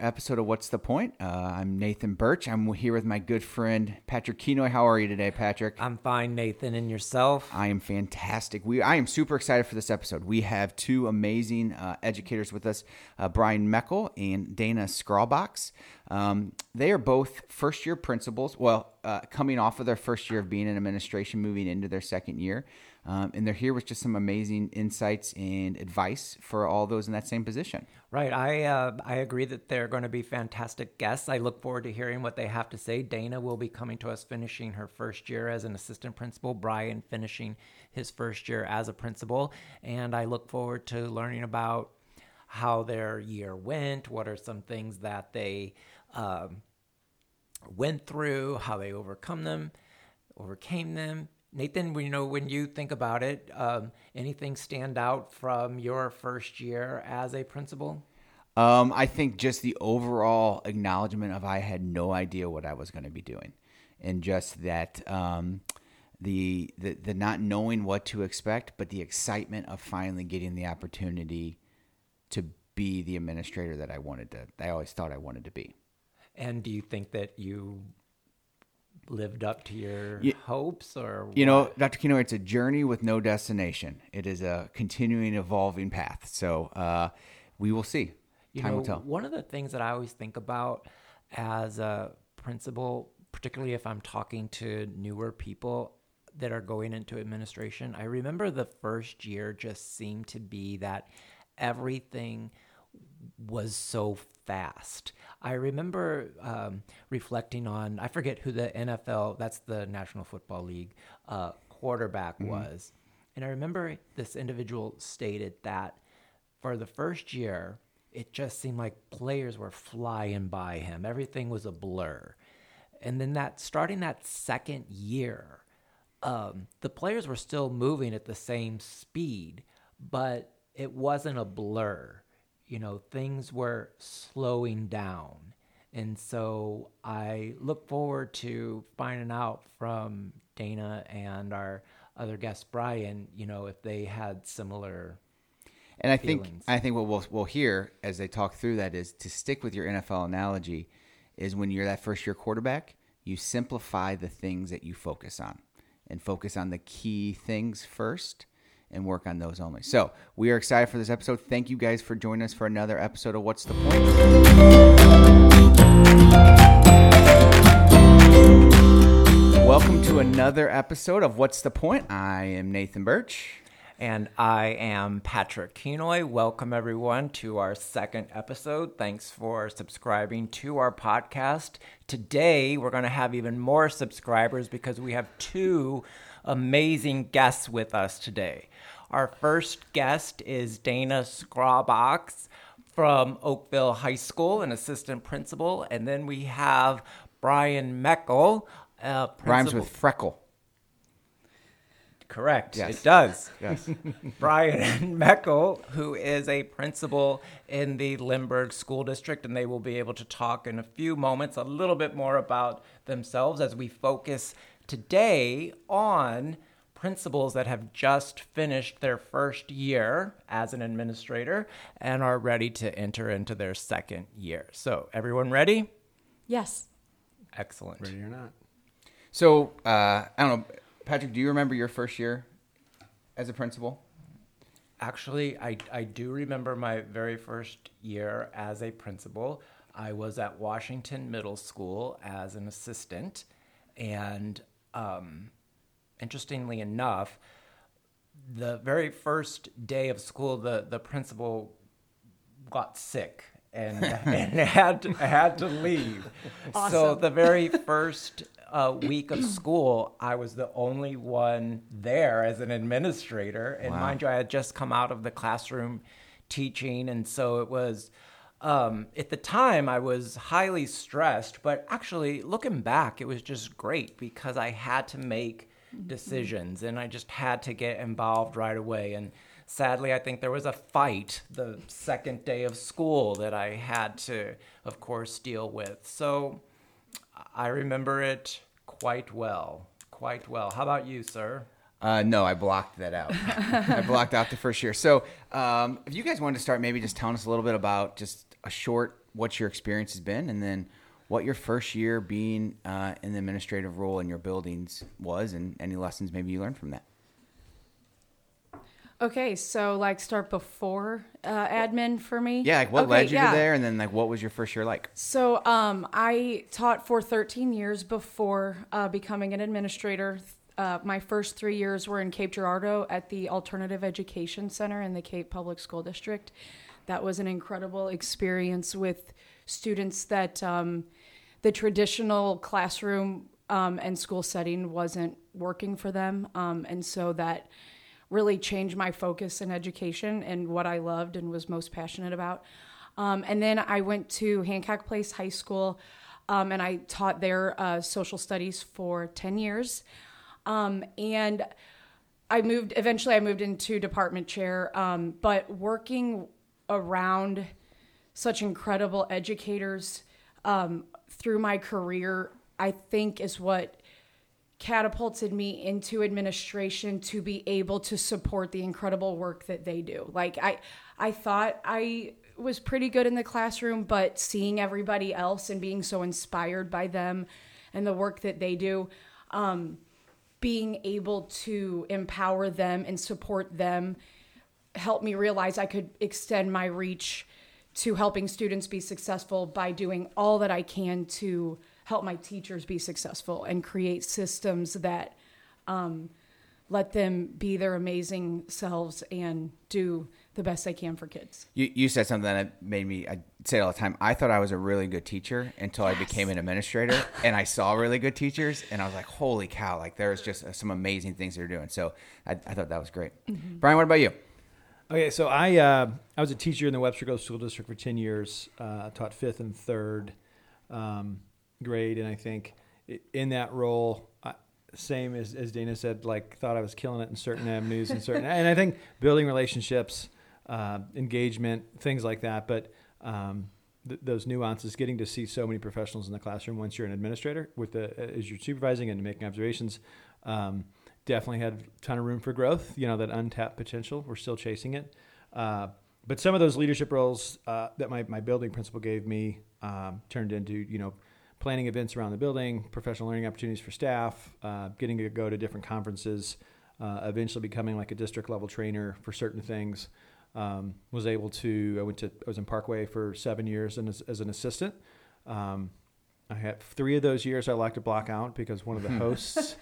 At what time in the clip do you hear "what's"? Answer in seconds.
0.46-0.68, 163.42-163.64, 171.38-171.62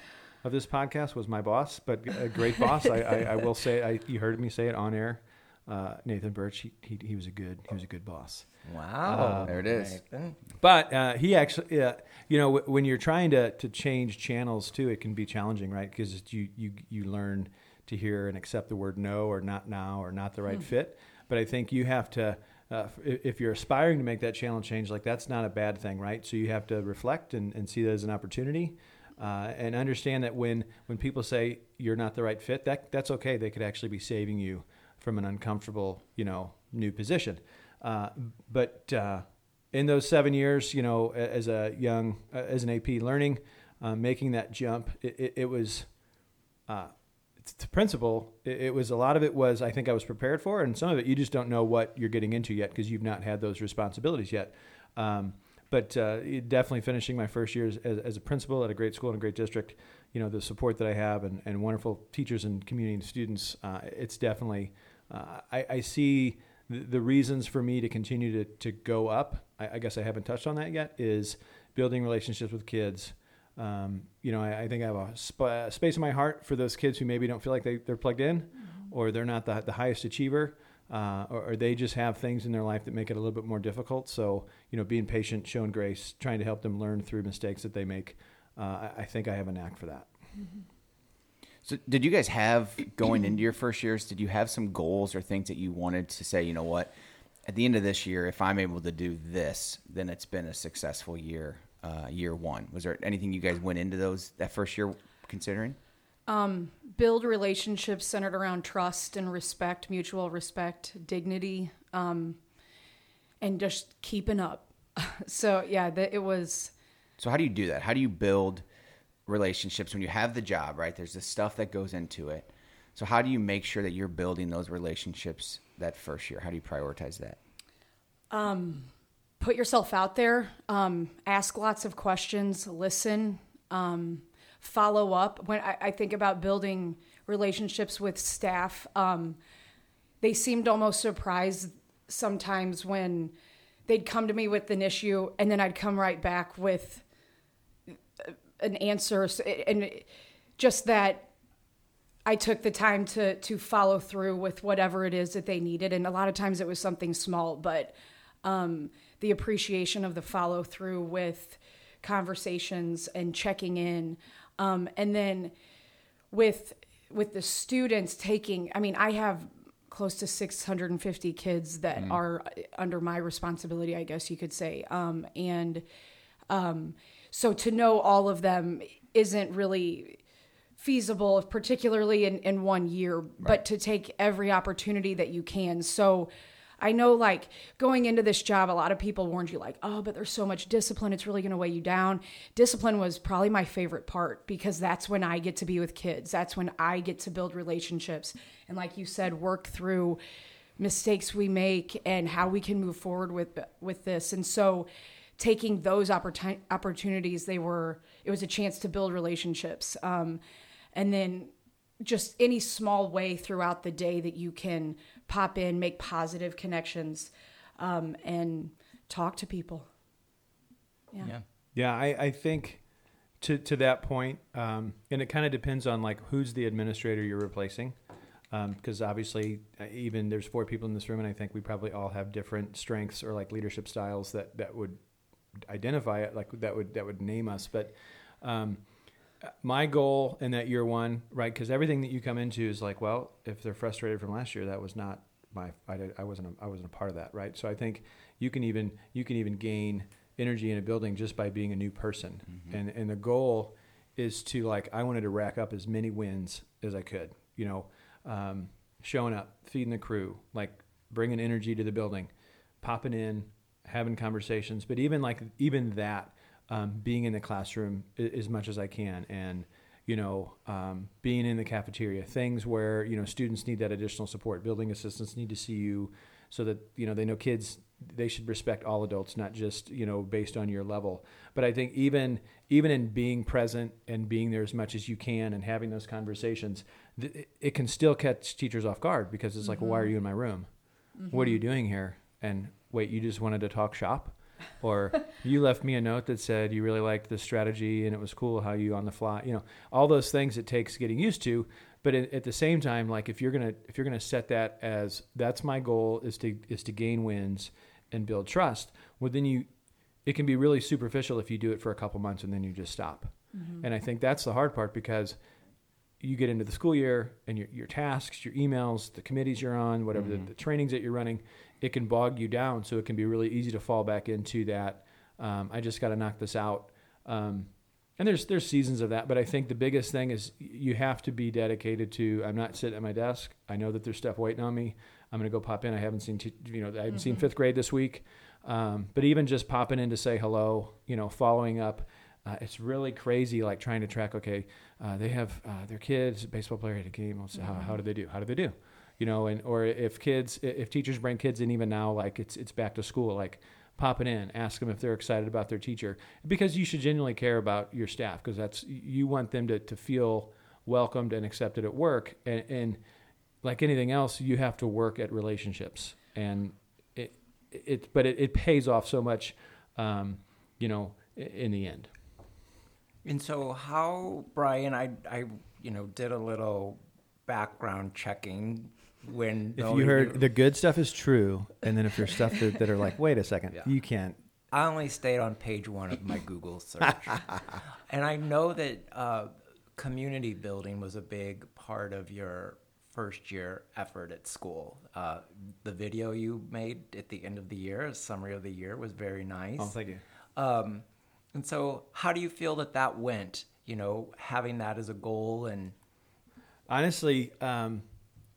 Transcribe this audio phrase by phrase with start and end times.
[0.45, 2.87] of this podcast was my boss, but a great boss.
[2.87, 5.21] I, I, I will say, I, you heard me say it on air.
[5.67, 8.47] Uh, Nathan Birch, he, he, he was a good, he was a good boss.
[8.75, 9.45] Wow.
[9.47, 10.01] There it is.
[10.11, 10.37] Nathan.
[10.63, 11.93] But uh, he actually, uh,
[12.29, 15.71] you know, w- when you're trying to, to change channels too, it can be challenging,
[15.71, 15.91] right?
[15.91, 17.49] Because you, you you learn
[17.89, 20.99] to hear and accept the word no or not now or not the right fit.
[21.29, 22.39] But I think you have to,
[22.71, 25.77] uh, if if you're aspiring to make that channel change, like that's not a bad
[25.77, 26.25] thing, right?
[26.25, 28.73] So you have to reflect and, and see that as an opportunity.
[29.21, 33.11] Uh, and understand that when, when people say you're not the right fit, that that's
[33.11, 33.37] okay.
[33.37, 34.63] They could actually be saving you
[35.01, 37.41] from an uncomfortable, you know, new position.
[37.83, 38.11] Uh,
[38.51, 39.23] but uh,
[39.73, 43.39] in those seven years, you know, as a young, uh, as an AP learning,
[43.83, 45.87] uh, making that jump, it, it, it was,
[46.69, 46.87] uh,
[47.59, 50.43] to principal, it, it was a lot of it was I think I was prepared
[50.43, 52.91] for, and some of it you just don't know what you're getting into yet because
[52.91, 54.55] you've not had those responsibilities yet.
[54.97, 55.35] Um,
[55.71, 59.11] but uh, definitely finishing my first year as, as, a principal at a great school
[59.11, 59.75] in a great district,
[60.13, 63.57] you know, the support that I have and, and wonderful teachers and community and students,
[63.63, 64.73] uh, it's definitely,
[65.11, 66.39] uh, I, I see
[66.71, 69.47] the, the reasons for me to continue to, to go up.
[69.59, 71.37] I, I guess I haven't touched on that yet is
[71.75, 73.13] building relationships with kids.
[73.59, 76.57] Um, you know, I, I think I have a sp- space in my heart for
[76.57, 78.49] those kids who maybe don't feel like they, they're plugged in
[78.91, 80.57] or they're not the, the highest achiever
[80.91, 83.33] uh, or, or they just have things in their life that make it a little
[83.33, 84.09] bit more difficult.
[84.09, 87.75] So, you know, being patient, showing grace, trying to help them learn through mistakes that
[87.75, 88.17] they make.
[88.59, 90.07] Uh, I, I think I have a knack for that.
[91.63, 94.05] So, did you guys have going into your first years?
[94.05, 96.43] Did you have some goals or things that you wanted to say?
[96.43, 96.93] You know what?
[97.47, 100.47] At the end of this year, if I'm able to do this, then it's been
[100.47, 101.59] a successful year.
[101.81, 102.67] Uh, year one.
[102.73, 104.93] Was there anything you guys went into those that first year
[105.29, 105.77] considering?
[106.97, 112.35] build relationships centered around trust and respect, mutual respect, dignity, um,
[113.41, 114.73] and just keeping up.
[115.27, 116.73] so yeah, the, it was.
[117.19, 117.83] So how do you do that?
[117.83, 118.63] How do you build
[119.27, 120.95] relationships when you have the job, right?
[120.95, 122.51] There's the stuff that goes into it.
[122.95, 126.41] So how do you make sure that you're building those relationships that first year?
[126.41, 127.39] How do you prioritize that?
[128.31, 128.85] Um,
[129.41, 133.39] put yourself out there, um, ask lots of questions, listen,
[133.71, 134.23] um,
[134.61, 135.47] follow up.
[135.47, 139.37] When I, I, think about building relationships with staff, um,
[140.21, 141.71] they seemed almost surprised
[142.09, 143.31] sometimes when
[143.87, 147.05] they'd come to me with an issue and then I'd come right back with
[148.61, 149.29] an answer.
[149.67, 149.91] And
[150.57, 151.29] just that
[152.29, 155.95] I took the time to to follow through with whatever it is that they needed,
[155.95, 157.95] and a lot of times it was something small, but
[158.45, 161.57] um, the appreciation of the follow through with
[162.03, 164.19] conversations and checking in,
[164.59, 165.53] um, and then
[166.31, 166.75] with
[167.11, 168.71] with the students taking.
[168.75, 169.47] I mean, I have
[169.99, 172.13] close to 650 kids that mm.
[172.13, 172.45] are
[172.79, 175.83] under my responsibility, I guess you could say, um, and
[176.49, 176.95] um,
[177.33, 178.81] so to know all of them
[179.13, 180.21] isn't really
[180.77, 183.29] feasible, particularly in, in one year, right.
[183.41, 185.83] but to take every opportunity that you can.
[185.83, 186.29] So
[186.81, 190.01] I know, like, going into this job, a lot of people warned you, like, oh,
[190.01, 192.21] but there's so much discipline, it's really going to weigh you down.
[192.55, 196.31] Discipline was probably my favorite part because that's when I get to be with kids.
[196.31, 198.35] That's when I get to build relationships.
[198.69, 200.19] And, like you said, work through
[200.79, 204.33] mistakes we make and how we can move forward with with this.
[204.33, 204.87] And so,
[205.37, 209.97] taking those opportunities, they were it was a chance to build relationships.
[210.03, 210.41] Um,
[210.93, 211.49] and then
[212.03, 214.97] just any small way throughout the day that you can
[215.29, 217.31] pop in, make positive connections,
[217.79, 218.71] um, and
[219.09, 219.85] talk to people.
[221.13, 221.25] Yeah.
[221.27, 221.41] Yeah.
[221.75, 222.81] yeah I, I think
[223.43, 227.23] to, to that point, um, and it kind of depends on like who's the administrator
[227.23, 227.93] you're replacing.
[228.51, 231.61] Because um, obviously, uh, even there's four people in this room, and I think we
[231.61, 234.97] probably all have different strengths or like leadership styles that that would
[235.69, 237.69] identify it, like that would that would name us.
[237.71, 237.93] But
[238.41, 238.79] um,
[239.63, 241.53] my goal in that year one, right?
[241.53, 244.67] Because everything that you come into is like, well, if they're frustrated from last year,
[244.67, 245.23] that was not
[245.55, 247.57] my, I, I wasn't, a, I wasn't a part of that, right?
[247.57, 248.03] So I think
[248.39, 250.05] you can even, you can even gain
[250.39, 252.77] energy in a building just by being a new person, mm-hmm.
[252.77, 253.75] and and the goal
[254.17, 257.65] is to like, I wanted to rack up as many wins as I could, you
[257.65, 257.87] know,
[258.25, 258.69] um,
[259.03, 260.71] showing up, feeding the crew, like
[261.11, 262.29] bringing energy to the building,
[262.83, 263.45] popping in,
[263.87, 266.33] having conversations, but even like even that
[266.71, 269.27] um, being in the classroom as much as I can.
[269.29, 269.65] And
[270.09, 274.27] you know um, being in the cafeteria things where you know students need that additional
[274.27, 274.65] support.
[274.65, 276.11] Building assistants need to see you
[276.51, 277.79] so that you know they know kids
[278.15, 281.25] they should respect all adults not just you know based on your level.
[281.55, 285.17] But i think even even in being present and being there as much as you
[285.17, 286.85] can and having those conversations
[287.21, 289.87] th- it can still catch teachers off guard because it's like mm-hmm.
[289.87, 290.67] well, why are you in my room?
[291.21, 291.37] Mm-hmm.
[291.37, 292.17] what are you doing here?
[292.41, 294.35] And wait you just wanted to talk shop
[294.83, 295.13] or
[295.45, 298.35] you left me a note that said you really liked the strategy and it was
[298.35, 299.63] cool how you on the fly you know
[299.93, 301.67] all those things it takes getting used to
[302.03, 305.23] but at the same time like if you're gonna if you're gonna set that as
[305.37, 307.71] that's my goal is to is to gain wins
[308.13, 309.65] and build trust well then you
[310.27, 312.63] it can be really superficial if you do it for a couple months and then
[312.63, 313.85] you just stop mm-hmm.
[313.85, 315.37] and i think that's the hard part because
[316.21, 319.77] you get into the school year and your, your tasks your emails the committees you're
[319.77, 320.45] on whatever mm-hmm.
[320.45, 321.41] the, the trainings that you're running
[321.81, 322.85] it can bog you down.
[322.85, 325.05] So it can be really easy to fall back into that.
[325.39, 326.91] Um, I just got to knock this out.
[327.27, 327.67] Um,
[328.19, 331.23] and there's there's seasons of that, but I think the biggest thing is you have
[331.23, 332.43] to be dedicated to.
[332.45, 333.55] I'm not sitting at my desk.
[333.69, 334.97] I know that there's stuff waiting on me.
[335.31, 335.95] I'm going to go pop in.
[335.95, 337.19] I haven't seen t- you know I haven't mm-hmm.
[337.19, 338.25] seen fifth grade this week,
[338.65, 342.09] um, but even just popping in to say hello, you know, following up.
[342.45, 344.35] Uh, it's really crazy, like trying to track.
[344.35, 344.67] Okay,
[345.05, 347.41] uh, they have uh, their kids, baseball player at a game.
[347.63, 348.27] How, how did they do?
[348.27, 348.73] How did they do?
[349.19, 352.57] You know, and or if kids, if teachers bring kids in, even now, like it's
[352.57, 353.59] it's back to school, like
[353.97, 357.35] pop it in, ask them if they're excited about their teacher, because you should genuinely
[357.35, 360.53] care about your staff, because that's you want them to to feel
[360.87, 362.97] welcomed and accepted at work, and, and
[363.63, 366.73] like anything else, you have to work at relationships, and
[367.17, 367.35] it
[367.73, 369.57] it but it, it pays off so much,
[369.97, 370.39] um,
[370.79, 372.07] you know, in the end.
[373.27, 375.45] And so, how Brian, I I
[375.83, 376.99] you know did a little
[377.47, 378.91] background checking
[379.33, 382.79] when if you heard the good stuff is true, and then if there's stuff that,
[382.79, 383.83] that are like, wait a second, yeah.
[383.87, 384.35] you can't.
[384.71, 387.15] I only stayed on page one of my Google search,
[388.11, 389.47] and I know that uh,
[389.97, 392.79] community building was a big part of your
[393.11, 394.99] first year effort at school.
[395.15, 395.39] Uh,
[395.85, 398.97] the video you made at the end of the year, a summary of the year,
[398.97, 399.79] was very nice.
[399.81, 400.19] Oh, thank you.
[400.57, 401.03] Um,
[401.55, 403.65] and so, how do you feel that that went?
[403.87, 405.93] You know, having that as a goal and
[406.89, 407.53] honestly.
[407.61, 408.03] Um,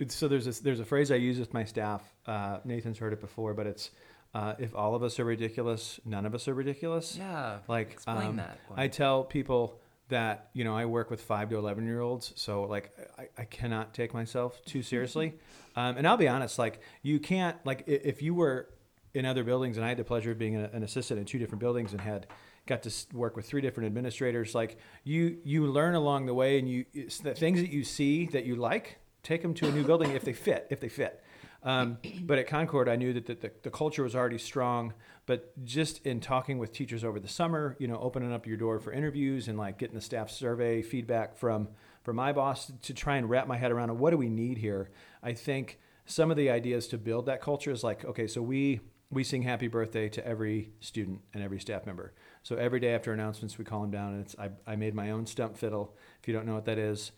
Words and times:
so 0.10 0.28
there's 0.28 0.48
a, 0.48 0.64
there's 0.64 0.80
a 0.80 0.86
phrase 0.86 1.12
I 1.12 1.16
use 1.16 1.40
with 1.40 1.54
my 1.54 1.64
staff. 1.64 2.02
Uh, 2.26 2.60
Nathan's 2.64 2.98
heard 2.98 3.14
it 3.14 3.22
before, 3.22 3.54
but 3.54 3.68
it's 3.68 3.92
uh, 4.34 4.56
if 4.60 4.76
all 4.76 4.96
of 4.96 5.04
us 5.04 5.20
are 5.20 5.26
ridiculous, 5.26 6.00
none 6.06 6.26
of 6.26 6.34
us 6.34 6.48
are 6.48 6.54
ridiculous. 6.54 7.18
Yeah. 7.18 7.60
Like 7.68 7.92
explain 7.92 8.18
um, 8.18 8.36
that. 8.38 8.60
I 8.76 8.88
tell 8.88 9.24
people 9.24 9.80
that 10.10 10.50
you 10.54 10.64
know 10.64 10.76
I 10.76 10.86
work 10.86 11.10
with 11.10 11.22
five 11.22 11.50
to 11.50 11.58
eleven 11.58 11.86
year 11.86 12.02
olds, 12.02 12.34
so 12.36 12.64
like 12.64 12.92
I, 13.18 13.28
I 13.38 13.46
cannot 13.46 13.94
take 13.94 14.14
myself 14.14 14.64
too 14.66 14.82
seriously. 14.82 15.34
um, 15.76 15.98
and 15.98 16.08
I'll 16.08 16.18
be 16.18 16.28
honest, 16.28 16.58
like 16.60 16.82
you 17.02 17.20
can't 17.20 17.58
like 17.66 17.84
if 17.88 18.22
you 18.22 18.34
were 18.34 18.70
in 19.14 19.26
other 19.26 19.44
buildings, 19.44 19.78
and 19.78 19.86
I 19.86 19.90
had 19.90 19.98
the 19.98 20.04
pleasure 20.04 20.32
of 20.32 20.40
being 20.40 20.56
a, 20.56 20.70
an 20.74 20.84
assistant 20.84 21.20
in 21.20 21.26
two 21.26 21.40
different 21.40 21.60
buildings 21.60 21.92
and 21.92 22.02
had 22.02 22.28
got 22.66 22.84
to 22.84 22.92
work 23.14 23.36
with 23.36 23.46
three 23.46 23.62
different 23.62 23.88
administrators. 23.88 24.56
Like 24.56 24.78
you, 25.04 25.38
you 25.44 25.66
learn 25.68 25.96
along 25.96 26.26
the 26.26 26.34
way, 26.34 26.60
and 26.60 26.70
you 26.70 26.86
it's 26.94 27.20
the 27.20 27.34
things 27.34 27.60
that 27.60 27.72
you 27.72 27.84
see 27.84 28.28
that 28.28 28.46
you 28.46 28.56
like, 28.56 28.98
take 29.24 29.42
them 29.42 29.54
to 29.56 29.68
a 29.68 29.72
new 29.72 29.84
building 29.84 30.12
if 30.12 30.24
they 30.24 30.34
fit. 30.34 30.68
If 30.70 30.80
they 30.80 30.90
fit. 30.90 31.24
Um, 31.64 32.00
but 32.24 32.40
at 32.40 32.48
Concord, 32.48 32.90
I 32.90 32.96
knew 32.96 33.14
that 33.14 33.28
the, 33.28 33.36
the, 33.36 33.52
the 33.64 33.70
culture 33.70 34.04
was 34.04 34.16
already 34.16 34.40
strong. 34.40 34.94
But 35.26 35.64
just 35.64 36.06
in 36.06 36.20
talking 36.20 36.58
with 36.58 36.74
teachers 36.74 37.04
over 37.04 37.20
the 37.20 37.28
summer, 37.28 37.76
you 37.80 37.88
know, 37.88 38.00
opening 38.02 38.34
up 38.34 38.48
your 38.48 38.58
door 38.58 38.80
for 38.80 38.92
interviews 38.92 39.48
and 39.48 39.58
like 39.58 39.78
getting 39.78 39.96
the 39.96 40.02
staff 40.02 40.30
survey 40.30 40.82
feedback 40.82 41.38
from 41.38 41.70
from 42.04 42.16
my 42.16 42.32
boss 42.32 42.72
to 42.82 42.94
try 42.96 43.18
and 43.18 43.30
wrap 43.30 43.48
my 43.48 43.58
head 43.58 43.72
around 43.72 43.96
what 44.00 44.10
do 44.10 44.18
we 44.18 44.28
need 44.28 44.58
here. 44.58 44.90
I 45.22 45.34
think 45.34 45.78
some 46.06 46.32
of 46.32 46.38
the 46.38 46.50
ideas 46.50 46.88
to 46.88 46.98
build 46.98 47.28
that 47.28 47.42
culture 47.42 47.72
is 47.72 47.84
like, 47.84 48.04
okay, 48.04 48.26
so 48.26 48.42
we 48.42 48.82
we 49.12 49.24
sing 49.24 49.44
happy 49.44 49.68
birthday 49.68 50.10
to 50.10 50.26
every 50.26 50.72
student 50.80 51.20
and 51.34 51.44
every 51.44 51.60
staff 51.60 51.86
member. 51.86 52.14
So 52.44 52.56
every 52.56 52.80
day 52.80 52.96
after 52.96 53.14
announcements, 53.14 53.58
we 53.58 53.66
call 53.66 53.82
them 53.82 53.92
down, 53.92 54.14
and 54.14 54.22
it's 54.22 54.36
I, 54.40 54.50
I 54.66 54.76
made 54.76 54.96
my 54.96 55.12
own 55.12 55.26
stump 55.28 55.58
fiddle. 55.58 55.96
If 56.22 56.28
you 56.28 56.34
don't 56.34 56.48
know 56.48 56.56
what 56.56 56.66
that 56.66 56.80
is, 56.80 57.12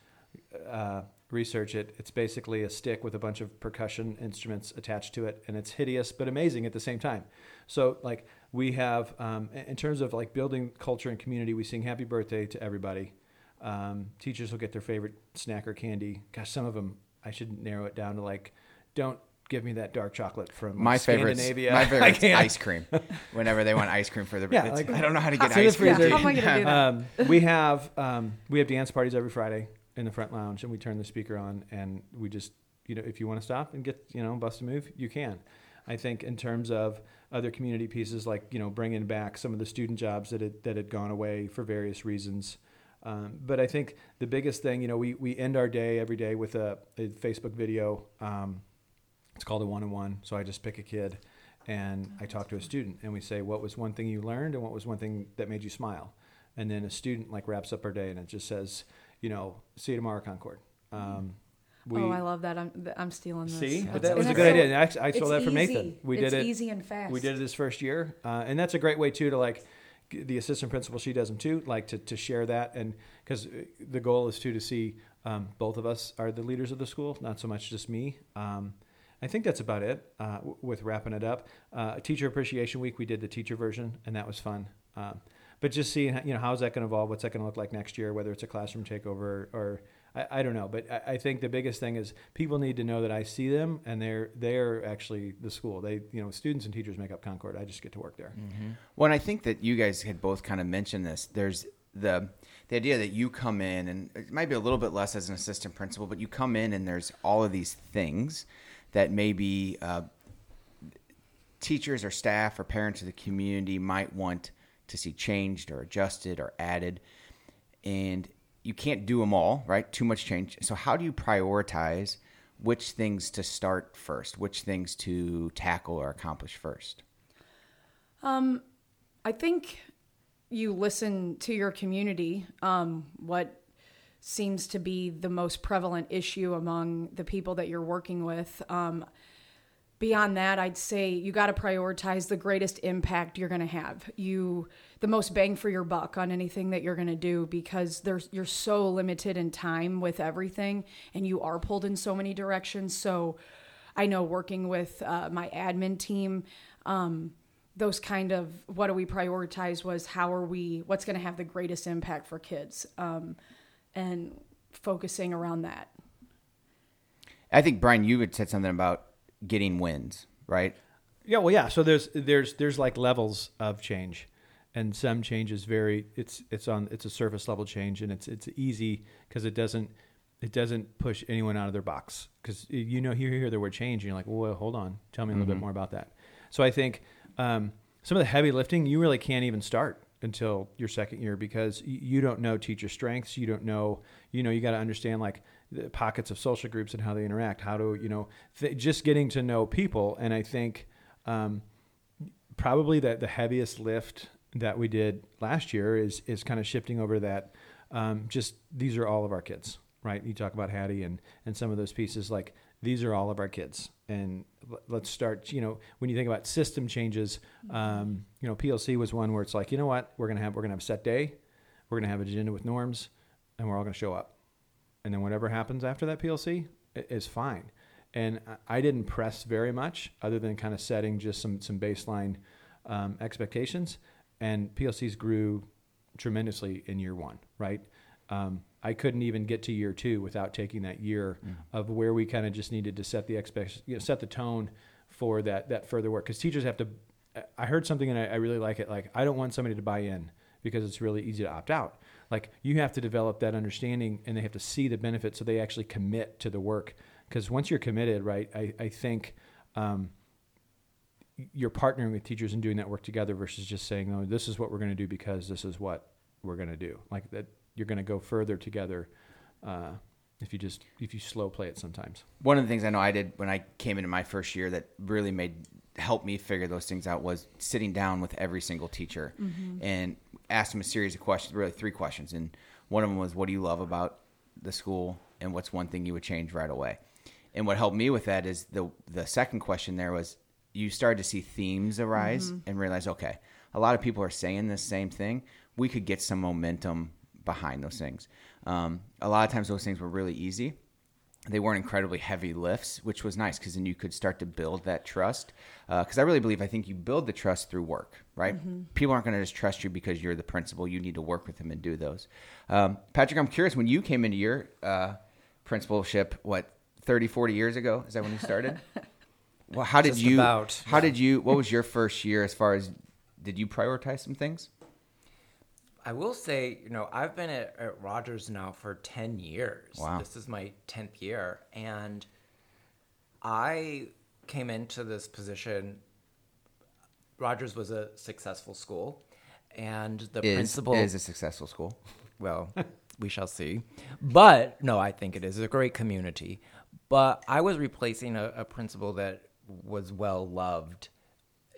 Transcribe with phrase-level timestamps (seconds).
[0.70, 1.04] uh,
[1.34, 1.96] research it.
[1.98, 5.72] It's basically a stick with a bunch of percussion instruments attached to it, and it's
[5.72, 7.24] hideous but amazing at the same time.
[7.68, 11.82] So like we have, um, in terms of like building culture and community, we sing
[11.82, 13.14] happy birthday to everybody.
[13.62, 16.22] Um, teachers will get their favorite snack or candy.
[16.32, 18.54] Gosh, some of them I should narrow it down to like,
[18.96, 19.18] don't
[19.50, 21.72] give me that dark chocolate from My favorite, Scandinavia.
[21.74, 22.86] my favorite ice cream.
[23.34, 25.48] Whenever they want ice cream for their, Yeah, like- I don't know how to get
[25.48, 25.96] It's in the ice cream.
[25.96, 26.10] freezer.
[26.10, 26.88] How am I gonna do that?
[27.24, 30.72] um, we have um, we have dance parties every Friday in the front lounge, and
[30.72, 32.52] we turn the speaker on, and we just
[32.88, 35.10] you know if you want to stop and get you know bust a move, you
[35.10, 35.40] can.
[35.86, 39.60] I think in terms of other community pieces, like you know bringing back some of
[39.60, 42.58] the student jobs that had, that had gone away for various reasons.
[43.04, 46.16] Um, but I think the biggest thing, you know, we, we end our day every
[46.16, 48.06] day with a, a Facebook video.
[48.22, 48.62] Um,
[49.36, 50.20] it's called a one on one.
[50.24, 51.18] So I just pick a kid
[51.68, 54.56] and I talk to a student and we say, what was one thing you learned
[54.56, 56.14] and what was one thing that made you smile?
[56.56, 58.86] And then a student like wraps up our day and it just says,
[59.24, 60.60] you know, see you tomorrow, Concord.
[60.92, 61.34] Um,
[61.88, 62.58] we, oh, I love that.
[62.58, 63.58] I'm I'm stealing this.
[63.58, 64.66] See, but that was a good idea.
[64.66, 65.74] And actually, I stole that from easy.
[65.74, 65.98] Nathan.
[66.04, 67.12] We it's did it easy and fast.
[67.12, 69.66] we did it his first year, uh, and that's a great way too to like
[70.12, 71.00] the assistant principal.
[71.00, 73.48] She does them too, like to, to share that, and because
[73.80, 76.86] the goal is too to see um, both of us are the leaders of the
[76.88, 78.18] school, not so much just me.
[78.36, 78.74] Um,
[79.22, 81.48] I think that's about it uh, w- with wrapping it up.
[81.72, 84.68] Uh, Teacher Appreciation Week, we did the teacher version, and that was fun.
[84.98, 85.22] Um,
[85.64, 87.10] but just seeing, you know, how's that going to evolve?
[87.10, 88.12] What's that going to look like next year?
[88.12, 89.80] Whether it's a classroom takeover or
[90.14, 90.68] I, I don't know.
[90.68, 93.48] But I, I think the biggest thing is people need to know that I see
[93.50, 95.80] them, and they're they're actually the school.
[95.80, 97.56] They, you know, students and teachers make up Concord.
[97.56, 98.34] I just get to work there.
[98.98, 101.30] Well, and I think that you guys had both kind of mentioned this.
[101.32, 102.28] There's the
[102.68, 105.30] the idea that you come in, and it might be a little bit less as
[105.30, 108.46] an assistant principal, but you come in and there's all of these things
[108.92, 110.02] that maybe uh,
[111.62, 114.52] teachers or staff or parents of the community might want
[114.94, 117.00] to see changed or adjusted or added,
[117.84, 118.30] and
[118.62, 119.92] you can't do them all, right?
[119.92, 120.56] Too much change.
[120.62, 122.18] So how do you prioritize
[122.60, 127.02] which things to start first, which things to tackle or accomplish first?
[128.22, 128.62] Um,
[129.26, 129.80] I think
[130.52, 132.46] you listen to your community.
[132.62, 133.64] Um, what
[134.20, 138.62] seems to be the most prevalent issue among the people that you're working with.
[138.70, 139.06] Um,
[140.00, 144.10] beyond that, I'd say you got to prioritize the greatest impact you're going to have.
[144.16, 144.68] You
[145.00, 148.30] the most bang for your buck on anything that you're going to do because there's
[148.32, 152.96] you're so limited in time with everything, and you are pulled in so many directions.
[152.96, 153.38] So,
[153.96, 156.44] I know working with uh, my admin team.
[156.86, 157.32] Um,
[157.76, 161.38] those kind of what do we prioritize was how are we what's going to have
[161.38, 163.36] the greatest impact for kids um,
[163.96, 164.40] and
[164.72, 165.90] focusing around that
[167.54, 169.06] I think Brian, you had said something about
[169.48, 170.76] getting wins, right?
[171.26, 171.68] Yeah, well, yeah.
[171.70, 174.30] So there's there's there's like levels of change,
[174.76, 178.28] and some change is very it's it's on it's a surface level change, and it's
[178.28, 179.90] it's easy because it doesn't
[180.42, 183.72] it doesn't push anyone out of their box because you know you hear the word
[183.72, 186.12] change and you're like, well, hold on, tell me a little bit more about that.
[186.50, 187.02] So I think
[187.38, 187.72] um,
[188.04, 191.82] some of the heavy lifting you really can't even start until your second year because
[191.86, 193.38] you don't know teacher strengths.
[193.38, 194.02] You don't know,
[194.32, 197.26] you know, you got to understand like the pockets of social groups and how they
[197.26, 197.62] interact.
[197.62, 198.28] How to, you know,
[198.60, 200.18] th- just getting to know people.
[200.20, 200.88] And I think
[201.26, 201.62] um,
[202.58, 207.00] probably that the heaviest lift that we did last year is is kind of shifting
[207.00, 207.56] over that.
[207.92, 210.24] Um, just these are all of our kids, right?
[210.24, 213.40] You talk about Hattie and and some of those pieces like these are all of
[213.40, 214.44] our kids, and
[214.88, 215.52] let's start.
[215.52, 219.42] You know, when you think about system changes, um, you know, PLC was one where
[219.42, 221.34] it's like, you know what, we're gonna have we're gonna have a set day,
[221.90, 223.10] we're gonna have an agenda with norms,
[223.58, 224.33] and we're all gonna show up,
[225.04, 227.72] and then whatever happens after that PLC is fine.
[228.14, 232.36] And I- didn't press very much, other than kind of setting just some some baseline
[232.86, 233.98] um, expectations.
[234.40, 235.64] And PLCs grew
[236.18, 237.82] tremendously in year one, right?
[238.30, 241.40] Um, I couldn't even get to year two without taking that year
[241.72, 244.26] of where we kind of just needed to set the expect, you know, set the
[244.28, 244.70] tone
[245.10, 246.26] for that that further work.
[246.26, 246.88] Because teachers have to.
[247.58, 248.90] I heard something and I, I really like it.
[248.90, 250.30] Like I don't want somebody to buy in
[250.62, 252.00] because it's really easy to opt out.
[252.34, 255.46] Like you have to develop that understanding and they have to see the benefits so
[255.46, 256.96] they actually commit to the work.
[257.30, 258.50] Because once you're committed, right?
[258.56, 259.36] I I think.
[259.76, 260.10] Um,
[261.52, 264.60] you're partnering with teachers and doing that work together versus just saying, "Oh, this is
[264.60, 266.10] what we're going to do because this is what
[266.44, 269.10] we're going to do." Like that, you're going to go further together
[269.66, 269.94] uh,
[270.40, 272.24] if you just if you slow play it sometimes.
[272.44, 274.70] One of the things I know I did when I came into my first year
[274.70, 275.56] that really made
[275.96, 279.34] helped me figure those things out was sitting down with every single teacher
[279.82, 280.16] and
[280.54, 282.32] ask them a series of questions, really three questions.
[282.34, 282.56] And
[282.88, 284.20] one of them was, "What do you love about
[284.62, 287.00] the school?" and "What's one thing you would change right away?"
[287.54, 290.38] And what helped me with that is the the second question there was
[290.74, 293.38] you started to see themes arise and realize, okay,
[293.74, 295.44] a lot of people are saying the same thing.
[295.78, 297.12] We could get some momentum
[297.46, 298.28] behind those things.
[298.66, 300.74] Um, a lot of times, those things were really easy.
[301.50, 304.86] They weren't incredibly heavy lifts, which was nice because then you could start to build
[304.86, 305.52] that trust.
[305.88, 308.56] Because I really believe, I think you build the trust through work, right?
[308.94, 310.88] People aren't going to just trust you because you're the principal.
[310.88, 312.30] You need to work with them and do those.
[312.70, 315.16] Um, Patrick, I'm curious when you came into your uh,
[315.66, 316.70] principalship, what,
[317.02, 318.06] 30, 40 years ago?
[318.08, 318.80] Is that when you started?
[319.68, 322.54] well, how did Just you, about, how did you, what was your first year as
[322.54, 322.92] far as,
[323.42, 324.70] did you prioritize some things?
[326.06, 329.96] I will say, you know, I've been at, at Rogers now for 10 years.
[329.98, 330.20] Wow.
[330.20, 331.60] This is my 10th year.
[331.74, 332.26] And
[333.42, 334.08] I
[334.48, 335.98] came into this position.
[337.38, 339.24] Rogers was a successful school.
[339.76, 341.98] And the Is, principal is a successful school.
[342.40, 342.74] well,
[343.20, 343.82] we shall see.
[344.22, 346.62] But no, I think it is a great community.
[347.10, 351.10] But I was replacing a, a principal that was well loved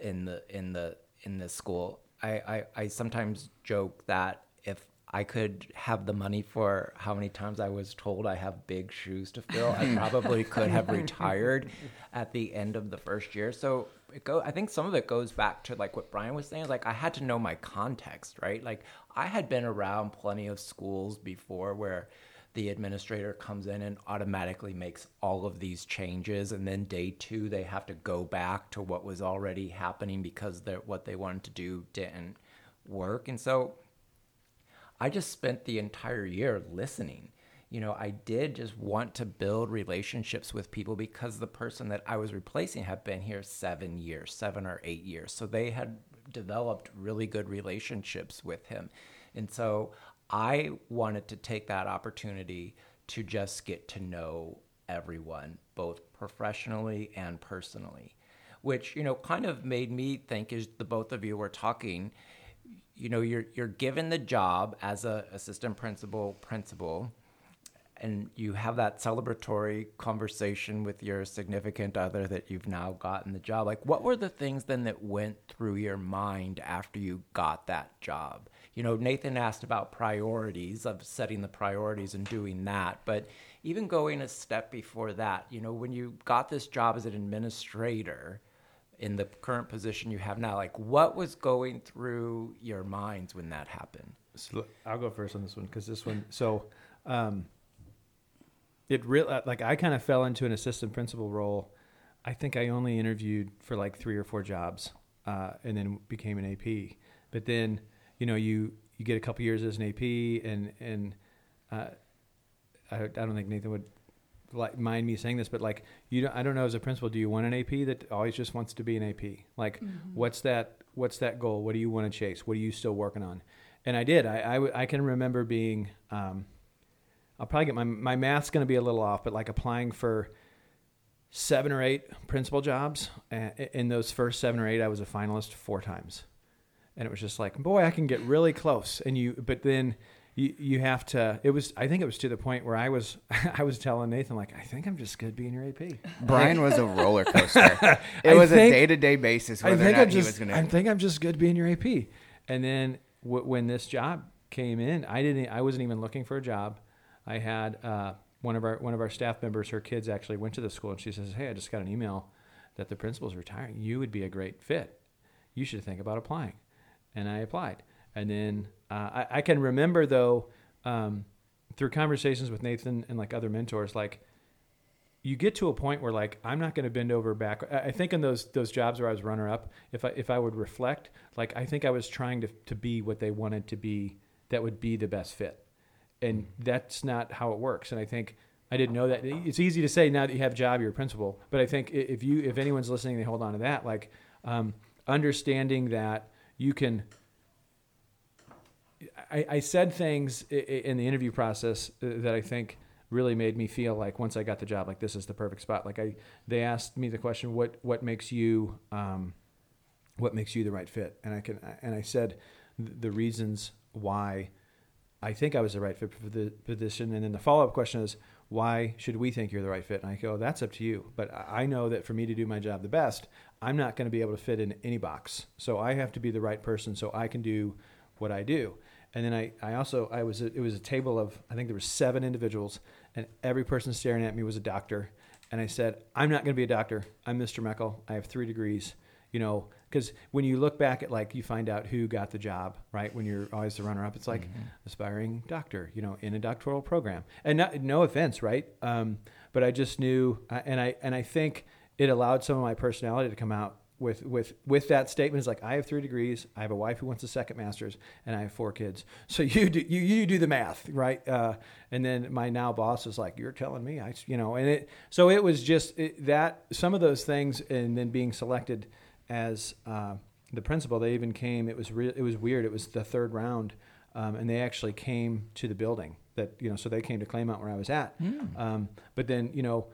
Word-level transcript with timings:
in 0.02 0.26
the 0.26 0.44
in 0.50 0.74
the 0.74 0.98
in 1.24 1.38
this 1.38 1.54
school. 1.54 2.00
I, 2.26 2.42
I, 2.48 2.64
I 2.76 2.88
sometimes 2.88 3.50
joke 3.64 4.06
that 4.08 4.42
if 4.64 4.84
I 5.14 5.24
could 5.24 5.68
have 5.76 6.06
the 6.06 6.14
money 6.14 6.42
for 6.42 6.94
how 6.98 7.14
many 7.14 7.30
times 7.30 7.60
I 7.60 7.70
was 7.70 7.94
told 7.94 8.26
I 8.26 8.36
have 8.36 8.66
big 8.68 8.92
shoes 8.92 9.32
to 9.34 9.42
fill, 9.42 9.72
I 9.78 9.96
probably 9.96 10.44
could 10.44 10.70
have 10.70 10.90
retired 10.90 11.70
at 12.14 12.34
the 12.34 12.54
end 12.54 12.76
of 12.76 12.90
the 12.90 12.98
first 12.98 13.36
year. 13.36 13.52
So 13.52 13.88
it 14.14 14.24
go 14.24 14.42
I 14.42 14.52
think 14.52 14.70
some 14.70 14.86
of 14.86 14.96
it 14.96 15.08
goes 15.08 15.32
back 15.32 15.64
to 15.66 15.76
like 15.76 15.96
what 15.96 16.10
Brian 16.12 16.34
was 16.34 16.48
saying. 16.48 16.68
Like 16.68 16.86
I 16.86 16.94
had 16.94 17.14
to 17.16 17.24
know 17.24 17.38
my 17.38 17.56
context, 17.56 18.40
right? 18.42 18.64
Like 18.64 18.82
I 19.16 19.28
had 19.28 19.48
been 19.48 19.66
around 19.66 20.12
plenty 20.12 20.48
of 20.48 20.60
schools 20.60 21.18
before 21.18 21.76
where 21.76 22.10
the 22.56 22.70
administrator 22.70 23.34
comes 23.34 23.68
in 23.68 23.82
and 23.82 23.98
automatically 24.08 24.74
makes 24.74 25.08
all 25.22 25.46
of 25.46 25.60
these 25.60 25.86
changes 25.86 26.54
and 26.54 26.66
then 26.66 26.86
day 26.86 27.12
two 27.12 27.50
they 27.50 27.64
have 27.64 27.86
to 27.86 27.94
go 27.94 28.24
back 28.24 28.72
to 28.72 28.82
what 28.82 29.04
was 29.04 29.22
already 29.22 29.68
happening 29.68 30.22
because 30.22 30.62
what 30.86 31.06
they 31.06 31.16
wanted 31.16 31.44
to 31.44 31.52
do 31.52 31.86
didn't 31.94 32.36
work. 32.88 33.28
And 33.28 33.40
so 33.40 33.76
i 35.00 35.10
just 35.10 35.32
spent 35.32 35.66
the 35.66 35.78
entire 35.78 36.26
year 36.26 36.64
listening. 36.72 37.34
You 37.70 37.82
know 37.82 37.94
i 38.00 38.12
did 38.12 38.56
just 38.56 38.78
want 38.78 39.14
to 39.16 39.26
build 39.26 39.70
relationships 39.70 40.54
with 40.54 40.72
people 40.72 40.96
because 40.96 41.40
the 41.40 41.48
person 41.48 41.90
that 41.90 42.04
i 42.08 42.16
was 42.16 42.34
replacing 42.34 42.86
had 42.86 43.04
been 43.04 43.22
here 43.22 43.44
seven 43.44 43.98
years 43.98 44.34
seven 44.34 44.66
or 44.66 44.82
eight 44.84 45.04
years. 45.04 45.34
So 45.34 45.46
they 45.46 45.72
had 45.72 45.98
developed 46.32 46.90
really 46.96 47.28
good 47.28 47.50
relationships 47.50 48.44
with 48.44 48.66
him. 48.68 48.90
And 49.36 49.52
so 49.52 49.92
I 50.30 50.72
wanted 50.90 51.28
to 51.30 51.36
take 51.36 51.68
that 51.68 51.88
opportunity 51.88 52.76
to 53.08 53.24
just 53.24 53.66
get 53.66 53.88
to 53.90 54.04
know 54.04 54.60
everyone, 54.90 55.58
both 55.76 56.02
professionally 56.14 57.12
and 57.16 57.40
personally, 57.40 58.16
which, 58.62 58.96
you 58.96 59.04
know, 59.04 59.16
kind 59.16 59.46
of 59.46 59.66
made 59.66 59.92
me 59.92 60.18
think 60.18 60.52
as 60.52 60.68
the 60.78 60.84
both 60.84 61.12
of 61.12 61.24
you 61.24 61.38
were 61.38 61.50
talking, 61.50 62.12
you 62.96 63.10
know, 63.10 63.22
you're, 63.22 63.46
you're 63.54 63.68
given 63.68 64.10
the 64.10 64.18
job 64.18 64.76
as 64.82 65.06
a 65.06 65.26
assistant 65.32 65.78
principal, 65.78 66.34
principal, 66.34 67.12
and 67.98 68.30
you 68.36 68.54
have 68.54 68.76
that 68.76 69.00
celebratory 69.00 69.88
conversation 69.98 70.84
with 70.84 71.02
your 71.02 71.24
significant 71.24 71.96
other 71.96 72.28
that 72.28 72.50
you've 72.50 72.68
now 72.68 72.94
gotten 73.00 73.32
the 73.32 73.40
job. 73.40 73.66
Like, 73.66 73.86
what 73.86 74.04
were 74.04 74.18
the 74.18 74.30
things 74.30 74.66
then 74.66 74.84
that 74.84 75.04
went 75.04 75.38
through 75.48 75.76
your 75.76 75.98
mind 75.98 76.60
after 76.60 77.00
you 77.00 77.24
got 77.34 77.68
that 77.68 78.00
job? 78.02 78.50
You 78.76 78.84
know, 78.84 78.98
Nathan 78.98 79.38
asked 79.38 79.64
about 79.64 79.92
priorities, 79.92 80.86
of 80.86 81.04
setting 81.04 81.42
the 81.42 81.48
priorities 81.48 82.14
and 82.14 82.26
doing 82.30 82.66
that. 82.66 83.00
But 83.06 83.30
even 83.64 83.88
going 83.88 84.22
a 84.22 84.28
step 84.28 84.70
before 84.70 85.14
that, 85.14 85.46
you 85.50 85.62
know, 85.62 85.74
when 85.74 85.94
you 85.94 86.18
got 86.26 86.50
this 86.50 86.68
job 86.68 86.98
as 86.98 87.06
an 87.06 87.16
administrator 87.16 88.42
in 89.00 89.16
the 89.16 89.26
current 89.26 89.70
position 89.70 90.12
you 90.12 90.18
have 90.18 90.38
now, 90.38 90.56
like 90.56 90.78
what 90.78 91.16
was 91.16 91.36
going 91.36 91.80
through 91.80 92.56
your 92.62 92.84
minds 92.84 93.34
when 93.34 93.50
that 93.50 93.68
happened? 93.68 94.14
So 94.36 94.66
I'll 94.86 94.98
go 94.98 95.10
first 95.10 95.36
on 95.36 95.42
this 95.42 95.56
one 95.56 95.66
because 95.66 95.88
this 95.88 96.06
one. 96.06 96.26
So, 96.30 96.66
um, 97.06 97.46
it 98.90 99.06
really 99.06 99.34
like 99.46 99.62
I 99.62 99.76
kind 99.76 99.94
of 99.94 100.04
fell 100.04 100.26
into 100.26 100.46
an 100.46 100.52
assistant 100.52 100.94
principal 100.94 101.30
role. 101.30 101.74
I 102.24 102.34
think 102.34 102.56
I 102.56 102.70
only 102.70 103.00
interviewed 103.00 103.52
for 103.60 103.76
like 103.76 103.98
three 103.98 104.18
or 104.18 104.24
four 104.24 104.44
jobs, 104.44 104.92
uh, 105.26 105.52
and 105.64 105.78
then 105.78 106.00
became 106.08 106.38
an 106.38 106.52
AP. 106.52 106.98
But 107.32 107.46
then, 107.46 107.82
you 108.18 108.26
know, 108.26 108.36
you 108.36 108.74
you 108.98 109.06
get 109.06 109.18
a 109.18 109.20
couple 109.20 109.44
years 109.44 109.64
as 109.64 109.78
an 109.78 109.84
AP, 109.84 110.02
and 110.02 110.72
and 110.80 111.16
uh, 111.72 111.88
I, 112.92 113.04
I 113.04 113.08
don't 113.08 113.36
think 113.36 113.48
Nathan 113.48 113.72
would 113.72 113.84
like 114.54 114.78
mind 114.78 115.06
me 115.06 115.16
saying 115.16 115.38
this, 115.38 115.50
but 115.50 115.62
like 115.62 115.84
you, 116.10 116.22
don't, 116.22 116.36
I 116.36 116.44
don't 116.44 116.56
know 116.56 116.66
as 116.66 116.76
a 116.76 116.80
principal, 116.80 117.10
do 117.10 117.20
you 117.20 117.30
want 117.30 117.46
an 117.46 117.54
AP 117.54 117.88
that 117.88 118.12
always 118.12 118.36
just 118.36 118.54
wants 118.54 118.74
to 118.76 118.84
be 118.84 118.96
an 118.98 119.04
AP? 119.04 119.40
Like, 119.58 119.82
what's 120.14 120.42
that? 120.42 120.78
What's 120.94 121.18
that 121.18 121.40
goal? 121.40 121.64
What 121.64 121.74
do 121.74 121.80
you 121.80 121.90
want 121.90 122.12
to 122.12 122.18
chase? 122.18 122.48
What 122.48 122.54
are 122.54 122.60
you 122.60 122.72
still 122.72 122.94
working 122.94 123.24
on? 123.24 123.44
And 123.86 123.96
I 123.98 124.04
did. 124.04 124.26
I 124.26 124.70
I 124.74 124.86
can 124.86 125.02
remember 125.02 125.44
being. 125.44 125.90
Um, 126.12 126.46
I'll 127.40 127.46
probably 127.46 127.66
get 127.66 127.76
my 127.76 127.84
my 127.84 128.16
math's 128.16 128.50
going 128.50 128.62
to 128.62 128.68
be 128.68 128.76
a 128.76 128.82
little 128.82 129.02
off, 129.02 129.24
but 129.24 129.34
like 129.34 129.50
applying 129.50 129.92
for 129.92 130.32
seven 131.32 131.72
or 131.72 131.82
eight 131.84 132.06
principal 132.28 132.62
jobs. 132.62 133.10
And 133.30 133.52
in 133.74 133.90
those 133.90 134.12
first 134.12 134.40
seven 134.40 134.60
or 134.60 134.68
eight, 134.68 134.82
I 134.82 134.88
was 134.88 135.02
a 135.02 135.06
finalist 135.06 135.54
four 135.54 135.82
times, 135.82 136.24
and 136.98 137.06
it 137.06 137.12
was 137.12 137.20
just 137.20 137.40
like, 137.40 137.58
boy, 137.58 137.84
I 137.84 137.92
can 137.92 138.08
get 138.08 138.22
really 138.22 138.54
close. 138.54 139.02
And 139.06 139.18
you, 139.18 139.34
but 139.34 139.64
then 139.64 139.96
you 140.36 140.54
you 140.58 140.80
have 140.80 141.06
to. 141.08 141.40
It 141.44 141.52
was. 141.52 141.74
I 141.78 141.88
think 141.88 142.02
it 142.02 142.06
was 142.06 142.18
to 142.20 142.30
the 142.30 142.38
point 142.38 142.66
where 142.66 142.76
I 142.76 142.90
was 142.90 143.18
I 143.58 143.64
was 143.64 143.80
telling 143.80 144.10
Nathan 144.10 144.36
like, 144.36 144.54
I 144.58 144.64
think 144.64 144.86
I'm 144.88 144.98
just 144.98 145.18
good 145.18 145.36
being 145.36 145.54
your 145.54 145.68
AP. 145.68 145.98
Brian 146.22 146.62
was 146.62 146.78
a 146.78 146.86
roller 147.02 147.24
coaster. 147.26 148.00
It 148.24 148.36
was 148.36 148.52
a 148.52 148.56
day 148.56 148.86
to 148.86 148.98
day 148.98 149.16
basis 149.16 149.64
I 149.64 149.76
think 149.78 149.98
not 149.98 150.02
I'm 150.04 150.10
he 150.10 150.16
just. 150.16 150.28
was 150.28 150.40
going 150.40 150.52
I 150.52 150.64
think 150.64 150.88
I'm 150.88 150.98
just 150.98 151.22
good 151.22 151.38
being 151.38 151.56
your 151.56 151.70
AP. 151.70 151.86
And 152.48 152.64
then 152.64 152.98
w- 153.24 153.46
when 153.46 153.68
this 153.68 153.88
job 153.88 154.26
came 154.50 154.80
in, 154.80 155.06
I 155.06 155.22
didn't. 155.22 155.48
I 155.50 155.62
wasn't 155.62 155.84
even 155.84 156.02
looking 156.02 156.24
for 156.26 156.38
a 156.38 156.42
job. 156.42 156.80
I 157.26 157.40
had 157.40 157.78
uh, 157.84 158.14
one 158.42 158.56
of 158.56 158.64
our 158.64 158.78
one 158.78 158.94
of 158.94 159.02
our 159.02 159.10
staff 159.10 159.42
members. 159.42 159.70
Her 159.70 159.82
kids 159.82 160.08
actually 160.10 160.38
went 160.38 160.54
to 160.56 160.62
the 160.62 160.70
school, 160.70 160.92
and 160.92 161.00
she 161.00 161.12
says, 161.12 161.34
"Hey, 161.34 161.50
I 161.50 161.54
just 161.54 161.72
got 161.72 161.82
an 161.82 161.88
email 161.88 162.28
that 162.76 162.90
the 162.90 162.96
principal's 162.96 163.36
retiring. 163.36 163.78
You 163.80 164.00
would 164.00 164.12
be 164.12 164.24
a 164.24 164.30
great 164.30 164.62
fit. 164.62 165.00
You 165.54 165.66
should 165.66 165.84
think 165.84 166.00
about 166.00 166.18
applying." 166.18 166.54
And 167.16 167.30
I 167.30 167.40
applied. 167.40 167.84
And 168.14 168.30
then 168.30 168.68
uh, 168.92 168.94
I, 168.94 169.28
I 169.32 169.42
can 169.42 169.60
remember 169.60 170.06
though, 170.06 170.48
um, 170.84 171.26
through 171.76 171.90
conversations 171.90 172.50
with 172.50 172.64
Nathan 172.64 173.06
and 173.10 173.18
like 173.18 173.34
other 173.34 173.50
mentors, 173.50 173.96
like 173.96 174.20
you 175.26 175.36
get 175.36 175.56
to 175.56 175.70
a 175.70 175.74
point 175.74 176.04
where 176.04 176.12
like 176.12 176.38
I'm 176.44 176.60
not 176.60 176.76
going 176.76 176.84
to 176.84 176.90
bend 176.90 177.12
over 177.12 177.34
back. 177.34 177.64
I 177.72 177.78
I 177.78 177.92
think 177.92 178.14
in 178.14 178.22
those 178.22 178.46
those 178.52 178.72
jobs 178.72 179.00
where 179.00 179.10
I 179.10 179.12
was 179.12 179.24
runner 179.24 179.50
up, 179.50 179.72
if 179.92 180.06
I 180.06 180.10
if 180.16 180.30
I 180.30 180.38
would 180.38 180.56
reflect, 180.56 181.10
like 181.36 181.52
I 181.56 181.66
think 181.66 181.84
I 181.84 181.90
was 181.90 182.08
trying 182.08 182.42
to 182.42 182.48
to 182.68 182.76
be 182.76 183.02
what 183.02 183.20
they 183.20 183.32
wanted 183.32 183.68
to 183.68 183.76
be, 183.76 184.18
that 184.50 184.62
would 184.62 184.80
be 184.80 184.98
the 184.98 185.08
best 185.08 185.34
fit, 185.34 185.66
and 186.22 186.46
that's 186.60 187.04
not 187.04 187.32
how 187.32 187.52
it 187.54 187.60
works. 187.60 187.92
And 187.92 188.00
I 188.00 188.06
think 188.06 188.38
I 188.72 188.78
didn't 188.78 188.94
know 188.94 189.08
that. 189.08 189.26
It's 189.26 189.60
easy 189.60 189.82
to 189.82 189.90
say 189.90 190.12
now 190.12 190.28
that 190.28 190.34
you 190.34 190.40
have 190.40 190.54
a 190.54 190.56
job, 190.56 190.80
you're 190.80 190.92
a 190.92 190.94
principal, 190.94 191.40
but 191.50 191.60
I 191.60 191.66
think 191.66 191.90
if 191.92 192.22
you 192.22 192.42
if 192.42 192.60
anyone's 192.60 192.92
listening, 192.92 193.18
they 193.18 193.24
hold 193.24 193.42
on 193.42 193.54
to 193.54 193.60
that, 193.60 193.84
like 193.84 194.12
um, 194.44 194.76
understanding 195.08 195.90
that 195.90 196.30
you 196.58 196.74
can 196.74 197.04
I, 199.32 199.46
I 199.50 199.60
said 199.60 199.94
things 199.94 200.44
in 200.44 200.98
the 200.98 201.08
interview 201.08 201.32
process 201.32 201.92
uh, 202.02 202.08
that 202.18 202.34
I 202.34 202.42
think 202.42 202.78
really 203.10 203.36
made 203.36 203.56
me 203.58 203.68
feel 203.68 203.96
like 203.96 204.20
once 204.20 204.36
I 204.36 204.44
got 204.44 204.60
the 204.60 204.66
job, 204.66 204.88
like 204.88 205.00
this 205.00 205.16
is 205.16 205.26
the 205.26 205.34
perfect 205.34 205.62
spot. 205.62 205.86
Like 205.86 206.00
I, 206.00 206.16
they 206.48 206.62
asked 206.62 206.98
me 206.98 207.10
the 207.10 207.18
question, 207.18 207.54
what 207.54 207.76
what 207.82 208.04
makes 208.04 208.32
you, 208.32 208.80
um, 208.92 209.34
what 210.18 210.34
makes 210.34 210.56
you 210.56 210.64
the 210.64 210.72
right 210.72 210.90
fit? 210.90 211.20
And 211.24 211.34
I 211.34 211.42
can 211.42 211.60
and 211.82 211.94
I 211.94 212.02
said 212.02 212.38
the 212.78 213.12
reasons 213.12 213.72
why 213.94 214.50
I 215.22 215.34
think 215.34 215.56
I 215.56 215.62
was 215.62 215.74
the 215.74 215.80
right 215.80 215.98
fit 215.98 216.14
for 216.14 216.30
the 216.30 216.52
position. 216.66 217.14
And 217.14 217.24
then 217.24 217.32
the 217.32 217.40
follow 217.40 217.64
up 217.64 217.74
question 217.74 218.02
is, 218.02 218.18
why 218.50 218.94
should 218.98 219.16
we 219.16 219.32
think 219.32 219.52
you're 219.52 219.62
the 219.62 219.70
right 219.70 219.86
fit? 219.86 220.04
And 220.04 220.12
I 220.12 220.16
go, 220.16 220.38
that's 220.38 220.62
up 220.62 220.72
to 220.74 220.84
you. 220.84 221.12
But 221.16 221.32
I 221.34 221.66
know 221.66 221.90
that 221.90 222.06
for 222.06 222.14
me 222.14 222.26
to 222.26 222.36
do 222.36 222.46
my 222.46 222.60
job 222.60 222.82
the 222.82 222.90
best, 222.90 223.28
I'm 223.62 223.78
not 223.78 223.96
going 223.96 224.06
to 224.06 224.12
be 224.12 224.22
able 224.22 224.32
to 224.32 224.42
fit 224.42 224.60
in 224.60 224.76
any 224.84 224.98
box. 224.98 225.48
So 225.58 225.80
I 225.80 225.94
have 225.94 226.12
to 226.14 226.20
be 226.20 226.32
the 226.32 226.42
right 226.42 226.62
person 226.62 226.96
so 226.96 227.12
I 227.14 227.28
can 227.28 227.42
do 227.42 227.76
what 228.18 228.32
I 228.32 228.44
do. 228.44 228.76
And 229.14 229.26
then 229.26 229.34
I, 229.34 229.54
I 229.62 229.76
also 229.76 230.10
I 230.12 230.24
was 230.24 230.42
it 230.42 230.60
was 230.60 230.76
a 230.76 230.80
table 230.80 231.18
of 231.18 231.40
I 231.50 231.56
think 231.56 231.68
there 231.68 231.76
were 231.76 231.80
seven 231.80 232.24
individuals 232.24 232.80
and 233.16 233.26
every 233.44 233.64
person 233.64 233.94
staring 233.94 234.26
at 234.26 234.36
me 234.36 234.44
was 234.44 234.58
a 234.58 234.62
doctor. 234.62 235.10
And 235.52 235.62
I 235.62 235.68
said, 235.68 236.04
I'm 236.16 236.30
not 236.30 236.44
going 236.44 236.54
to 236.54 236.58
be 236.58 236.64
a 236.64 236.68
doctor. 236.68 237.06
I'm 237.26 237.40
Mr. 237.40 237.64
Meckel. 237.64 238.02
I 238.10 238.14
have 238.14 238.26
three 238.26 238.46
degrees. 238.46 238.96
You 239.32 239.40
know, 239.40 239.68
because 239.96 240.12
when 240.32 240.44
you 240.44 240.58
look 240.58 240.78
back 240.78 241.04
at 241.04 241.10
like 241.10 241.34
you 241.34 241.42
find 241.42 241.70
out 241.70 241.88
who 241.88 242.06
got 242.06 242.30
the 242.30 242.38
job 242.38 242.76
right 242.92 243.16
when 243.16 243.26
you're 243.26 243.48
always 243.54 243.78
the 243.78 243.84
runner 243.84 244.06
up 244.06 244.16
it's 244.18 244.28
like 244.28 244.42
mm-hmm. 244.42 244.60
aspiring 244.86 245.42
doctor 245.48 245.90
you 245.94 246.02
know 246.02 246.18
in 246.20 246.34
a 246.34 246.40
doctoral 246.40 246.82
program 246.82 247.24
and 247.46 247.58
not, 247.58 247.82
no 247.82 248.04
offense 248.04 248.44
right 248.44 248.66
um, 248.82 249.18
but 249.54 249.64
i 249.64 249.72
just 249.72 249.98
knew 249.98 250.38
and 250.50 250.82
i 250.82 250.96
and 251.02 251.16
i 251.16 251.22
think 251.22 251.66
it 251.98 252.10
allowed 252.10 252.44
some 252.44 252.58
of 252.58 252.62
my 252.62 252.74
personality 252.74 253.30
to 253.30 253.36
come 253.36 253.52
out 253.52 253.78
with 253.98 254.26
with 254.26 254.54
with 254.66 254.90
that 254.90 255.10
statement 255.10 255.40
is 255.40 255.48
like 255.48 255.64
I 255.64 255.76
have 255.76 255.86
three 255.86 256.02
degrees, 256.02 256.48
I 256.56 256.62
have 256.62 256.72
a 256.72 256.76
wife 256.76 257.00
who 257.00 257.06
wants 257.06 257.24
a 257.24 257.28
second 257.28 257.58
master's, 257.58 257.98
and 258.26 258.36
I 258.36 258.42
have 258.42 258.52
four 258.52 258.72
kids. 258.72 259.06
So 259.28 259.44
you 259.44 259.70
do 259.70 259.80
you, 259.80 260.02
you 260.02 260.26
do 260.26 260.38
the 260.38 260.48
math, 260.48 260.88
right? 260.90 261.26
Uh, 261.28 261.56
and 261.92 262.04
then 262.04 262.34
my 262.34 262.50
now 262.50 262.74
boss 262.74 263.08
is 263.08 263.18
like, 263.18 263.38
you're 263.38 263.54
telling 263.54 263.84
me, 263.84 264.00
I 264.00 264.14
you 264.28 264.38
know, 264.38 264.56
and 264.56 264.68
it 264.68 264.90
so 265.10 265.30
it 265.30 265.44
was 265.44 265.64
just 265.64 265.98
it, 265.98 266.26
that 266.26 266.66
some 266.72 266.94
of 266.94 267.02
those 267.02 267.24
things, 267.24 267.62
and 267.62 267.98
then 267.98 268.10
being 268.10 268.34
selected 268.34 268.88
as 269.30 269.76
uh, 269.88 270.16
the 270.54 270.62
principal. 270.62 271.00
They 271.00 271.14
even 271.14 271.34
came. 271.34 271.70
It 271.70 271.78
was 271.78 271.92
re- 271.92 272.14
it 272.16 272.22
was 272.22 272.38
weird. 272.38 272.66
It 272.66 272.72
was 272.72 272.88
the 272.88 273.04
third 273.04 273.34
round, 273.34 273.74
um, 274.14 274.36
and 274.36 274.50
they 274.50 274.62
actually 274.62 274.94
came 274.94 275.46
to 275.56 275.68
the 275.68 275.76
building. 275.76 276.16
That 276.36 276.54
you 276.60 276.70
know, 276.70 276.76
so 276.76 276.90
they 276.90 277.02
came 277.02 277.20
to 277.20 277.26
Claymont 277.26 277.62
where 277.62 277.70
I 277.70 277.76
was 277.76 277.90
at. 277.90 278.22
Mm. 278.22 278.60
Um, 278.60 278.90
but 279.16 279.28
then 279.28 279.52
you 279.54 279.64
know, 279.64 279.88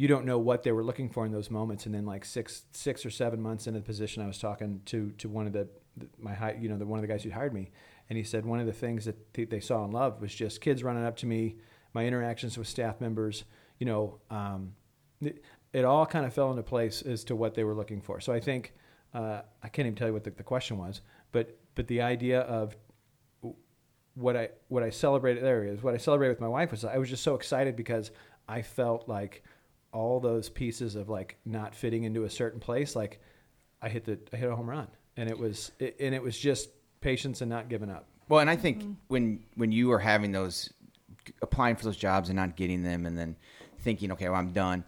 you 0.00 0.08
don't 0.08 0.24
know 0.24 0.38
what 0.38 0.62
they 0.62 0.72
were 0.72 0.82
looking 0.82 1.10
for 1.10 1.26
in 1.26 1.32
those 1.32 1.50
moments. 1.50 1.84
And 1.84 1.94
then 1.94 2.06
like 2.06 2.24
six 2.24 2.64
six 2.72 3.04
or 3.04 3.10
seven 3.10 3.38
months 3.38 3.66
into 3.66 3.80
the 3.80 3.84
position, 3.84 4.22
I 4.22 4.26
was 4.26 4.38
talking 4.38 4.80
to 4.86 5.10
to 5.18 5.28
one 5.28 5.46
of 5.46 5.52
the, 5.52 5.68
my 6.18 6.32
high, 6.32 6.56
you 6.58 6.70
know 6.70 6.78
the 6.78 6.86
one 6.86 6.98
of 6.98 7.02
the 7.02 7.06
guys 7.06 7.22
who 7.22 7.30
hired 7.30 7.52
me, 7.52 7.70
and 8.08 8.16
he 8.16 8.24
said 8.24 8.46
one 8.46 8.60
of 8.60 8.66
the 8.66 8.72
things 8.72 9.04
that 9.04 9.34
th- 9.34 9.50
they 9.50 9.60
saw 9.60 9.84
and 9.84 9.92
loved 9.92 10.22
was 10.22 10.34
just 10.34 10.62
kids 10.62 10.82
running 10.82 11.04
up 11.04 11.16
to 11.18 11.26
me, 11.26 11.56
my 11.92 12.06
interactions 12.06 12.56
with 12.56 12.66
staff 12.66 12.98
members. 12.98 13.44
You 13.78 13.86
know. 13.86 14.20
Um, 14.30 14.72
it 15.72 15.84
all 15.84 16.06
kind 16.06 16.24
of 16.24 16.32
fell 16.32 16.50
into 16.50 16.62
place 16.62 17.02
as 17.02 17.22
to 17.24 17.36
what 17.36 17.54
they 17.54 17.62
were 17.62 17.74
looking 17.74 18.00
for. 18.00 18.20
So 18.20 18.32
I 18.32 18.40
think 18.40 18.72
uh, 19.12 19.42
I 19.62 19.68
can't 19.68 19.84
even 19.84 19.96
tell 19.96 20.08
you 20.08 20.14
what 20.14 20.24
the, 20.24 20.30
the, 20.30 20.42
question 20.42 20.78
was, 20.78 21.02
but 21.30 21.58
but 21.74 21.86
the 21.88 22.00
idea 22.00 22.40
of 22.40 22.74
what 24.14 24.34
I 24.34 24.48
what 24.68 24.82
I 24.82 24.88
celebrated 24.88 25.44
there 25.44 25.62
is 25.62 25.82
what 25.82 25.92
I 25.92 25.98
celebrated 25.98 26.32
with 26.32 26.40
my 26.40 26.48
wife 26.48 26.70
was 26.70 26.86
I 26.86 26.96
was 26.96 27.10
just 27.10 27.22
so 27.22 27.34
excited 27.34 27.76
because 27.76 28.10
I 28.48 28.62
felt 28.62 29.06
like 29.06 29.44
all 29.92 30.20
those 30.20 30.48
pieces 30.48 30.94
of 30.94 31.08
like 31.08 31.36
not 31.44 31.74
fitting 31.74 32.04
into 32.04 32.24
a 32.24 32.30
certain 32.30 32.60
place, 32.60 32.94
like 32.94 33.20
I 33.82 33.88
hit 33.88 34.04
the 34.04 34.18
I 34.32 34.36
hit 34.36 34.50
a 34.50 34.56
home 34.56 34.68
run, 34.68 34.88
and 35.16 35.28
it 35.28 35.38
was 35.38 35.72
it, 35.78 35.96
and 36.00 36.14
it 36.14 36.22
was 36.22 36.38
just 36.38 36.70
patience 37.00 37.40
and 37.40 37.50
not 37.50 37.68
giving 37.68 37.90
up. 37.90 38.06
Well, 38.28 38.40
and 38.40 38.50
I 38.50 38.56
think 38.56 38.80
mm-hmm. 38.80 38.92
when 39.08 39.44
when 39.54 39.72
you 39.72 39.92
are 39.92 39.98
having 39.98 40.32
those 40.32 40.72
applying 41.42 41.76
for 41.76 41.84
those 41.84 41.96
jobs 41.96 42.28
and 42.28 42.36
not 42.36 42.56
getting 42.56 42.82
them, 42.82 43.06
and 43.06 43.18
then 43.18 43.36
thinking, 43.80 44.12
okay, 44.12 44.28
well, 44.28 44.38
I'm 44.38 44.52
done 44.52 44.84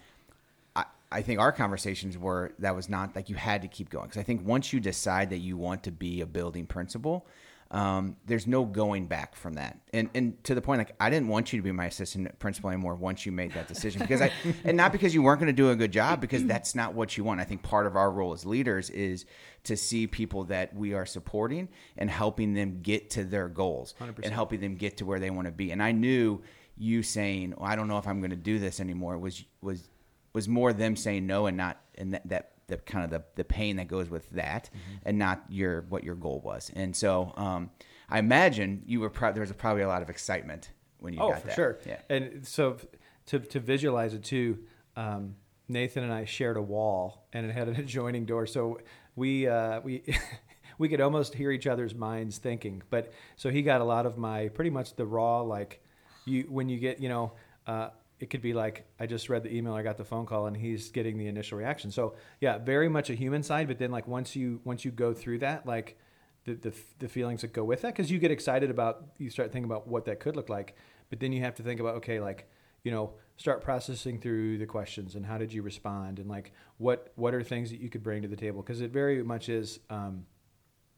I 1.13 1.23
think 1.23 1.41
our 1.41 1.53
conversations 1.53 2.17
were 2.17 2.53
that 2.59 2.75
was 2.75 2.89
not 2.89 3.15
like 3.15 3.29
you 3.29 3.37
had 3.37 3.63
to 3.63 3.69
keep 3.69 3.91
going 3.91 4.07
because 4.07 4.19
I 4.19 4.23
think 4.23 4.47
once 4.47 4.73
you 4.73 4.81
decide 4.81 5.31
that 5.31 5.39
you 5.39 5.57
want 5.57 5.83
to 5.85 5.91
be 5.91 6.23
a 6.23 6.27
building 6.27 6.67
principal, 6.67 7.27
um, 7.73 8.17
there's 8.27 8.47
no 8.47 8.67
going 8.67 9.07
back 9.07 9.35
from 9.35 9.55
that. 9.55 9.81
And 9.95 10.11
and 10.15 10.45
to 10.45 10.55
the 10.55 10.61
point, 10.61 10.79
like 10.79 10.95
I 11.01 11.09
didn't 11.09 11.29
want 11.29 11.53
you 11.53 11.59
to 11.59 11.63
be 11.63 11.73
my 11.73 11.87
assistant 11.87 12.39
principal 12.39 12.69
anymore 12.69 12.95
once 12.95 13.25
you 13.25 13.33
made 13.33 13.53
that 13.55 13.67
decision 13.67 14.03
because 14.03 14.21
I 14.21 14.31
and 14.65 14.77
not 14.77 14.93
because 14.93 15.15
you 15.15 15.23
weren't 15.23 15.41
going 15.41 15.47
to 15.47 15.55
do 15.55 15.71
a 15.71 15.77
good 15.77 15.91
job 15.91 16.21
because 16.21 16.45
that's 16.45 16.75
not 16.75 16.93
what 16.93 17.17
you 17.17 17.25
want. 17.25 17.41
I 17.41 17.45
think 17.45 17.63
part 17.63 17.87
of 17.87 17.97
our 17.97 18.11
role 18.11 18.35
as 18.35 18.45
leaders 18.45 18.91
is 18.91 19.25
to 19.65 19.77
see 19.77 20.07
people 20.07 20.45
that 20.45 20.75
we 20.77 20.93
are 20.93 21.07
supporting 21.07 21.69
and 21.97 22.11
helping 22.11 22.53
them 22.53 22.81
get 22.83 23.09
to 23.11 23.25
their 23.25 23.49
goals 23.49 23.95
100%. 23.99 24.21
and 24.23 24.35
helping 24.35 24.61
them 24.61 24.75
get 24.75 24.99
to 24.99 25.07
where 25.07 25.19
they 25.19 25.31
want 25.31 25.47
to 25.47 25.53
be. 25.53 25.71
And 25.71 25.83
I 25.83 25.93
knew 25.93 26.43
you 26.77 27.03
saying, 27.03 27.55
well, 27.57 27.67
"I 27.67 27.75
don't 27.75 27.89
know 27.89 27.97
if 27.97 28.07
I'm 28.07 28.21
going 28.21 28.31
to 28.31 28.37
do 28.37 28.59
this 28.59 28.81
anymore," 28.81 29.17
was 29.17 29.45
was 29.63 29.89
was 30.35 30.47
more 30.47 30.75
them 30.75 30.95
saying 30.95 31.27
no 31.27 31.47
and 31.47 31.57
not 31.57 31.81
and 31.97 32.13
that, 32.13 32.29
that 32.29 32.52
the 32.67 32.77
kind 32.79 33.05
of 33.05 33.11
the, 33.11 33.23
the 33.35 33.45
pain 33.45 33.77
that 33.77 33.89
goes 33.89 34.09
with 34.09 34.29
that 34.31 34.71
mm-hmm. 34.71 35.09
and 35.09 35.19
not 35.19 35.45
your 35.49 35.83
what 35.89 36.05
your 36.05 36.15
goal 36.15 36.41
was. 36.45 36.71
And 36.75 36.95
so 36.95 37.33
um, 37.37 37.71
i 38.09 38.19
imagine 38.19 38.83
you 38.87 39.01
were 39.01 39.11
pro- 39.11 39.33
there 39.33 39.41
was 39.41 39.53
probably 39.53 39.83
a 39.83 39.89
lot 39.89 40.03
of 40.03 40.11
excitement 40.11 40.71
when 40.99 41.13
you 41.13 41.21
oh, 41.21 41.31
got 41.31 41.41
for 41.41 41.47
that. 41.49 41.57
sure. 41.57 41.79
Yeah. 41.87 42.01
And 42.09 42.47
so 42.47 42.77
to, 43.27 43.39
to 43.39 43.61
visualize 43.61 44.15
it 44.15 44.25
too 44.25 44.59
um, 44.97 45.37
nathan 45.69 46.03
and 46.05 46.13
i 46.13 46.25
shared 46.25 46.57
a 46.57 46.63
wall 46.63 47.23
and 47.33 47.47
it 47.47 47.53
had 47.53 47.69
an 47.69 47.77
adjoining 47.79 48.25
door. 48.25 48.47
So 48.47 48.81
we 49.17 49.47
uh, 49.47 49.81
we 49.81 50.03
we 50.79 50.89
could 50.89 51.01
almost 51.01 51.35
hear 51.35 51.51
each 51.51 51.67
other's 51.67 51.95
minds 51.95 52.39
thinking. 52.39 52.83
But 52.91 53.13
so 53.37 53.51
he 53.51 53.63
got 53.63 53.81
a 53.81 53.85
lot 53.85 54.07
of 54.07 54.19
my 54.19 54.49
pretty 54.49 54.71
much 54.71 54.97
the 54.97 55.07
raw 55.07 55.41
like 55.41 55.83
you 56.25 56.47
when 56.49 56.69
you 56.69 56.79
get 56.79 57.01
you 57.01 57.09
know 57.09 57.33
uh, 57.67 57.91
it 58.23 58.31
could 58.31 58.41
be 58.41 58.55
like 58.55 58.87
I 59.01 59.07
just 59.07 59.29
read 59.29 59.43
the 59.43 59.53
email, 59.53 59.75
I 59.75 59.83
got 59.83 59.97
the 59.97 60.05
phone 60.05 60.27
call, 60.27 60.47
and 60.47 60.57
he's 60.57 60.91
getting 60.91 61.19
the 61.19 61.27
initial 61.27 61.59
reaction. 61.59 61.91
So 61.91 62.15
yeah, 62.41 62.57
very 62.57 62.89
much 62.89 63.11
a 63.11 63.17
human 63.17 63.43
side. 63.43 63.67
But 63.67 63.79
then 63.79 63.91
like 63.91 64.07
once 64.07 64.37
you 64.37 64.61
once 64.63 64.85
you 64.85 64.93
go 64.93 65.13
through 65.13 65.41
that, 65.41 65.67
like 65.67 65.99
the 66.45 66.55
the, 66.55 66.73
the 67.01 67.09
feelings 67.09 67.41
that 67.41 67.53
go 67.53 67.65
with 67.65 67.83
that, 67.83 67.97
because 67.97 68.13
you 68.13 68.21
get 68.21 68.31
excited 68.31 68.71
about 68.71 69.09
you 69.19 69.29
start 69.29 69.51
thinking 69.51 69.69
about 69.69 69.89
what 69.89 70.05
that 70.05 70.21
could 70.21 70.37
look 70.37 70.49
like. 70.49 70.77
But 71.11 71.19
then 71.19 71.33
you 71.33 71.41
have 71.41 71.57
to 71.57 71.65
think 71.65 71.81
about 71.81 71.97
okay, 71.97 72.21
like 72.21 72.49
you 72.85 72.93
know 72.93 73.15
start 73.39 73.61
processing 73.61 74.21
through 74.21 74.59
the 74.59 74.67
questions 74.67 75.17
and 75.17 75.27
how 75.27 75.37
did 75.37 75.53
you 75.53 75.63
respond 75.63 76.21
and 76.21 76.29
like 76.29 76.53
what 76.79 77.13
what 77.17 77.35
are 77.35 77.43
things 77.43 77.71
that 77.71 77.81
you 77.81 77.89
could 77.89 78.05
bring 78.05 78.23
to 78.23 78.29
the 78.29 78.37
table 78.37 78.63
because 78.63 78.81
it 78.81 78.93
very 78.93 79.25
much 79.25 79.49
is. 79.49 79.81
Um, 79.91 80.27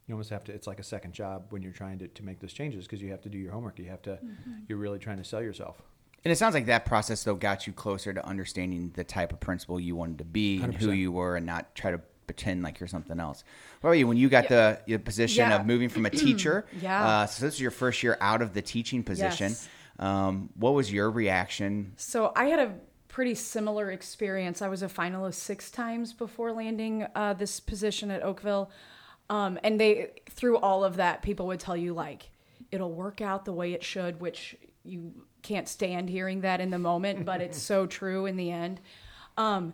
you 0.07 0.13
almost 0.13 0.29
have 0.29 0.45
to 0.45 0.53
it's 0.53 0.67
like 0.67 0.81
a 0.81 0.85
second 0.85 1.15
job 1.15 1.47
when 1.49 1.63
you're 1.63 1.73
trying 1.73 1.99
to, 2.01 2.09
to 2.09 2.23
make 2.23 2.39
those 2.39 2.53
changes 2.53 2.85
because 2.85 3.01
you 3.01 3.11
have 3.11 3.23
to 3.23 3.31
do 3.31 3.39
your 3.39 3.53
homework 3.53 3.79
you 3.79 3.87
have 3.87 4.03
to 4.03 4.11
mm-hmm. 4.11 4.53
you're 4.69 4.77
really 4.77 4.99
trying 4.99 5.17
to 5.17 5.25
sell 5.25 5.41
yourself 5.41 5.83
and 6.25 6.33
it 6.33 6.37
sounds 6.37 6.55
like 6.55 6.67
that 6.67 6.87
process 6.87 7.23
though 7.25 7.35
got 7.35 7.67
you 7.67 7.73
closer 7.73 8.13
to 8.13 8.27
understanding 8.27 8.93
the 8.95 9.05
type 9.05 9.33
of 9.33 9.41
principal 9.41 9.79
you 9.79 9.95
wanted 9.95 10.19
to 10.19 10.25
be 10.25 10.61
100%. 10.61 10.65
and 10.65 10.75
who 10.75 10.93
you 10.93 11.13
were, 11.13 11.37
and 11.37 11.47
not 11.47 11.75
try 11.75 11.91
to 11.91 12.01
pretend 12.27 12.63
like 12.63 12.81
you're 12.81 12.87
something 12.87 13.21
else. 13.21 13.45
What 13.81 13.91
about 13.91 13.99
you? 13.99 14.07
When 14.07 14.17
you 14.17 14.29
got 14.29 14.45
yeah. 14.45 14.77
the, 14.87 14.97
the 14.97 14.99
position 14.99 15.49
yeah. 15.49 15.57
of 15.57 15.67
moving 15.67 15.89
from 15.89 16.07
a 16.07 16.11
teacher, 16.25 16.67
yeah. 16.81 17.07
Uh, 17.07 17.27
so 17.27 17.45
this 17.45 17.55
is 17.55 17.61
your 17.61 17.71
first 17.71 18.03
year 18.03 18.17
out 18.21 18.43
of 18.43 18.55
the 18.55 18.63
teaching 18.63 19.03
position. 19.03 19.51
Yes. 19.51 19.69
Um, 19.99 20.51
what 20.57 20.75
was 20.75 20.93
your 20.93 21.11
reaction? 21.11 21.93
So 21.97 22.33
I 22.35 22.47
had 22.47 22.59
a 22.59 22.75
pretty 23.09 23.35
similar 23.35 23.91
experience. 23.93 24.61
I 24.61 24.69
was 24.69 24.83
a 24.83 24.89
finalist 24.89 25.35
six 25.35 25.71
times 25.71 26.13
before 26.13 26.53
landing 26.53 27.07
uh, 27.15 27.35
this 27.35 27.61
position 27.61 28.11
at 28.11 28.23
Oakville, 28.23 28.71
um, 29.31 29.59
and 29.63 29.81
they 29.81 30.11
through 30.31 30.59
all 30.59 30.85
of 30.85 30.97
that, 30.97 31.23
people 31.23 31.47
would 31.47 31.61
tell 31.61 31.77
you 31.77 31.95
like 31.95 32.31
it'll 32.73 32.93
work 32.93 33.21
out 33.21 33.45
the 33.45 33.53
way 33.53 33.73
it 33.73 33.85
should, 33.85 34.21
which 34.21 34.57
you 34.85 35.13
can't 35.45 35.69
stand 35.69 36.09
hearing 36.09 36.41
that 36.41 36.61
in 36.61 36.71
the 36.71 36.79
moment, 36.79 37.25
but 37.25 37.41
it's 37.41 37.59
so 37.63 37.87
true 38.01 38.27
in 38.27 38.37
the 38.37 38.51
end. 38.51 38.81
Um, 39.37 39.73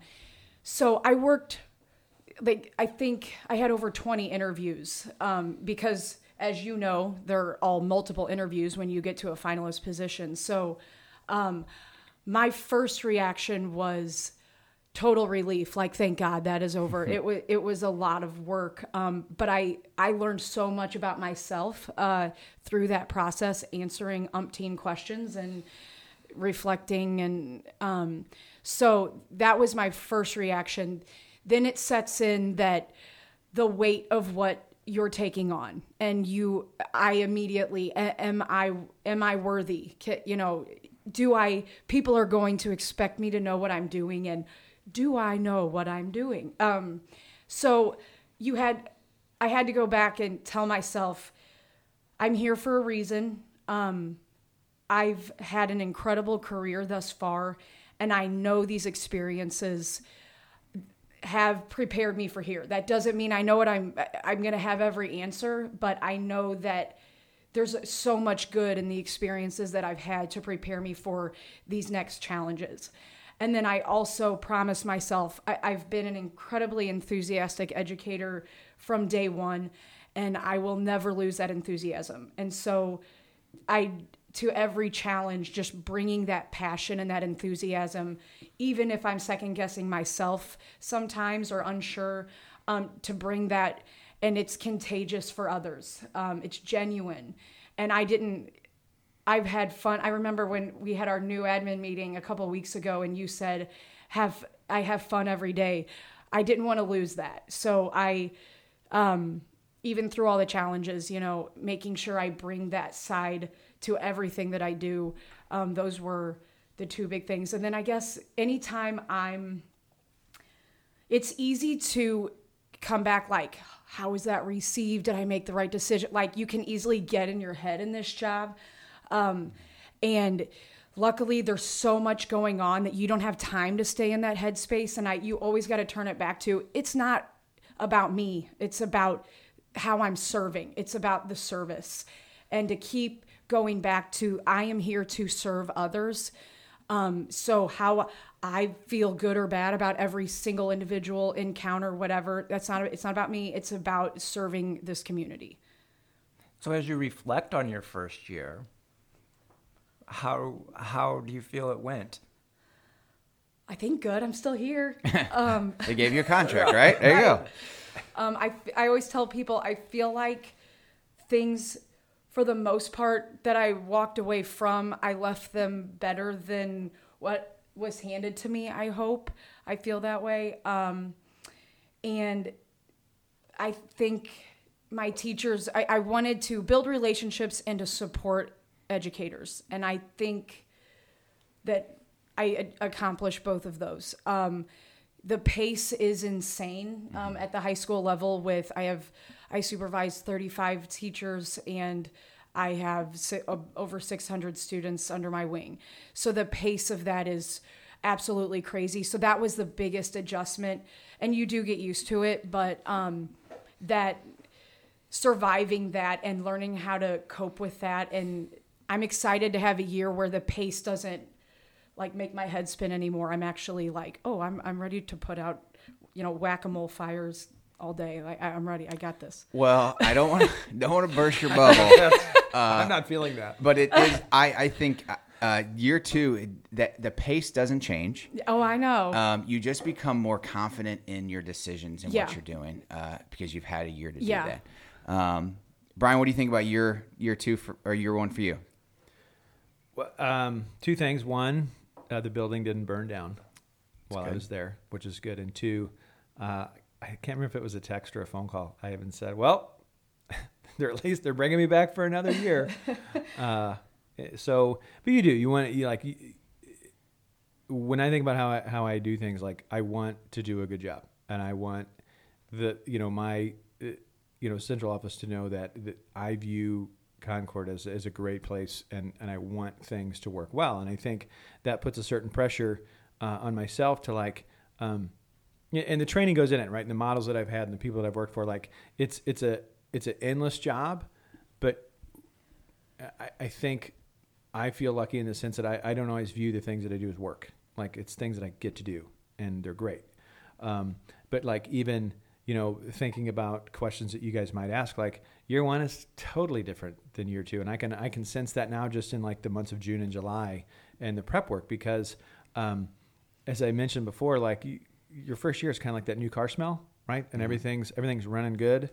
so 0.63 1.01
I 1.05 1.15
worked 1.15 1.61
like 2.43 2.73
I 2.79 2.87
think 2.87 3.35
I 3.49 3.57
had 3.57 3.71
over 3.71 3.91
20 3.91 4.31
interviews 4.31 5.09
um, 5.21 5.59
because 5.65 6.19
as 6.39 6.65
you 6.65 6.77
know, 6.77 7.17
they're 7.27 7.63
all 7.63 7.81
multiple 7.81 8.27
interviews 8.27 8.77
when 8.77 8.89
you 8.89 9.01
get 9.01 9.19
to 9.19 9.31
a 9.31 9.37
finalist 9.37 9.83
position. 9.83 10.35
So 10.37 10.79
um, 11.29 11.67
my 12.25 12.51
first 12.51 13.05
reaction 13.05 13.75
was 13.75 14.33
total 14.93 15.29
relief 15.29 15.77
like 15.77 15.95
thank 15.95 16.19
god 16.19 16.45
that 16.45 16.63
is 16.63 16.75
over. 16.75 17.07
It 17.07 17.23
was 17.23 17.39
it 17.49 17.63
was 17.63 17.83
a 17.83 17.91
lot 17.91 18.25
of 18.25 18.41
work 18.41 18.85
um, 18.93 19.25
but 19.37 19.49
i 19.49 19.79
i 19.97 20.11
learned 20.11 20.41
so 20.41 20.71
much 20.71 20.97
about 20.97 21.21
myself 21.21 21.89
uh, 21.97 22.31
through 22.65 22.89
that 22.89 23.09
process 23.09 23.65
answering 23.73 24.29
umpteen 24.35 24.77
questions 24.77 25.37
and 25.37 25.63
reflecting 26.35 27.21
and 27.21 27.63
um, 27.81 28.25
so 28.63 29.21
that 29.33 29.59
was 29.59 29.75
my 29.75 29.91
first 29.91 30.37
reaction. 30.37 31.03
Then 31.47 31.67
it 31.67 31.79
sets 31.79 32.21
in 32.21 32.57
that 32.57 32.91
the 33.55 33.67
weight 33.67 34.07
of 34.11 34.35
what 34.35 34.67
you're 34.87 35.09
taking 35.09 35.53
on 35.53 35.83
and 36.01 36.27
you 36.27 36.69
i 36.95 37.13
immediately 37.13 37.93
am 37.95 38.43
i 38.49 38.73
am 39.07 39.23
i 39.23 39.37
worthy? 39.37 39.95
You 40.25 40.37
know 40.37 40.67
do 41.11 41.35
i 41.35 41.65
people 41.87 42.17
are 42.17 42.25
going 42.25 42.57
to 42.57 42.71
expect 42.71 43.19
me 43.19 43.31
to 43.31 43.41
know 43.41 43.57
what 43.57 43.71
i'm 43.71 43.87
doing 43.87 44.29
and 44.29 44.45
do 44.93 45.17
I 45.17 45.37
know 45.37 45.67
what 45.67 45.89
I'm 45.89 46.11
doing? 46.11 46.53
Um, 46.61 47.03
so 47.49 47.97
you 48.39 48.55
had, 48.55 48.91
I 49.41 49.49
had 49.49 49.67
to 49.67 49.73
go 49.73 49.87
back 49.87 50.21
and 50.21 50.45
tell 50.45 50.67
myself, 50.67 51.33
I'm 52.19 52.35
here 52.35 52.57
for 52.57 52.77
a 52.77 52.81
reason. 52.81 53.43
Um, 53.69 54.19
I've 54.89 55.33
had 55.39 55.71
an 55.71 55.81
incredible 55.81 56.39
career 56.39 56.85
thus 56.85 57.13
far, 57.13 57.57
and 57.99 58.13
I 58.13 58.27
know 58.27 58.65
these 58.65 58.87
experiences. 58.87 60.03
have 61.23 61.69
prepared 61.69 62.17
me 62.17 62.29
for 62.29 62.43
here. 62.43 62.67
That 62.67 62.87
doesn't 62.87 63.17
mean 63.17 63.33
I 63.33 63.43
know 63.43 63.57
what 63.57 63.69
I'm 63.69 63.95
I'm 64.25 64.41
going 64.41 64.53
to 64.53 64.59
have 64.59 64.81
every 64.81 65.21
answer, 65.21 65.71
but 65.79 65.99
I 66.03 66.17
know 66.17 66.55
that 66.57 66.99
there's 67.53 67.77
so 67.89 68.17
much 68.17 68.51
good 68.51 68.79
in 68.79 68.89
the 68.89 68.99
experiences 68.99 69.73
that 69.73 69.85
I've 69.85 70.01
had 70.01 70.31
to 70.33 70.41
prepare 70.41 70.81
me 70.81 70.95
for 70.95 71.33
these 71.69 71.91
next 71.91 72.21
challenges. 72.21 72.91
And 73.41 73.55
then 73.55 73.65
I 73.65 73.81
also 73.81 74.37
promise 74.37 74.85
myself 74.85 75.41
I, 75.47 75.59
I've 75.63 75.91
been 75.91 76.07
an 76.07 76.17
incredibly 76.17 76.89
enthusiastic 76.89 77.73
educator 77.75 78.45
from 78.77 79.09
day 79.09 79.29
one, 79.29 79.71
and 80.15 80.37
I 80.37 80.59
will 80.59 80.77
never 80.77 81.13
lose 81.13 81.39
that 81.39 81.51
enthusiasm. 81.51 82.33
And 82.37 82.53
so 82.53 83.01
I 83.69 83.93
to 84.33 84.51
every 84.51 84.91
challenge 84.91 85.53
just 85.53 85.85
bringing 85.85 86.27
that 86.27 86.53
passion 86.53 87.01
and 87.01 87.11
that 87.11 87.23
enthusiasm 87.23 88.19
even 88.59 88.91
if 88.91 89.05
i'm 89.05 89.19
second 89.19 89.55
guessing 89.55 89.89
myself 89.89 90.57
sometimes 90.79 91.51
or 91.51 91.61
unsure 91.61 92.29
um, 92.69 92.91
to 93.03 93.13
bring 93.13 93.49
that 93.49 93.83
and 94.23 94.39
it's 94.39 94.57
contagious 94.57 95.31
for 95.31 95.49
others 95.49 96.05
um, 96.15 96.41
it's 96.45 96.59
genuine 96.59 97.35
and 97.77 97.93
i 97.93 98.05
didn't 98.05 98.51
i've 99.27 99.47
had 99.47 99.73
fun 99.73 100.01
i 100.01 100.09
remember 100.09 100.47
when 100.47 100.73
we 100.81 100.95
had 100.95 101.09
our 101.09 101.21
new 101.21 101.43
admin 101.43 101.79
meeting 101.79 102.17
a 102.17 102.21
couple 102.21 102.49
weeks 102.49 102.75
ago 102.75 103.03
and 103.03 103.17
you 103.17 103.27
said 103.27 103.69
have 104.09 104.45
i 104.69 104.81
have 104.81 105.03
fun 105.03 105.29
every 105.29 105.53
day 105.53 105.87
i 106.33 106.43
didn't 106.43 106.65
want 106.65 106.79
to 106.79 106.85
lose 106.85 107.15
that 107.15 107.45
so 107.49 107.91
i 107.95 108.31
um, 108.93 109.41
even 109.83 110.11
through 110.11 110.27
all 110.27 110.39
the 110.39 110.47
challenges 110.47 111.11
you 111.11 111.21
know 111.21 111.51
making 111.57 111.95
sure 111.95 112.19
i 112.19 112.29
bring 112.29 112.71
that 112.71 112.95
side 112.95 113.51
to 113.83 113.97
everything 113.99 114.51
that 114.51 114.63
I 114.63 114.73
do. 114.73 115.15
Um, 115.51 115.75
those 115.75 116.01
were 116.01 116.39
the 116.77 116.87
two 116.87 117.09
big 117.09 117.27
things. 117.27 117.53
And 117.53 117.65
then 117.65 117.75
I 117.75 117.83
guess 117.83 118.19
anytime 118.39 119.01
I'm, 119.09 119.63
it's 121.09 121.35
easy 121.37 121.77
to 121.77 122.31
come 122.81 123.03
back 123.03 123.29
like, 123.29 123.59
how 123.85 124.11
was 124.11 124.25
that 124.25 124.47
received? 124.47 125.05
Did 125.05 125.17
I 125.17 125.25
make 125.25 125.47
the 125.47 125.53
right 125.53 125.71
decision? 125.71 126.11
Like 126.13 126.37
you 126.37 126.47
can 126.47 126.63
easily 126.65 127.01
get 127.01 127.29
in 127.29 127.41
your 127.41 127.55
head 127.55 127.81
in 127.81 127.93
this 127.93 128.13
job. 128.13 128.57
Um, 129.11 129.53
and 130.03 130.47
luckily 130.97 131.41
there's 131.41 131.65
so 131.65 131.99
much 132.01 132.29
going 132.29 132.61
on 132.61 132.85
that 132.85 132.95
you 132.95 133.09
don't 133.09 133.21
have 133.21 133.37
time 133.37 133.77
to 133.79 133.85
stay 133.85 134.13
in 134.13 134.21
that 134.23 134.37
headspace. 134.37 134.99
And 134.99 135.09
I, 135.09 135.15
you 135.15 135.37
always 135.37 135.67
got 135.67 135.77
to 135.77 135.85
turn 135.85 136.09
it 136.09 136.19
back 136.19 136.41
to, 136.41 136.67
it's 136.75 136.95
not 136.95 137.29
about 137.79 138.13
me. 138.13 138.51
It's 138.59 138.81
about 138.81 139.27
how 139.77 140.03
I'm 140.03 140.17
serving. 140.17 140.75
It's 140.77 140.95
about 140.95 141.29
the 141.29 141.37
service 141.37 142.05
and 142.51 142.69
to 142.69 142.77
keep 142.77 143.25
going 143.49 143.81
back 143.81 144.13
to 144.13 144.41
I 144.47 144.65
am 144.65 144.79
here 144.79 145.05
to 145.05 145.29
serve 145.29 145.71
others. 145.71 146.33
Um, 146.89 147.31
so 147.31 147.69
how 147.69 148.09
I 148.43 148.75
feel 148.87 149.13
good 149.13 149.37
or 149.37 149.47
bad 149.47 149.75
about 149.75 149.97
every 149.97 150.27
single 150.27 150.71
individual 150.71 151.33
encounter, 151.33 151.95
whatever, 151.95 152.47
that's 152.49 152.69
not 152.69 152.85
it's 152.85 153.05
not 153.05 153.13
about 153.13 153.31
me. 153.31 153.55
It's 153.55 153.73
about 153.73 154.21
serving 154.21 154.81
this 154.83 155.03
community. 155.03 155.59
So 156.59 156.73
as 156.73 156.89
you 156.89 156.97
reflect 156.97 157.55
on 157.55 157.69
your 157.69 157.83
first 157.83 158.29
year, 158.29 158.67
how 160.11 160.55
how 160.75 161.21
do 161.21 161.33
you 161.33 161.41
feel 161.41 161.71
it 161.71 161.81
went? 161.81 162.19
I 163.69 163.77
think 163.77 164.03
good. 164.03 164.23
I'm 164.23 164.33
still 164.33 164.53
here. 164.53 164.99
Um, 165.33 165.75
they 165.87 165.95
gave 165.95 166.13
you 166.13 166.21
a 166.21 166.25
contract, 166.25 166.73
right? 166.73 167.01
There 167.01 167.15
you 167.15 167.21
go. 167.21 167.45
Um, 168.17 168.37
I, 168.37 168.53
I 168.77 168.89
always 168.89 169.09
tell 169.09 169.27
people 169.27 169.59
I 169.59 169.77
feel 169.77 170.13
like 170.13 170.55
things 171.29 171.79
for 172.31 172.45
the 172.45 172.55
most 172.55 172.93
part 172.93 173.39
that 173.45 173.57
I 173.57 173.73
walked 173.73 174.19
away 174.19 174.43
from, 174.43 174.97
I 175.03 175.13
left 175.15 175.53
them 175.53 175.91
better 176.01 176.35
than 176.35 176.91
what 177.21 177.61
was 177.77 178.01
handed 178.01 178.37
to 178.39 178.49
me. 178.49 178.69
I 178.69 178.89
hope 178.89 179.31
I 179.67 179.77
feel 179.77 180.01
that 180.01 180.23
way. 180.23 180.59
Um, 180.65 181.15
and 182.03 182.53
I 183.59 183.73
think 183.73 184.31
my 184.91 185.11
teachers, 185.11 185.69
I, 185.75 185.87
I 185.89 185.99
wanted 186.01 186.43
to 186.43 186.63
build 186.63 186.87
relationships 186.87 187.63
and 187.67 187.79
to 187.79 187.87
support 187.87 188.53
educators. 188.91 189.63
And 189.71 189.85
I 189.87 190.01
think 190.19 190.67
that 191.65 191.99
I 192.37 192.69
accomplished 192.81 193.45
both 193.45 193.65
of 193.65 193.79
those. 193.79 194.15
Um, 194.27 194.67
the 195.25 195.39
pace 195.39 195.93
is 195.93 196.25
insane 196.25 197.09
um, 197.15 197.35
mm-hmm. 197.35 197.37
at 197.37 197.53
the 197.53 197.61
high 197.61 197.75
school 197.75 198.03
level 198.03 198.41
with 198.41 198.73
i 198.77 198.85
have 198.85 199.11
i 199.51 199.61
supervise 199.61 200.21
35 200.21 200.89
teachers 200.89 201.59
and 201.67 202.11
i 202.55 202.75
have 202.75 203.19
si- 203.19 203.43
over 203.77 204.01
600 204.01 204.57
students 204.57 205.11
under 205.11 205.31
my 205.31 205.45
wing 205.45 205.79
so 206.15 206.33
the 206.33 206.45
pace 206.45 206.91
of 206.91 207.05
that 207.05 207.29
is 207.29 207.61
absolutely 208.03 208.63
crazy 208.63 209.03
so 209.03 209.19
that 209.19 209.41
was 209.41 209.57
the 209.57 209.65
biggest 209.65 210.17
adjustment 210.17 210.83
and 211.21 211.35
you 211.35 211.45
do 211.45 211.63
get 211.63 211.79
used 211.79 212.09
to 212.09 212.23
it 212.23 212.51
but 212.51 212.81
um, 212.87 213.29
that 213.83 214.25
surviving 215.11 215.91
that 215.91 216.21
and 216.23 216.45
learning 216.45 216.77
how 216.77 216.97
to 216.97 217.21
cope 217.29 217.61
with 217.61 217.81
that 217.81 218.11
and 218.13 218.49
i'm 218.91 219.03
excited 219.03 219.55
to 219.55 219.59
have 219.59 219.79
a 219.79 219.83
year 219.83 220.11
where 220.11 220.29
the 220.29 220.41
pace 220.41 220.83
doesn't 220.83 221.23
like 221.97 222.15
make 222.15 222.33
my 222.33 222.47
head 222.47 222.67
spin 222.67 222.93
anymore. 222.93 223.31
I'm 223.31 223.43
actually 223.43 223.91
like, 223.91 224.21
oh, 224.25 224.41
I'm 224.41 224.63
I'm 224.65 224.81
ready 224.81 225.03
to 225.03 225.17
put 225.17 225.39
out, 225.39 225.61
you 226.15 226.23
know, 226.23 226.31
whack 226.31 226.65
a 226.65 226.69
mole 226.69 226.89
fires 226.89 227.49
all 227.79 227.93
day. 227.93 228.23
Like 228.23 228.41
I'm 228.41 228.67
ready. 228.67 228.89
I 228.89 228.95
got 228.95 229.21
this. 229.21 229.45
Well, 229.53 229.97
I 230.01 230.15
don't 230.15 230.31
want 230.31 230.45
to 230.45 230.51
don't 230.79 230.93
want 230.93 231.11
to 231.11 231.15
burst 231.15 231.43
your 231.43 231.55
bubble. 231.55 231.91
Uh, 232.53 232.59
I'm 232.83 232.89
not 232.89 233.07
feeling 233.07 233.37
that. 233.37 233.63
But 233.63 233.79
it 233.79 233.95
is. 233.95 234.21
I 234.33 234.53
I 234.65 234.69
think. 234.69 235.05
Uh, 235.43 235.63
year 235.77 235.99
two, 236.01 236.49
that 236.73 237.01
the 237.01 237.11
pace 237.11 237.51
doesn't 237.51 237.81
change. 237.81 238.29
Oh, 238.47 238.61
I 238.61 238.77
know. 238.77 239.13
Um, 239.15 239.45
you 239.47 239.59
just 239.61 239.85
become 239.85 240.19
more 240.19 240.39
confident 240.39 241.01
in 241.07 241.29
your 241.31 241.41
decisions 241.43 242.05
and 242.05 242.13
Yeah. 242.13 242.25
what 242.27 242.35
you're 242.35 242.43
doing 242.43 242.83
uh, 242.91 243.19
because 243.31 243.55
you've 243.55 243.65
had 243.65 243.87
a 243.87 243.91
year 243.91 244.11
to 244.13 244.23
Yeah. 244.23 244.43
do 244.43 244.51
that. 245.07 245.13
Um, 245.15 245.57
Brian, 245.97 246.19
what 246.19 246.25
do 246.27 246.31
you 246.31 246.37
think 246.37 246.51
about 246.51 246.67
year 246.67 247.07
year 247.19 247.37
two 247.37 247.57
for, 247.57 247.77
or 247.87 247.95
year 247.95 248.13
one 248.15 248.29
for 248.31 248.41
you? 248.43 248.59
Well, 250.01 250.13
um, 250.19 250.67
two 250.81 250.97
things. 250.97 251.25
One, 251.25 251.71
uh, 252.11 252.21
the 252.21 252.31
building 252.31 252.65
didn't 252.65 252.87
burn 252.87 253.07
down 253.07 253.39
while 254.09 254.25
good. 254.25 254.31
I 254.31 254.35
was 254.35 254.49
there, 254.49 254.79
which 254.91 255.05
is 255.05 255.21
good. 255.21 255.39
And 255.39 255.55
two, 255.55 255.91
uh, 256.41 256.67
I 257.03 257.07
can't 257.23 257.39
remember 257.39 257.47
if 257.47 257.57
it 257.57 257.63
was 257.63 257.75
a 257.75 257.81
text 257.81 258.17
or 258.17 258.23
a 258.23 258.27
phone 258.27 258.49
call. 258.49 258.79
I 258.83 258.93
even 258.93 259.11
said, 259.11 259.37
"Well, 259.37 259.73
they're 260.79 260.91
at 260.91 261.05
least 261.05 261.23
they're 261.23 261.35
bringing 261.35 261.59
me 261.59 261.67
back 261.67 261.95
for 261.95 262.07
another 262.07 262.31
year." 262.31 262.71
uh, 263.39 263.77
so, 264.37 264.81
but 265.05 265.13
you 265.13 265.23
do 265.23 265.31
you 265.31 265.51
want 265.51 265.73
you 265.73 265.87
like 265.87 266.05
you, 266.05 266.15
when 267.69 268.01
I 268.01 268.09
think 268.11 268.23
about 268.23 268.37
how 268.37 268.49
I, 268.49 268.61
how 268.61 268.87
I 268.87 268.99
do 269.01 269.19
things, 269.19 269.43
like 269.43 269.65
I 269.71 269.83
want 269.83 270.17
to 270.33 270.43
do 270.43 270.63
a 270.63 270.67
good 270.67 270.81
job, 270.81 271.05
and 271.29 271.43
I 271.43 271.53
want 271.53 271.89
the 272.53 272.79
you 272.87 272.99
know 272.99 273.11
my 273.11 273.53
uh, 273.83 273.89
you 274.41 274.49
know 274.49 274.57
central 274.57 274.93
office 274.93 275.17
to 275.17 275.27
know 275.27 275.51
that, 275.51 275.85
that 275.85 275.99
I 276.17 276.37
view 276.37 276.89
Concord 277.21 277.69
is, 277.69 277.87
as 277.87 278.07
a 278.07 278.11
great 278.11 278.43
place 278.43 278.85
and, 278.91 279.13
and 279.21 279.31
I 279.31 279.39
want 279.39 279.85
things 279.85 280.21
to 280.21 280.31
work 280.31 280.49
well. 280.53 280.81
And 280.81 280.89
I 280.89 280.97
think 280.97 281.29
that 281.63 281.81
puts 281.81 281.99
a 281.99 282.03
certain 282.03 282.31
pressure 282.31 282.83
uh, 283.21 283.39
on 283.41 283.55
myself 283.55 284.03
to 284.03 284.15
like, 284.15 284.45
um, 284.81 285.11
and 285.73 286.01
the 286.01 286.07
training 286.07 286.35
goes 286.35 286.53
in 286.53 286.61
it, 286.61 286.71
right? 286.71 286.81
And 286.81 286.91
the 286.91 286.95
models 286.95 287.27
that 287.27 287.37
I've 287.37 287.49
had 287.49 287.65
and 287.65 287.73
the 287.73 287.79
people 287.79 288.03
that 288.03 288.09
I've 288.09 288.17
worked 288.17 288.35
for, 288.35 288.45
like 288.45 288.71
it's, 288.99 289.23
it's 289.27 289.43
a, 289.43 289.61
it's 289.93 290.07
an 290.07 290.15
endless 290.21 290.59
job, 290.59 291.05
but 291.61 291.91
I, 293.21 293.31
I 293.39 293.49
think 293.49 293.95
I 294.53 294.71
feel 294.71 294.93
lucky 294.93 295.19
in 295.19 295.27
the 295.27 295.35
sense 295.35 295.57
that 295.57 295.67
I, 295.67 295.81
I 295.85 295.95
don't 295.95 296.09
always 296.09 296.33
view 296.33 296.53
the 296.53 296.61
things 296.61 296.83
that 296.83 296.93
I 296.93 296.97
do 296.97 297.09
as 297.09 297.19
work. 297.19 297.53
Like 297.77 297.97
it's 297.97 298.15
things 298.15 298.39
that 298.39 298.45
I 298.45 298.53
get 298.61 298.77
to 298.77 298.83
do 298.83 299.07
and 299.39 299.63
they're 299.63 299.75
great. 299.75 300.03
Um, 300.59 300.97
but 301.31 301.45
like 301.45 301.69
even, 301.69 302.13
you 302.51 302.55
know, 302.55 302.81
thinking 302.91 303.29
about 303.29 303.73
questions 303.73 304.11
that 304.11 304.23
you 304.23 304.33
guys 304.33 304.53
might 304.53 304.71
ask, 304.71 304.99
like 304.99 305.23
year 305.47 305.63
one 305.63 305.83
is 305.83 306.09
totally 306.17 306.65
different 306.65 306.97
than 307.15 307.29
year 307.29 307.45
two, 307.45 307.61
and 307.61 307.71
I 307.71 307.77
can 307.77 307.93
I 307.93 308.09
can 308.09 308.25
sense 308.25 308.51
that 308.55 308.69
now 308.69 308.89
just 308.89 309.15
in 309.15 309.23
like 309.23 309.41
the 309.41 309.49
months 309.49 309.71
of 309.71 309.79
June 309.79 310.03
and 310.03 310.11
July 310.11 310.65
and 311.01 311.17
the 311.17 311.23
prep 311.23 311.49
work 311.49 311.69
because, 311.69 312.17
um, 312.57 312.89
as 313.47 313.63
I 313.63 313.71
mentioned 313.71 314.05
before, 314.05 314.41
like 314.41 314.65
you, 314.65 314.81
your 315.13 315.37
first 315.37 315.63
year 315.63 315.71
is 315.71 315.79
kind 315.79 315.91
of 315.91 315.95
like 315.95 316.07
that 316.07 316.19
new 316.19 316.29
car 316.29 316.49
smell, 316.49 316.83
right? 317.07 317.19
And 317.19 317.35
mm-hmm. 317.35 317.43
everything's 317.43 317.93
everything's 317.97 318.27
running 318.27 318.55
good. 318.55 318.91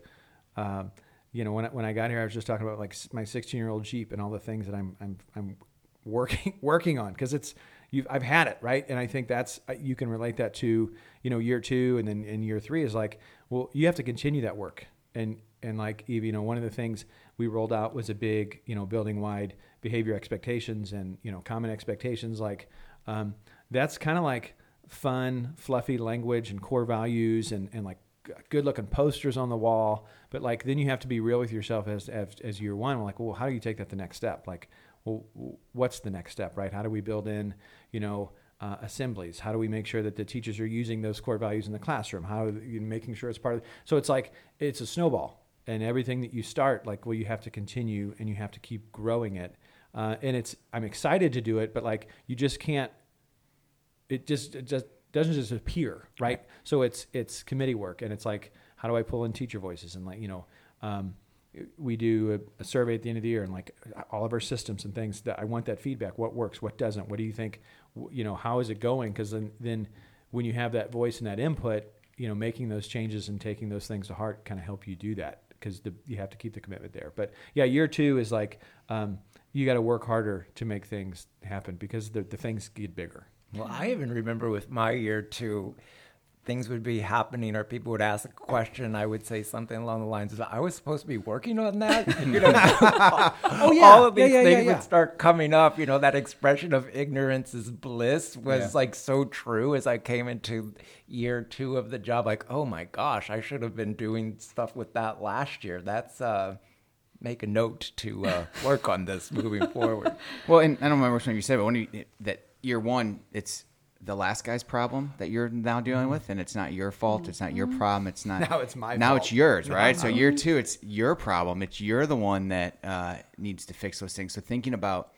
Um, 0.55 0.91
you 1.31 1.43
know, 1.43 1.51
when 1.51 1.65
I, 1.65 1.69
when 1.69 1.83
I 1.83 1.93
got 1.93 2.11
here, 2.11 2.21
I 2.21 2.25
was 2.25 2.35
just 2.35 2.45
talking 2.45 2.67
about 2.67 2.77
like 2.77 2.95
my 3.11 3.23
16 3.23 3.57
year 3.57 3.69
old 3.69 3.85
Jeep 3.85 4.11
and 4.11 4.21
all 4.21 4.29
the 4.29 4.37
things 4.37 4.67
that 4.67 4.75
I'm 4.75 4.95
I'm 5.01 5.17
I'm 5.35 5.57
working 6.05 6.53
working 6.61 6.99
on 6.99 7.13
because 7.13 7.33
it's 7.33 7.55
you've 7.91 8.07
I've 8.09 8.23
had 8.23 8.47
it 8.47 8.57
right, 8.61 8.85
and 8.87 8.99
I 8.99 9.07
think 9.07 9.27
that's 9.27 9.59
you 9.79 9.95
can 9.95 10.09
relate 10.09 10.37
that 10.37 10.53
to 10.55 10.93
you 11.23 11.29
know 11.29 11.39
year 11.39 11.59
two 11.59 11.97
and 11.97 12.07
then 12.07 12.23
in 12.23 12.43
year 12.43 12.59
three 12.59 12.83
is 12.83 12.93
like 12.93 13.19
well 13.49 13.69
you 13.73 13.85
have 13.85 13.95
to 13.95 14.03
continue 14.03 14.41
that 14.41 14.57
work 14.57 14.87
and 15.15 15.37
and 15.63 15.77
like 15.77 16.03
Eve, 16.07 16.23
you 16.23 16.31
know, 16.31 16.43
one 16.43 16.57
of 16.57 16.63
the 16.63 16.69
things 16.69 17.05
we 17.37 17.47
rolled 17.47 17.73
out 17.73 17.93
was 17.93 18.09
a 18.09 18.15
big, 18.15 18.61
you 18.65 18.75
know, 18.75 18.85
building 18.85 19.19
wide 19.19 19.55
behavior 19.81 20.13
expectations 20.13 20.93
and 20.93 21.17
you 21.23 21.31
know 21.31 21.41
common 21.41 21.71
expectations. 21.71 22.39
Like 22.39 22.69
um, 23.07 23.35
that's 23.71 23.97
kind 23.97 24.17
of 24.17 24.23
like 24.23 24.55
fun, 24.87 25.53
fluffy 25.57 25.97
language 25.97 26.51
and 26.51 26.61
core 26.61 26.85
values 26.85 27.51
and 27.51 27.69
and 27.73 27.85
like 27.85 27.97
good 28.49 28.65
looking 28.65 28.87
posters 28.87 29.37
on 29.37 29.49
the 29.49 29.57
wall. 29.57 30.07
But 30.29 30.41
like 30.41 30.63
then 30.63 30.77
you 30.77 30.89
have 30.89 30.99
to 30.99 31.07
be 31.07 31.19
real 31.19 31.39
with 31.39 31.51
yourself 31.51 31.87
as 31.87 32.07
as, 32.09 32.35
as 32.43 32.61
year 32.61 32.75
one. 32.75 33.01
Like, 33.03 33.19
well, 33.19 33.33
how 33.33 33.47
do 33.47 33.53
you 33.53 33.59
take 33.59 33.77
that 33.77 33.89
the 33.89 33.95
next 33.95 34.17
step? 34.17 34.45
Like, 34.45 34.69
well, 35.05 35.25
what's 35.73 35.99
the 35.99 36.11
next 36.11 36.33
step, 36.33 36.57
right? 36.57 36.71
How 36.71 36.83
do 36.83 36.89
we 36.89 37.01
build 37.01 37.27
in, 37.27 37.55
you 37.91 37.99
know, 37.99 38.31
uh, 38.59 38.77
assemblies? 38.81 39.39
How 39.39 39.51
do 39.51 39.57
we 39.57 39.67
make 39.67 39.85
sure 39.85 40.01
that 40.01 40.15
the 40.15 40.25
teachers 40.25 40.59
are 40.59 40.65
using 40.65 41.01
those 41.01 41.19
core 41.19 41.37
values 41.37 41.67
in 41.67 41.73
the 41.73 41.79
classroom? 41.79 42.23
How 42.23 42.45
are 42.45 42.63
you 42.63 42.81
making 42.81 43.15
sure 43.15 43.29
it's 43.29 43.39
part 43.39 43.55
of? 43.55 43.61
So 43.85 43.97
it's 43.97 44.09
like 44.09 44.33
it's 44.59 44.81
a 44.81 44.87
snowball, 44.87 45.45
and 45.67 45.83
everything 45.83 46.21
that 46.21 46.33
you 46.33 46.43
start, 46.43 46.85
like 46.85 47.05
well, 47.05 47.13
you 47.13 47.25
have 47.25 47.41
to 47.41 47.49
continue 47.49 48.15
and 48.19 48.27
you 48.27 48.35
have 48.35 48.51
to 48.51 48.59
keep 48.59 48.91
growing 48.91 49.35
it. 49.35 49.55
Uh, 49.93 50.15
and 50.21 50.35
it's 50.35 50.55
I'm 50.73 50.83
excited 50.83 51.33
to 51.33 51.41
do 51.41 51.59
it, 51.59 51.73
but 51.73 51.83
like 51.83 52.07
you 52.25 52.35
just 52.35 52.59
can't. 52.59 52.91
It 54.09 54.25
just 54.25 54.55
it 54.55 54.65
just 54.65 54.85
doesn't 55.11 55.33
just 55.33 55.51
appear, 55.51 56.07
right? 56.19 56.41
So 56.63 56.81
it's 56.81 57.07
it's 57.13 57.43
committee 57.43 57.75
work, 57.75 58.01
and 58.01 58.11
it's 58.11 58.25
like 58.25 58.53
how 58.77 58.87
do 58.87 58.95
I 58.95 59.03
pull 59.03 59.25
in 59.25 59.33
teacher 59.33 59.59
voices 59.59 59.95
and 59.95 60.05
like 60.05 60.19
you 60.19 60.27
know. 60.27 60.45
Um, 60.81 61.15
we 61.77 61.95
do 61.95 62.33
a, 62.33 62.61
a, 62.61 62.63
survey 62.63 62.93
at 62.95 63.01
the 63.01 63.09
end 63.09 63.17
of 63.17 63.23
the 63.23 63.29
year 63.29 63.41
and 63.41 63.51
like 63.51 63.75
all 64.11 64.23
of 64.23 64.31
our 64.31 64.39
systems 64.39 64.85
and 64.85 64.93
things 64.93 65.21
that 65.21 65.39
I 65.39 65.45
want 65.45 65.65
that 65.65 65.79
feedback. 65.79 66.17
What 66.17 66.35
works? 66.35 66.61
What 66.61 66.77
doesn't? 66.77 67.09
What 67.09 67.17
do 67.17 67.23
you 67.23 67.31
think? 67.31 67.61
You 68.11 68.23
know, 68.23 68.35
how 68.35 68.59
is 68.59 68.69
it 68.69 68.79
going? 68.79 69.11
Because 69.11 69.31
then, 69.31 69.51
then 69.59 69.87
when 70.31 70.45
you 70.45 70.53
have 70.53 70.73
that 70.73 70.91
voice 70.91 71.19
and 71.19 71.27
that 71.27 71.39
input, 71.39 71.83
you 72.17 72.27
know, 72.27 72.35
making 72.35 72.69
those 72.69 72.87
changes 72.87 73.29
and 73.29 73.39
taking 73.39 73.69
those 73.69 73.87
things 73.87 74.07
to 74.07 74.13
heart 74.13 74.43
kind 74.45 74.59
of 74.59 74.65
help 74.65 74.87
you 74.87 74.95
do 74.95 75.15
that 75.15 75.43
because 75.59 75.81
you 76.05 76.17
have 76.17 76.29
to 76.29 76.37
keep 76.37 76.53
the 76.53 76.59
commitment 76.59 76.93
there. 76.93 77.13
But 77.15 77.33
yeah, 77.53 77.63
year 77.63 77.87
two 77.87 78.17
is 78.17 78.31
like 78.31 78.59
um, 78.89 79.19
you 79.53 79.65
got 79.65 79.75
to 79.75 79.81
work 79.81 80.05
harder 80.05 80.47
to 80.55 80.65
make 80.65 80.85
things 80.85 81.27
happen 81.43 81.75
because 81.75 82.09
the, 82.09 82.21
the 82.21 82.37
things 82.37 82.69
get 82.69 82.95
bigger. 82.95 83.27
Well, 83.53 83.67
I 83.69 83.91
even 83.91 84.11
remember 84.11 84.49
with 84.49 84.69
my 84.69 84.91
year 84.91 85.21
two, 85.21 85.75
things 86.47 86.69
would 86.69 86.81
be 86.81 86.99
happening 86.99 87.55
or 87.55 87.63
people 87.63 87.91
would 87.91 88.01
ask 88.01 88.25
a 88.25 88.29
question. 88.29 88.95
I 88.95 89.05
would 89.05 89.25
say 89.25 89.43
something 89.43 89.77
along 89.77 89.99
the 89.99 90.07
lines 90.07 90.31
of, 90.33 90.41
I 90.41 90.61
was 90.61 90.73
supposed 90.73 91.01
to 91.01 91.07
be 91.07 91.17
working 91.17 91.59
on 91.59 91.79
that. 91.79 92.07
you 92.25 92.39
know, 92.39 92.53
oh, 92.55 93.71
yeah. 93.73 93.83
All 93.83 94.05
of 94.05 94.15
these 94.15 94.31
yeah, 94.31 94.37
yeah, 94.37 94.43
things 94.43 94.65
yeah, 94.65 94.73
would 94.73 94.83
start 94.83 95.17
coming 95.19 95.53
up. 95.53 95.77
You 95.77 95.85
know, 95.85 95.99
that 95.99 96.15
expression 96.15 96.73
of 96.73 96.89
ignorance 96.95 97.53
is 97.53 97.69
bliss 97.69 98.37
was 98.37 98.73
like 98.73 98.95
so 98.95 99.25
true 99.25 99.75
as 99.75 99.85
I 99.85 99.97
came 99.97 100.29
into 100.29 100.73
year 101.05 101.43
two 101.43 101.77
of 101.77 101.91
the 101.91 101.99
job. 101.99 102.25
Like, 102.25 102.45
oh 102.49 102.65
my 102.65 102.85
gosh, 102.85 103.29
I 103.29 103.41
should 103.41 103.61
have 103.61 103.75
been 103.75 103.93
doing 103.93 104.35
stuff 104.39 104.75
with 104.75 104.93
that 104.93 105.21
last 105.21 105.65
year. 105.65 105.81
That's, 105.81 106.21
uh, 106.21 106.55
make 107.19 107.43
a 107.43 107.47
note 107.47 107.91
to 107.97 108.25
uh, 108.25 108.45
work 108.63 108.87
on 108.87 109.05
this 109.05 109.31
moving 109.31 109.67
forward. 109.67 110.15
Well, 110.47 110.59
and 110.59 110.77
I 110.77 110.87
don't 110.87 110.91
remember 110.91 111.15
which 111.15 111.27
one 111.27 111.35
you 111.35 111.41
said, 111.41 111.57
but 111.57 111.65
when 111.65 111.75
you, 111.75 112.05
that 112.21 112.45
year 112.61 112.79
one, 112.79 113.19
it's 113.33 113.65
the 114.01 114.15
last 114.15 114.43
guy's 114.43 114.63
problem 114.63 115.13
that 115.17 115.29
you're 115.29 115.49
now 115.49 115.81
dealing 115.81 116.03
mm-hmm. 116.03 116.11
with, 116.11 116.29
and 116.29 116.39
it's 116.39 116.55
not 116.55 116.73
your 116.73 116.91
fault. 116.91 117.27
It's 117.27 117.41
not 117.41 117.55
your 117.55 117.67
mm-hmm. 117.67 117.77
problem. 117.77 118.07
It's 118.07 118.25
not 118.25 118.49
now. 118.49 118.59
It's 118.59 118.75
my 118.75 118.95
now. 118.95 119.09
Fault. 119.09 119.21
It's 119.21 119.31
yours, 119.31 119.69
right? 119.69 119.97
so 119.97 120.07
year 120.07 120.31
two, 120.31 120.57
it's 120.57 120.77
your 120.81 121.15
problem. 121.15 121.61
It's 121.61 121.81
you're 121.81 122.05
the 122.05 122.15
one 122.15 122.49
that 122.49 122.77
uh, 122.83 123.15
needs 123.37 123.65
to 123.65 123.73
fix 123.73 123.99
those 123.99 124.13
things. 124.13 124.33
So 124.33 124.41
thinking 124.41 124.73
about 124.73 125.13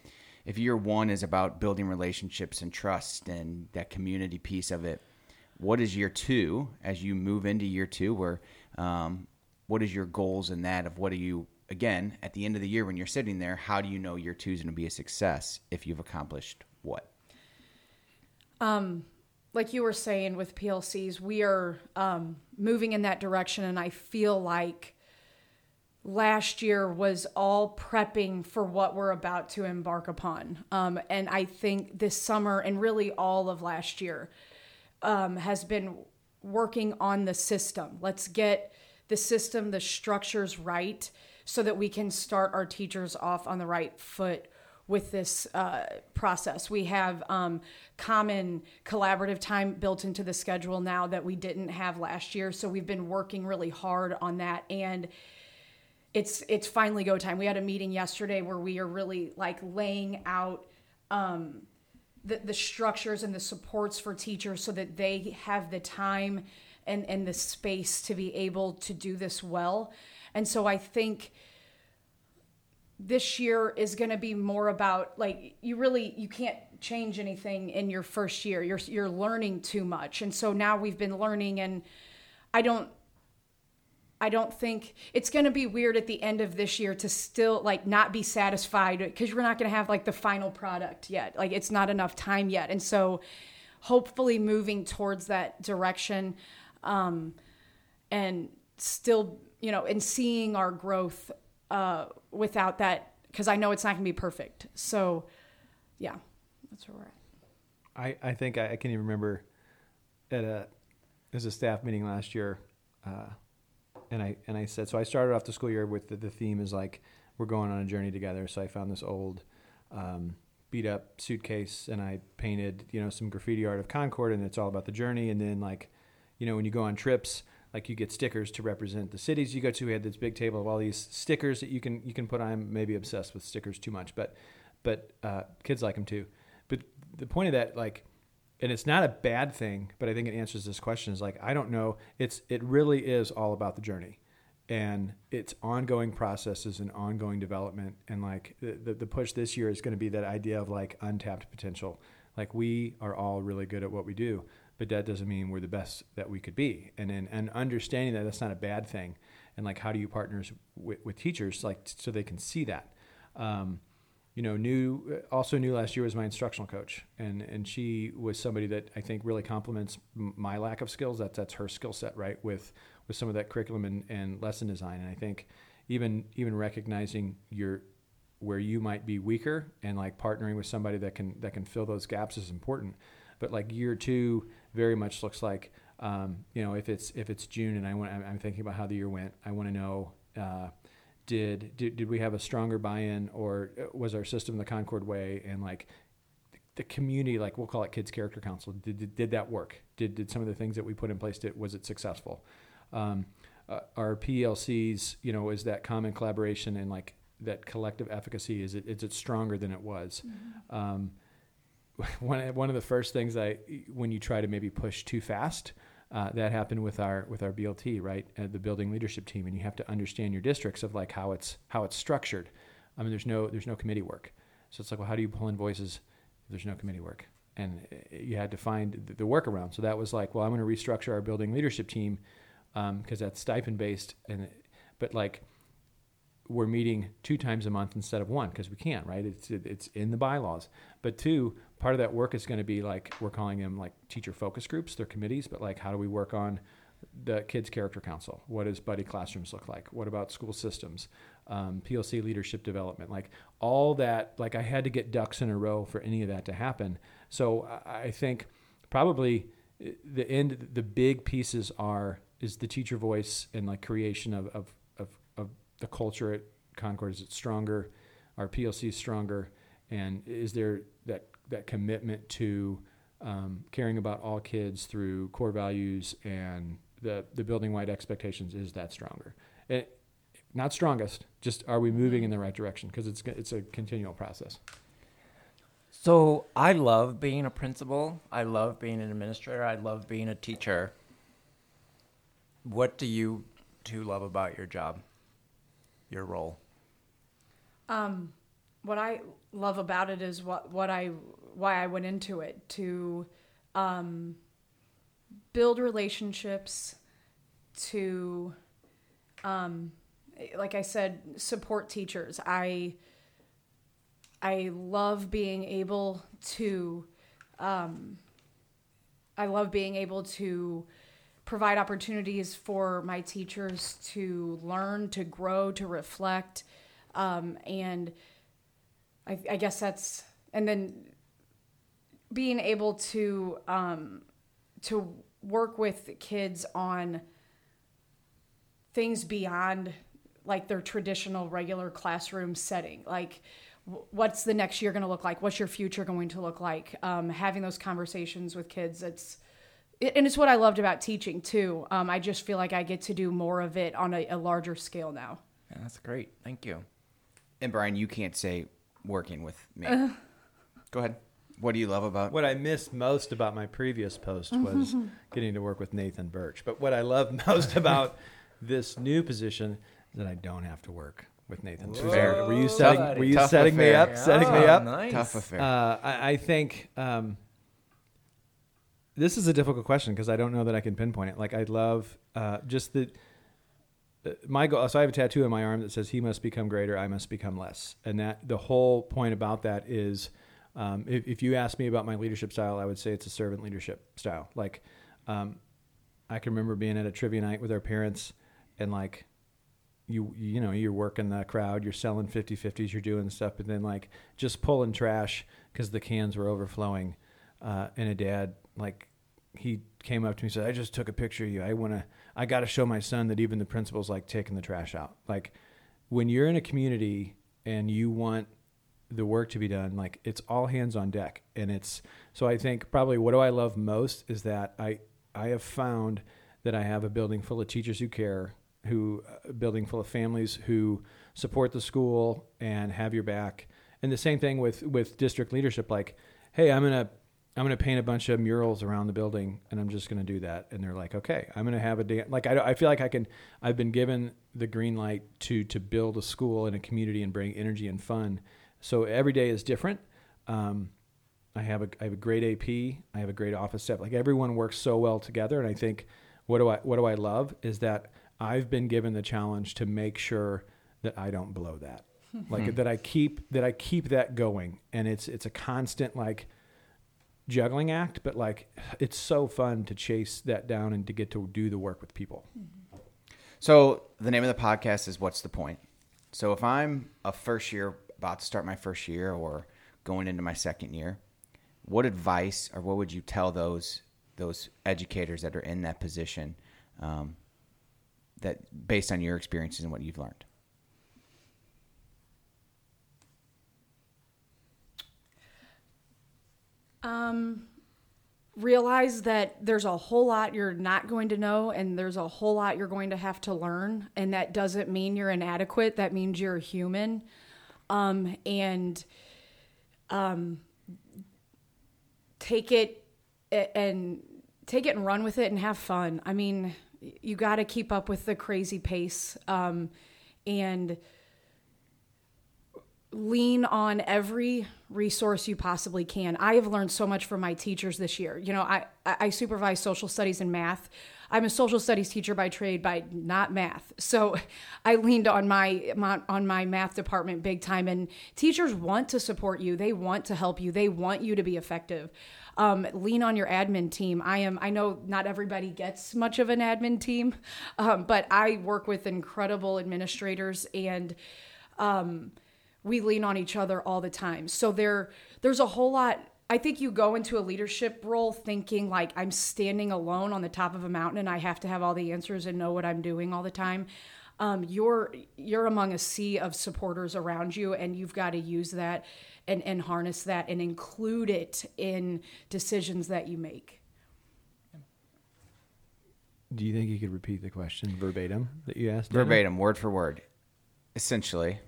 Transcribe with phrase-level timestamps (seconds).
[0.45, 5.01] if year one is about building relationships and trust and that community piece of it,
[5.57, 8.13] what is year two as you move into year two?
[8.13, 8.41] Where
[8.77, 9.27] um,
[9.67, 10.85] what is your goals in that?
[10.85, 13.57] Of what are you again at the end of the year when you're sitting there?
[13.57, 16.63] How do you know year two is going to be a success if you've accomplished
[16.81, 17.08] what?
[18.61, 19.05] Um,
[19.53, 23.89] like you were saying with PLCs, we are um, moving in that direction, and I
[23.89, 24.95] feel like
[26.03, 30.63] last year was all prepping for what we're about to embark upon.
[30.71, 34.29] Um, and I think this summer and really all of last year
[35.01, 35.95] um, has been
[36.41, 37.97] working on the system.
[38.01, 38.73] Let's get
[39.07, 41.09] the system, the structures right
[41.43, 44.45] so that we can start our teachers off on the right foot
[44.89, 45.85] with this uh,
[46.15, 46.69] process.
[46.69, 47.61] We have um,
[47.95, 52.51] common collaborative time built into the schedule now that we didn't have last year.
[52.51, 55.07] So we've been working really hard on that and
[56.15, 57.37] it's it's finally go time.
[57.37, 60.65] We had a meeting yesterday where we are really like laying out
[61.11, 61.61] um,
[62.25, 66.45] the, the structures and the supports for teachers so that they have the time
[66.87, 69.93] and, and the space to be able to do this well.
[70.33, 71.31] And so I think
[72.99, 77.69] this year is going to be more about like you really you can't change anything
[77.69, 78.61] in your first year.
[78.61, 80.21] You're you're learning too much.
[80.21, 81.81] And so now we've been learning and
[82.51, 82.89] i don't
[84.19, 87.07] i don't think it's going to be weird at the end of this year to
[87.07, 91.09] still like not be satisfied because we're not going to have like the final product
[91.09, 91.37] yet.
[91.37, 92.69] Like it's not enough time yet.
[92.69, 93.21] And so
[93.81, 96.35] hopefully moving towards that direction
[96.83, 97.33] um
[98.11, 101.31] and still you know and seeing our growth
[101.71, 104.67] uh, without that because I know it's not going to be perfect.
[104.73, 105.25] So,
[105.99, 106.15] yeah,
[106.71, 107.13] that's where we're at.
[108.23, 109.43] I, I think I, I can even remember
[110.31, 110.67] at a
[111.33, 112.59] as a staff meeting last year,
[113.05, 113.27] uh,
[114.09, 114.97] and I and I said so.
[114.97, 117.01] I started off the school year with the, the theme is like
[117.37, 118.47] we're going on a journey together.
[118.47, 119.43] So I found this old
[119.91, 120.35] um,
[120.71, 124.57] beat up suitcase and I painted you know some graffiti art of Concord, and it's
[124.57, 125.29] all about the journey.
[125.29, 125.91] And then like
[126.37, 127.43] you know when you go on trips
[127.73, 129.85] like you get stickers to represent the cities you go to.
[129.85, 132.41] We had this big table of all these stickers that you can you can put.
[132.41, 132.51] On.
[132.51, 134.35] I'm maybe obsessed with stickers too much, but
[134.83, 136.25] but uh, kids like them too.
[136.67, 136.79] But
[137.17, 138.05] the point of that, like,
[138.59, 141.13] and it's not a bad thing, but I think it answers this question.
[141.13, 141.97] Is like I don't know.
[142.17, 144.19] It's it really is all about the journey,
[144.67, 147.95] and it's ongoing processes and ongoing development.
[148.07, 150.69] And like the the, the push this year is going to be that idea of
[150.69, 152.01] like untapped potential.
[152.35, 154.45] Like we are all really good at what we do
[154.79, 156.91] but that doesn't mean we're the best that we could be.
[156.97, 159.17] And and, and understanding that that's not a bad thing.
[159.55, 162.93] And like, how do you partners with, with teachers like so they can see that?
[163.35, 163.81] Um,
[164.35, 168.39] you know, new also new last year was my instructional coach, and and she was
[168.39, 171.19] somebody that I think really complements my lack of skills.
[171.19, 172.43] That's that's her skill set, right?
[172.43, 172.71] With
[173.07, 175.47] with some of that curriculum and, and lesson design, and I think
[175.89, 177.81] even even recognizing your
[178.39, 181.85] where you might be weaker and like partnering with somebody that can that can fill
[181.85, 182.95] those gaps is important.
[183.39, 187.47] But like year two, very much looks like um, you know if it's if it's
[187.47, 189.33] June and I want I'm thinking about how the year went.
[189.45, 190.13] I want to know.
[190.37, 190.69] Uh,
[191.25, 195.05] did, did did we have a stronger buy-in or uh, was our system the Concord
[195.05, 195.87] way and like
[196.75, 200.15] the community like we'll call it kids character council did, did, did that work did,
[200.15, 202.43] did some of the things that we put in place did, was it successful
[202.93, 203.25] um,
[203.67, 208.73] uh, our PLCs you know is that common collaboration and like that collective efficacy is
[208.73, 210.75] it is it stronger than it was mm-hmm.
[210.75, 211.11] um,
[212.19, 213.57] one one of the first things I
[213.93, 215.73] when you try to maybe push too fast.
[216.11, 218.25] Uh, that happened with our with our BLT, right?
[218.37, 221.33] Uh, the building leadership team, and you have to understand your districts of like how
[221.33, 222.49] it's how it's structured.
[222.97, 224.33] I mean, there's no there's no committee work,
[224.71, 225.99] so it's like, well, how do you pull in voices?
[226.45, 229.75] if There's no committee work, and uh, you had to find the, the workaround.
[229.75, 232.17] So that was like, well, I'm going to restructure our building leadership team
[232.73, 234.47] because that's stipend based, and
[234.97, 235.43] but like
[236.49, 239.23] we're meeting two times a month instead of one because we can't, right?
[239.23, 240.67] It's it's in the bylaws.
[241.03, 243.93] But two, part of that work is going to be like we're calling them like
[244.09, 246.59] teacher focus groups, they're committees, but like how do we work on
[247.23, 248.43] the kids character council?
[248.47, 249.87] What does buddy classrooms look like?
[249.91, 251.07] What about school systems?
[251.47, 254.33] Um, PLC leadership development, like all that.
[254.37, 256.99] Like I had to get ducks in a row for any of that to happen.
[257.29, 258.47] So I think
[258.89, 259.47] probably
[259.83, 264.47] uh, the end, the big pieces are is the teacher voice and like creation of
[264.47, 265.07] of of,
[265.37, 265.49] of
[265.79, 266.41] the culture at
[266.75, 267.91] Concord is it stronger,
[268.37, 269.51] our PLC is stronger,
[269.91, 272.79] and is there that that commitment to
[273.21, 278.73] um, caring about all kids through core values and the the building wide expectations is
[278.73, 279.35] that stronger?
[279.67, 279.97] It,
[280.53, 282.89] not strongest, just are we moving in the right direction?
[282.89, 284.59] Because it's it's a continual process.
[285.91, 288.21] So I love being a principal.
[288.31, 289.63] I love being an administrator.
[289.63, 290.93] I love being a teacher.
[292.63, 293.43] What do you
[293.83, 295.01] two love about your job?
[296.09, 296.57] Your role?
[297.89, 298.33] Um,
[298.89, 299.21] what I
[299.53, 301.11] love about it is what what I
[301.53, 303.27] why I went into it to
[303.75, 304.35] um,
[305.53, 306.95] build relationships,
[307.89, 308.55] to
[309.43, 309.91] um,
[310.57, 312.39] like I said, support teachers.
[312.43, 312.95] I
[314.41, 316.25] I love being able
[316.55, 317.05] to
[317.59, 318.17] um,
[319.37, 320.87] I love being able to
[321.45, 326.63] provide opportunities for my teachers to learn, to grow, to reflect,
[327.13, 328.11] um, and
[329.27, 331.05] I, I guess that's and then
[332.31, 334.21] being able to um,
[334.83, 337.21] to work with kids on
[338.93, 339.93] things beyond
[340.45, 343.41] like their traditional regular classroom setting like
[344.11, 346.95] what's the next year going to look like what's your future going to look like
[347.03, 349.37] um, having those conversations with kids it's
[350.01, 352.83] it, and it's what i loved about teaching too um, i just feel like i
[352.83, 355.39] get to do more of it on a, a larger scale now
[355.71, 356.29] Yeah, that's great.
[356.43, 356.83] Thank you.
[357.61, 358.65] And Brian, you can't say
[359.05, 359.87] working with me.
[360.91, 361.15] Go ahead.
[361.59, 362.31] What do you love about?
[362.31, 364.95] What I missed most about my previous post was
[365.33, 366.63] getting to work with Nathan Birch.
[366.63, 368.17] But what I love most about
[368.61, 369.77] this new position
[370.13, 371.93] is that I don't have to work with Nathan.
[371.93, 372.09] Whoa.
[372.09, 372.45] Fair.
[372.45, 373.01] Were you setting?
[373.17, 374.01] Were you tough setting me affair.
[374.01, 374.17] up?
[374.17, 374.83] Setting me Yeah, up?
[374.83, 375.11] Nice.
[375.11, 375.61] Tough affair.
[375.61, 377.37] Uh, I, I think um,
[379.17, 381.37] this is a difficult question because I don't know that I can pinpoint it.
[381.37, 383.09] Like I love uh, just the
[384.47, 384.87] my goal.
[384.89, 387.07] So I have a tattoo on my arm that says "He must become greater, I
[387.07, 390.29] must become less," and that the whole point about that is,
[390.75, 393.29] um, if, if you ask me about my leadership style, I would say it's a
[393.29, 394.49] servant leadership style.
[394.55, 394.83] Like,
[395.27, 395.57] um,
[396.29, 398.33] I can remember being at a trivia night with our parents,
[398.77, 399.25] and like
[400.09, 403.67] you you know you're working the crowd you're selling 50 50s you're doing stuff but
[403.67, 407.15] then like just pulling trash because the cans were overflowing
[407.61, 409.07] uh, and a dad like
[409.55, 411.73] he came up to me and said i just took a picture of you i
[411.73, 412.03] want to
[412.39, 415.17] i got to show my son that even the principals like taking the trash out.
[415.27, 415.51] Like
[416.07, 417.35] when you're in a community
[417.65, 418.47] and you want
[419.11, 421.41] the work to be done like it's all hands on deck.
[421.55, 422.01] And it's
[422.33, 424.99] so i think probably what do i love most is that i
[425.35, 426.21] i have found
[426.63, 428.53] that i have a building full of teachers who care
[428.85, 433.67] who a building full of families who support the school and have your back.
[434.01, 435.91] And the same thing with with district leadership.
[435.91, 436.15] Like
[436.53, 437.09] hey i'm gonna
[437.57, 440.39] i'm gonna paint a bunch of murals around the building and i'm just gonna do
[440.39, 443.01] that and they're like okay i'm gonna have a day like I, I feel like
[443.01, 443.27] i can
[443.61, 447.33] i've been given the green light to to build a school and a community and
[447.33, 448.39] bring energy and fun
[448.81, 449.99] so every day is different
[450.47, 450.89] um,
[451.55, 453.03] I have a I have a great AP.
[453.13, 453.99] I have a great office staff.
[453.99, 456.07] Like everyone works so well together, and I think
[456.47, 459.85] what do I what do I love is that I've been given the challenge to
[459.85, 460.63] make sure
[461.01, 462.05] that I don't blow that,
[462.49, 466.47] like that I keep that I keep that going, and it's it's a constant like
[467.49, 471.49] juggling act, but like it's so fun to chase that down and to get to
[471.51, 472.45] do the work with people.
[473.59, 475.79] So the name of the podcast is "What's the Point."
[476.31, 479.67] So if I'm a first year about to start my first year or
[480.03, 481.19] going into my second year,
[481.83, 484.03] what advice or what would you tell those
[484.37, 486.55] those educators that are in that position
[487.01, 487.35] um,
[488.41, 490.45] that based on your experiences and what you've learned?
[497.03, 497.67] Um,
[498.55, 502.55] realize that there's a whole lot you're not going to know, and there's a whole
[502.55, 505.95] lot you're going to have to learn, and that doesn't mean you're inadequate.
[505.95, 507.23] That means you're human.
[507.89, 509.03] Um, and
[510.09, 510.59] um,
[512.39, 513.05] take it
[513.51, 514.21] and
[514.65, 516.21] take it and run with it and have fun.
[516.25, 519.89] I mean, you got to keep up with the crazy pace um,
[520.45, 520.97] and
[523.11, 526.35] lean on every resource you possibly can.
[526.37, 528.37] I have learned so much from my teachers this year.
[528.37, 530.89] You know, I, I supervise social studies and math.
[531.31, 533.93] I'm a social studies teacher by trade, by not math.
[533.97, 534.35] So
[534.85, 537.87] I leaned on my, my on my math department big time.
[537.87, 539.75] And teachers want to support you.
[539.75, 540.71] They want to help you.
[540.71, 542.09] They want you to be effective.
[542.57, 544.21] Um, lean on your admin team.
[544.23, 544.59] I am.
[544.61, 547.35] I know not everybody gets much of an admin team,
[547.79, 551.15] um, but I work with incredible administrators and.
[551.77, 552.31] Um,
[552.83, 554.47] we lean on each other all the time.
[554.47, 555.09] So there
[555.41, 556.19] there's a whole lot
[556.51, 560.49] I think you go into a leadership role thinking like I'm standing alone on the
[560.49, 562.85] top of a mountain and I have to have all the answers and know what
[562.85, 563.85] I'm doing all the time.
[564.39, 568.71] Um, you're you're among a sea of supporters around you and you've got to use
[568.71, 569.05] that
[569.47, 573.81] and, and harness that and include it in decisions that you make.
[576.55, 579.11] Do you think you could repeat the question verbatim that you asked?
[579.11, 579.23] Dana?
[579.23, 580.21] Verbatim, word for word.
[580.95, 581.59] Essentially,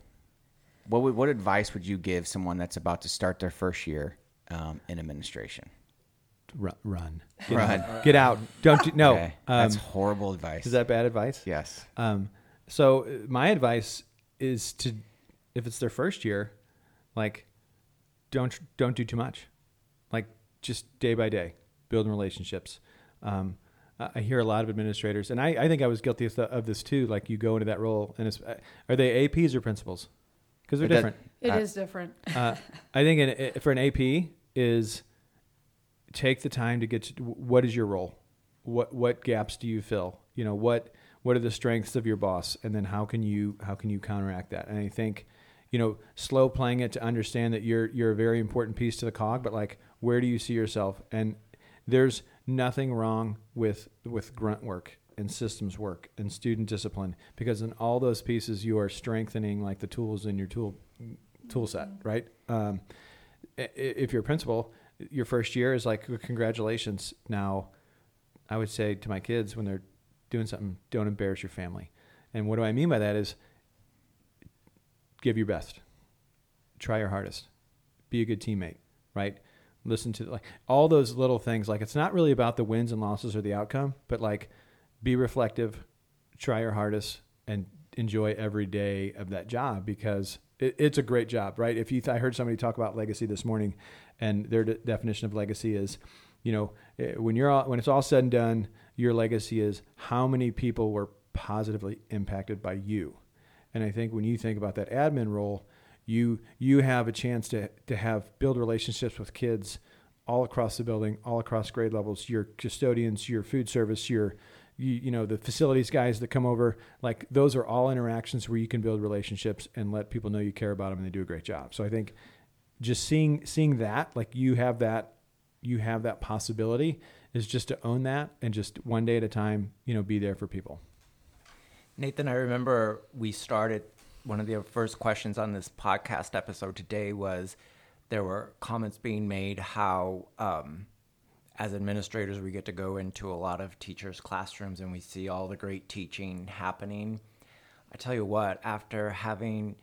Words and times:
what 0.92 1.02
would, 1.04 1.16
what 1.16 1.30
advice 1.30 1.74
would 1.74 1.86
you 1.86 1.98
give 1.98 2.28
someone 2.28 2.58
that's 2.58 2.78
about 2.78 3.02
to 3.04 3.10
start 3.10 3.40
their 3.40 3.50
first 3.50 3.88
year 3.88 4.18
um, 4.50 4.80
in 4.88 5.00
administration? 5.00 5.68
Run. 6.58 6.76
Run. 6.84 7.22
Get 7.48 7.58
Run. 7.58 7.80
Out. 7.82 8.04
Get 8.04 8.16
out. 8.16 8.38
Don't 8.62 8.84
do, 8.84 8.92
no. 8.94 9.14
Okay, 9.14 9.34
Um, 9.48 9.58
that's 9.64 9.76
horrible 9.76 10.34
advice. 10.34 10.66
is 10.66 10.74
that 10.74 10.88
bad 10.88 11.06
advice? 11.06 11.42
yes. 11.46 11.86
Um, 11.98 12.30
so 12.68 13.04
uh, 13.06 13.08
my 13.28 13.50
advice 13.50 14.04
is 14.40 14.74
to, 14.74 14.94
if 15.56 15.66
it's 15.66 15.80
their 15.80 15.90
first 15.90 16.26
year, 16.26 16.52
like, 17.16 17.46
don't 18.32 18.58
don't 18.78 18.96
do 18.96 19.04
too 19.04 19.18
much, 19.18 19.48
like 20.12 20.26
just 20.62 20.86
day 21.00 21.14
by 21.16 21.28
day, 21.30 21.56
building 21.90 22.10
relationships. 22.12 22.80
Um, 23.22 23.58
I 24.00 24.22
hear 24.22 24.40
a 24.40 24.44
lot 24.46 24.64
of 24.64 24.70
administrators, 24.70 25.30
and 25.32 25.40
I, 25.40 25.50
I 25.50 25.68
think 25.68 25.82
I 25.82 25.88
was 25.88 26.02
guilty 26.02 26.26
of, 26.26 26.36
th- 26.36 26.48
of 26.50 26.66
this 26.66 26.82
too. 26.82 27.06
Like 27.08 27.30
you 27.30 27.38
go 27.38 27.56
into 27.58 27.66
that 27.66 27.80
role, 27.80 28.16
and 28.18 28.28
it's, 28.28 28.40
uh, 28.42 28.56
are 28.90 28.96
they 28.96 29.28
APs 29.28 29.54
or 29.54 29.62
principals? 29.62 30.08
Because 30.72 30.80
they're 30.80 30.88
But 30.88 30.96
different. 30.96 31.16
It 31.42 31.50
Uh, 31.50 31.58
is 31.58 31.74
different. 31.74 32.14
uh, 32.36 32.56
I 32.94 33.04
think 33.04 33.40
an, 33.56 33.60
for 33.62 33.72
an 33.74 33.78
AP 33.80 34.30
is 34.56 35.02
take 36.14 36.44
the 36.44 36.50
time 36.50 36.80
to 36.80 36.88
get 36.88 37.04
to 37.04 37.24
what 37.24 37.66
is 37.66 37.76
your 37.76 37.88
role, 37.88 38.18
what 38.64 38.94
what 38.94 39.24
gaps 39.24 39.58
do 39.58 39.68
you 39.68 39.82
fill, 39.82 40.20
you 40.36 40.46
know 40.46 40.56
what 40.56 40.94
what 41.24 41.36
are 41.36 41.40
the 41.40 41.52
strengths 41.52 41.96
of 41.96 42.06
your 42.08 42.16
boss, 42.16 42.58
and 42.64 42.74
then 42.74 42.86
how 42.86 43.06
can 43.06 43.22
you 43.24 43.58
how 43.64 43.76
can 43.76 43.90
you 43.90 44.00
counteract 44.00 44.52
that? 44.52 44.68
And 44.70 44.78
I 44.78 44.88
think, 44.88 45.26
you 45.72 45.80
know, 45.80 45.98
slow 46.16 46.48
playing 46.48 46.80
it 46.80 46.92
to 46.94 47.04
understand 47.04 47.54
that 47.54 47.64
you're 47.64 47.88
you're 47.88 48.12
a 48.12 48.16
very 48.16 48.40
important 48.40 48.78
piece 48.78 48.96
to 48.98 49.06
the 49.06 49.12
cog, 49.12 49.42
but 49.44 49.52
like 49.52 49.78
where 50.00 50.22
do 50.22 50.28
you 50.28 50.38
see 50.40 50.54
yourself? 50.54 51.02
And 51.12 51.36
there's 51.88 52.22
nothing 52.48 52.94
wrong 52.94 53.38
with 53.56 53.90
with 54.06 54.36
grunt 54.36 54.64
work 54.64 55.00
and 55.22 55.32
systems 55.32 55.80
work 55.80 56.10
and 56.18 56.32
student 56.32 56.68
discipline 56.68 57.16
because 57.38 57.62
in 57.62 57.72
all 57.74 58.00
those 58.00 58.22
pieces 58.22 58.66
you 58.66 58.78
are 58.78 58.90
strengthening 58.90 59.64
like 59.64 59.80
the 59.80 59.88
tools 59.88 60.26
in 60.26 60.38
your 60.38 60.48
tool 60.48 60.76
tool 61.48 61.68
set, 61.68 61.88
right? 62.04 62.28
Um, 62.50 62.82
if 63.58 64.12
you're 64.12 64.22
a 64.22 64.24
principal, 64.24 64.74
your 65.10 65.26
first 65.26 65.56
year 65.56 65.74
is 65.74 65.86
like 65.86 66.08
congratulations. 66.22 67.14
Now, 67.30 67.70
I 68.50 68.58
would 68.58 68.70
say 68.70 68.96
to 68.96 69.10
my 69.10 69.20
kids 69.20 69.56
when 69.56 69.66
they're 69.66 69.84
doing 70.30 70.48
something, 70.48 70.78
don't 70.90 71.08
embarrass 71.08 71.44
your 71.44 71.50
family. 71.50 71.92
And 72.34 72.48
what 72.48 72.58
do 72.58 72.64
I 72.64 72.72
mean 72.72 72.90
by 72.90 73.00
that 73.00 73.16
is 73.16 73.36
give 75.22 75.38
your 75.38 75.46
best, 75.46 75.80
try 76.80 77.00
your 77.00 77.10
hardest, 77.10 77.48
be 78.10 78.22
a 78.22 78.26
good 78.26 78.42
teammate, 78.42 78.78
right? 79.14 79.38
Listen 79.84 80.14
to 80.14 80.26
like 80.26 80.44
all 80.68 80.88
those 80.88 81.16
little 81.16 81.40
things. 81.40 81.68
Like 81.68 81.82
it's 81.82 81.96
not 81.96 82.14
really 82.14 82.32
about 82.32 82.58
the 82.58 82.64
wins 82.64 82.92
and 82.92 83.02
losses 83.02 83.36
or 83.36 83.42
the 83.42 83.54
outcome, 83.54 83.94
but 84.08 84.22
like 84.22 84.50
be 85.04 85.16
reflective, 85.16 85.84
try 86.38 86.62
your 86.62 86.72
hardest, 86.72 87.22
and 87.48 87.66
enjoy 87.98 88.34
every 88.38 88.66
day 88.66 89.14
of 89.14 89.30
that 89.30 89.48
job 89.48 89.86
because 89.86 90.40
it, 90.60 90.76
it's 90.78 90.98
a 90.98 91.04
great 91.04 91.28
job, 91.28 91.60
right? 91.60 91.76
If 91.76 91.92
you, 91.92 92.02
th- 92.02 92.16
I 92.16 92.20
heard 92.20 92.36
somebody 92.36 92.58
talk 92.58 92.78
about 92.78 92.96
legacy 92.96 93.26
this 93.26 93.44
morning, 93.44 93.76
and 94.20 94.46
their 94.46 94.64
de- 94.64 94.76
definition 94.76 95.26
of 95.26 95.34
legacy 95.34 95.76
is, 95.76 95.98
you 96.44 96.52
know, 96.52 96.72
eh, 97.00 97.14
when 97.18 97.36
you're 97.36 97.50
all, 97.50 97.68
when 97.70 97.80
it's 97.80 97.88
all 97.88 98.02
said 98.02 98.24
and 98.24 98.32
done, 98.32 98.68
your 98.96 99.14
legacy 99.14 99.60
is 99.60 99.82
how 99.96 100.28
many 100.28 100.52
people 100.52 100.92
were 100.92 101.10
positively 101.34 102.00
impacted 102.10 102.62
by 102.62 102.74
you. 102.74 103.18
And 103.74 103.84
I 103.84 103.92
think 103.92 104.14
when 104.14 104.24
you 104.24 104.38
think 104.38 104.58
about 104.58 104.76
that 104.76 104.92
admin 104.92 105.30
role, 105.30 105.66
you 106.06 106.40
you 106.58 106.82
have 106.82 107.08
a 107.08 107.12
chance 107.12 107.48
to 107.50 107.70
to 107.88 107.96
have 107.96 108.38
build 108.40 108.58
relationships 108.58 109.18
with 109.18 109.34
kids 109.34 109.80
all 110.28 110.44
across 110.44 110.78
the 110.78 110.84
building, 110.84 111.18
all 111.24 111.40
across 111.40 111.72
grade 111.72 111.94
levels. 111.94 112.30
Your 112.30 112.46
custodians, 112.58 113.30
your 113.30 113.44
food 113.44 113.70
service, 113.70 114.10
your 114.10 114.36
you, 114.82 114.94
you 115.04 115.12
know 115.12 115.26
the 115.26 115.38
facilities 115.38 115.90
guys 115.90 116.20
that 116.20 116.28
come 116.28 116.46
over. 116.46 116.78
Like 117.02 117.26
those 117.30 117.56
are 117.56 117.66
all 117.66 117.92
interactions 117.92 118.50
where 118.50 118.58
you 118.58 118.68
can 118.68 118.82
build 118.82 119.02
relationships 119.02 119.68
and 119.76 119.92
let 119.92 120.10
people 120.10 120.30
know 120.30 120.40
you 120.40 120.52
care 120.52 120.72
about 120.72 120.90
them 120.90 121.00
and 121.00 121.06
they 121.06 121.12
do 121.12 121.22
a 121.22 121.26
great 121.26 121.44
job. 121.44 121.74
So 121.74 121.84
I 121.84 121.90
think 121.90 122.14
just 122.82 123.04
seeing 123.06 123.46
seeing 123.46 123.78
that 123.78 124.10
like 124.16 124.34
you 124.34 124.56
have 124.56 124.80
that 124.80 125.14
you 125.62 125.78
have 125.78 126.04
that 126.04 126.20
possibility 126.20 127.00
is 127.34 127.46
just 127.46 127.68
to 127.68 127.78
own 127.84 128.04
that 128.04 128.32
and 128.42 128.54
just 128.54 128.84
one 128.86 129.06
day 129.06 129.18
at 129.18 129.24
a 129.24 129.30
time 129.30 129.72
you 129.86 129.94
know 129.94 130.02
be 130.02 130.18
there 130.18 130.36
for 130.36 130.48
people 130.48 130.80
Nathan, 131.98 132.28
I 132.28 132.34
remember 132.34 133.02
we 133.14 133.32
started 133.32 133.84
one 134.24 134.40
of 134.40 134.48
the 134.48 134.64
first 134.64 134.98
questions 134.98 135.38
on 135.38 135.54
this 135.54 135.70
podcast 135.70 136.36
episode 136.36 136.76
today 136.76 137.14
was 137.14 137.56
there 138.10 138.24
were 138.24 138.54
comments 138.60 138.98
being 138.98 139.28
made 139.28 139.60
how 139.60 140.28
um, 140.40 140.88
as 141.62 141.76
administrators 141.76 142.40
we 142.40 142.50
get 142.50 142.66
to 142.66 142.72
go 142.72 142.98
into 142.98 143.32
a 143.32 143.36
lot 143.36 143.62
of 143.62 143.78
teachers' 143.78 144.20
classrooms 144.20 144.80
and 144.80 144.92
we 144.92 145.00
see 145.00 145.30
all 145.30 145.48
the 145.48 145.56
great 145.56 145.88
teaching 145.88 146.48
happening. 146.48 147.20
I 147.94 147.98
tell 147.98 148.16
you 148.16 148.26
what, 148.26 148.60
after 148.64 149.12
having 149.12 149.76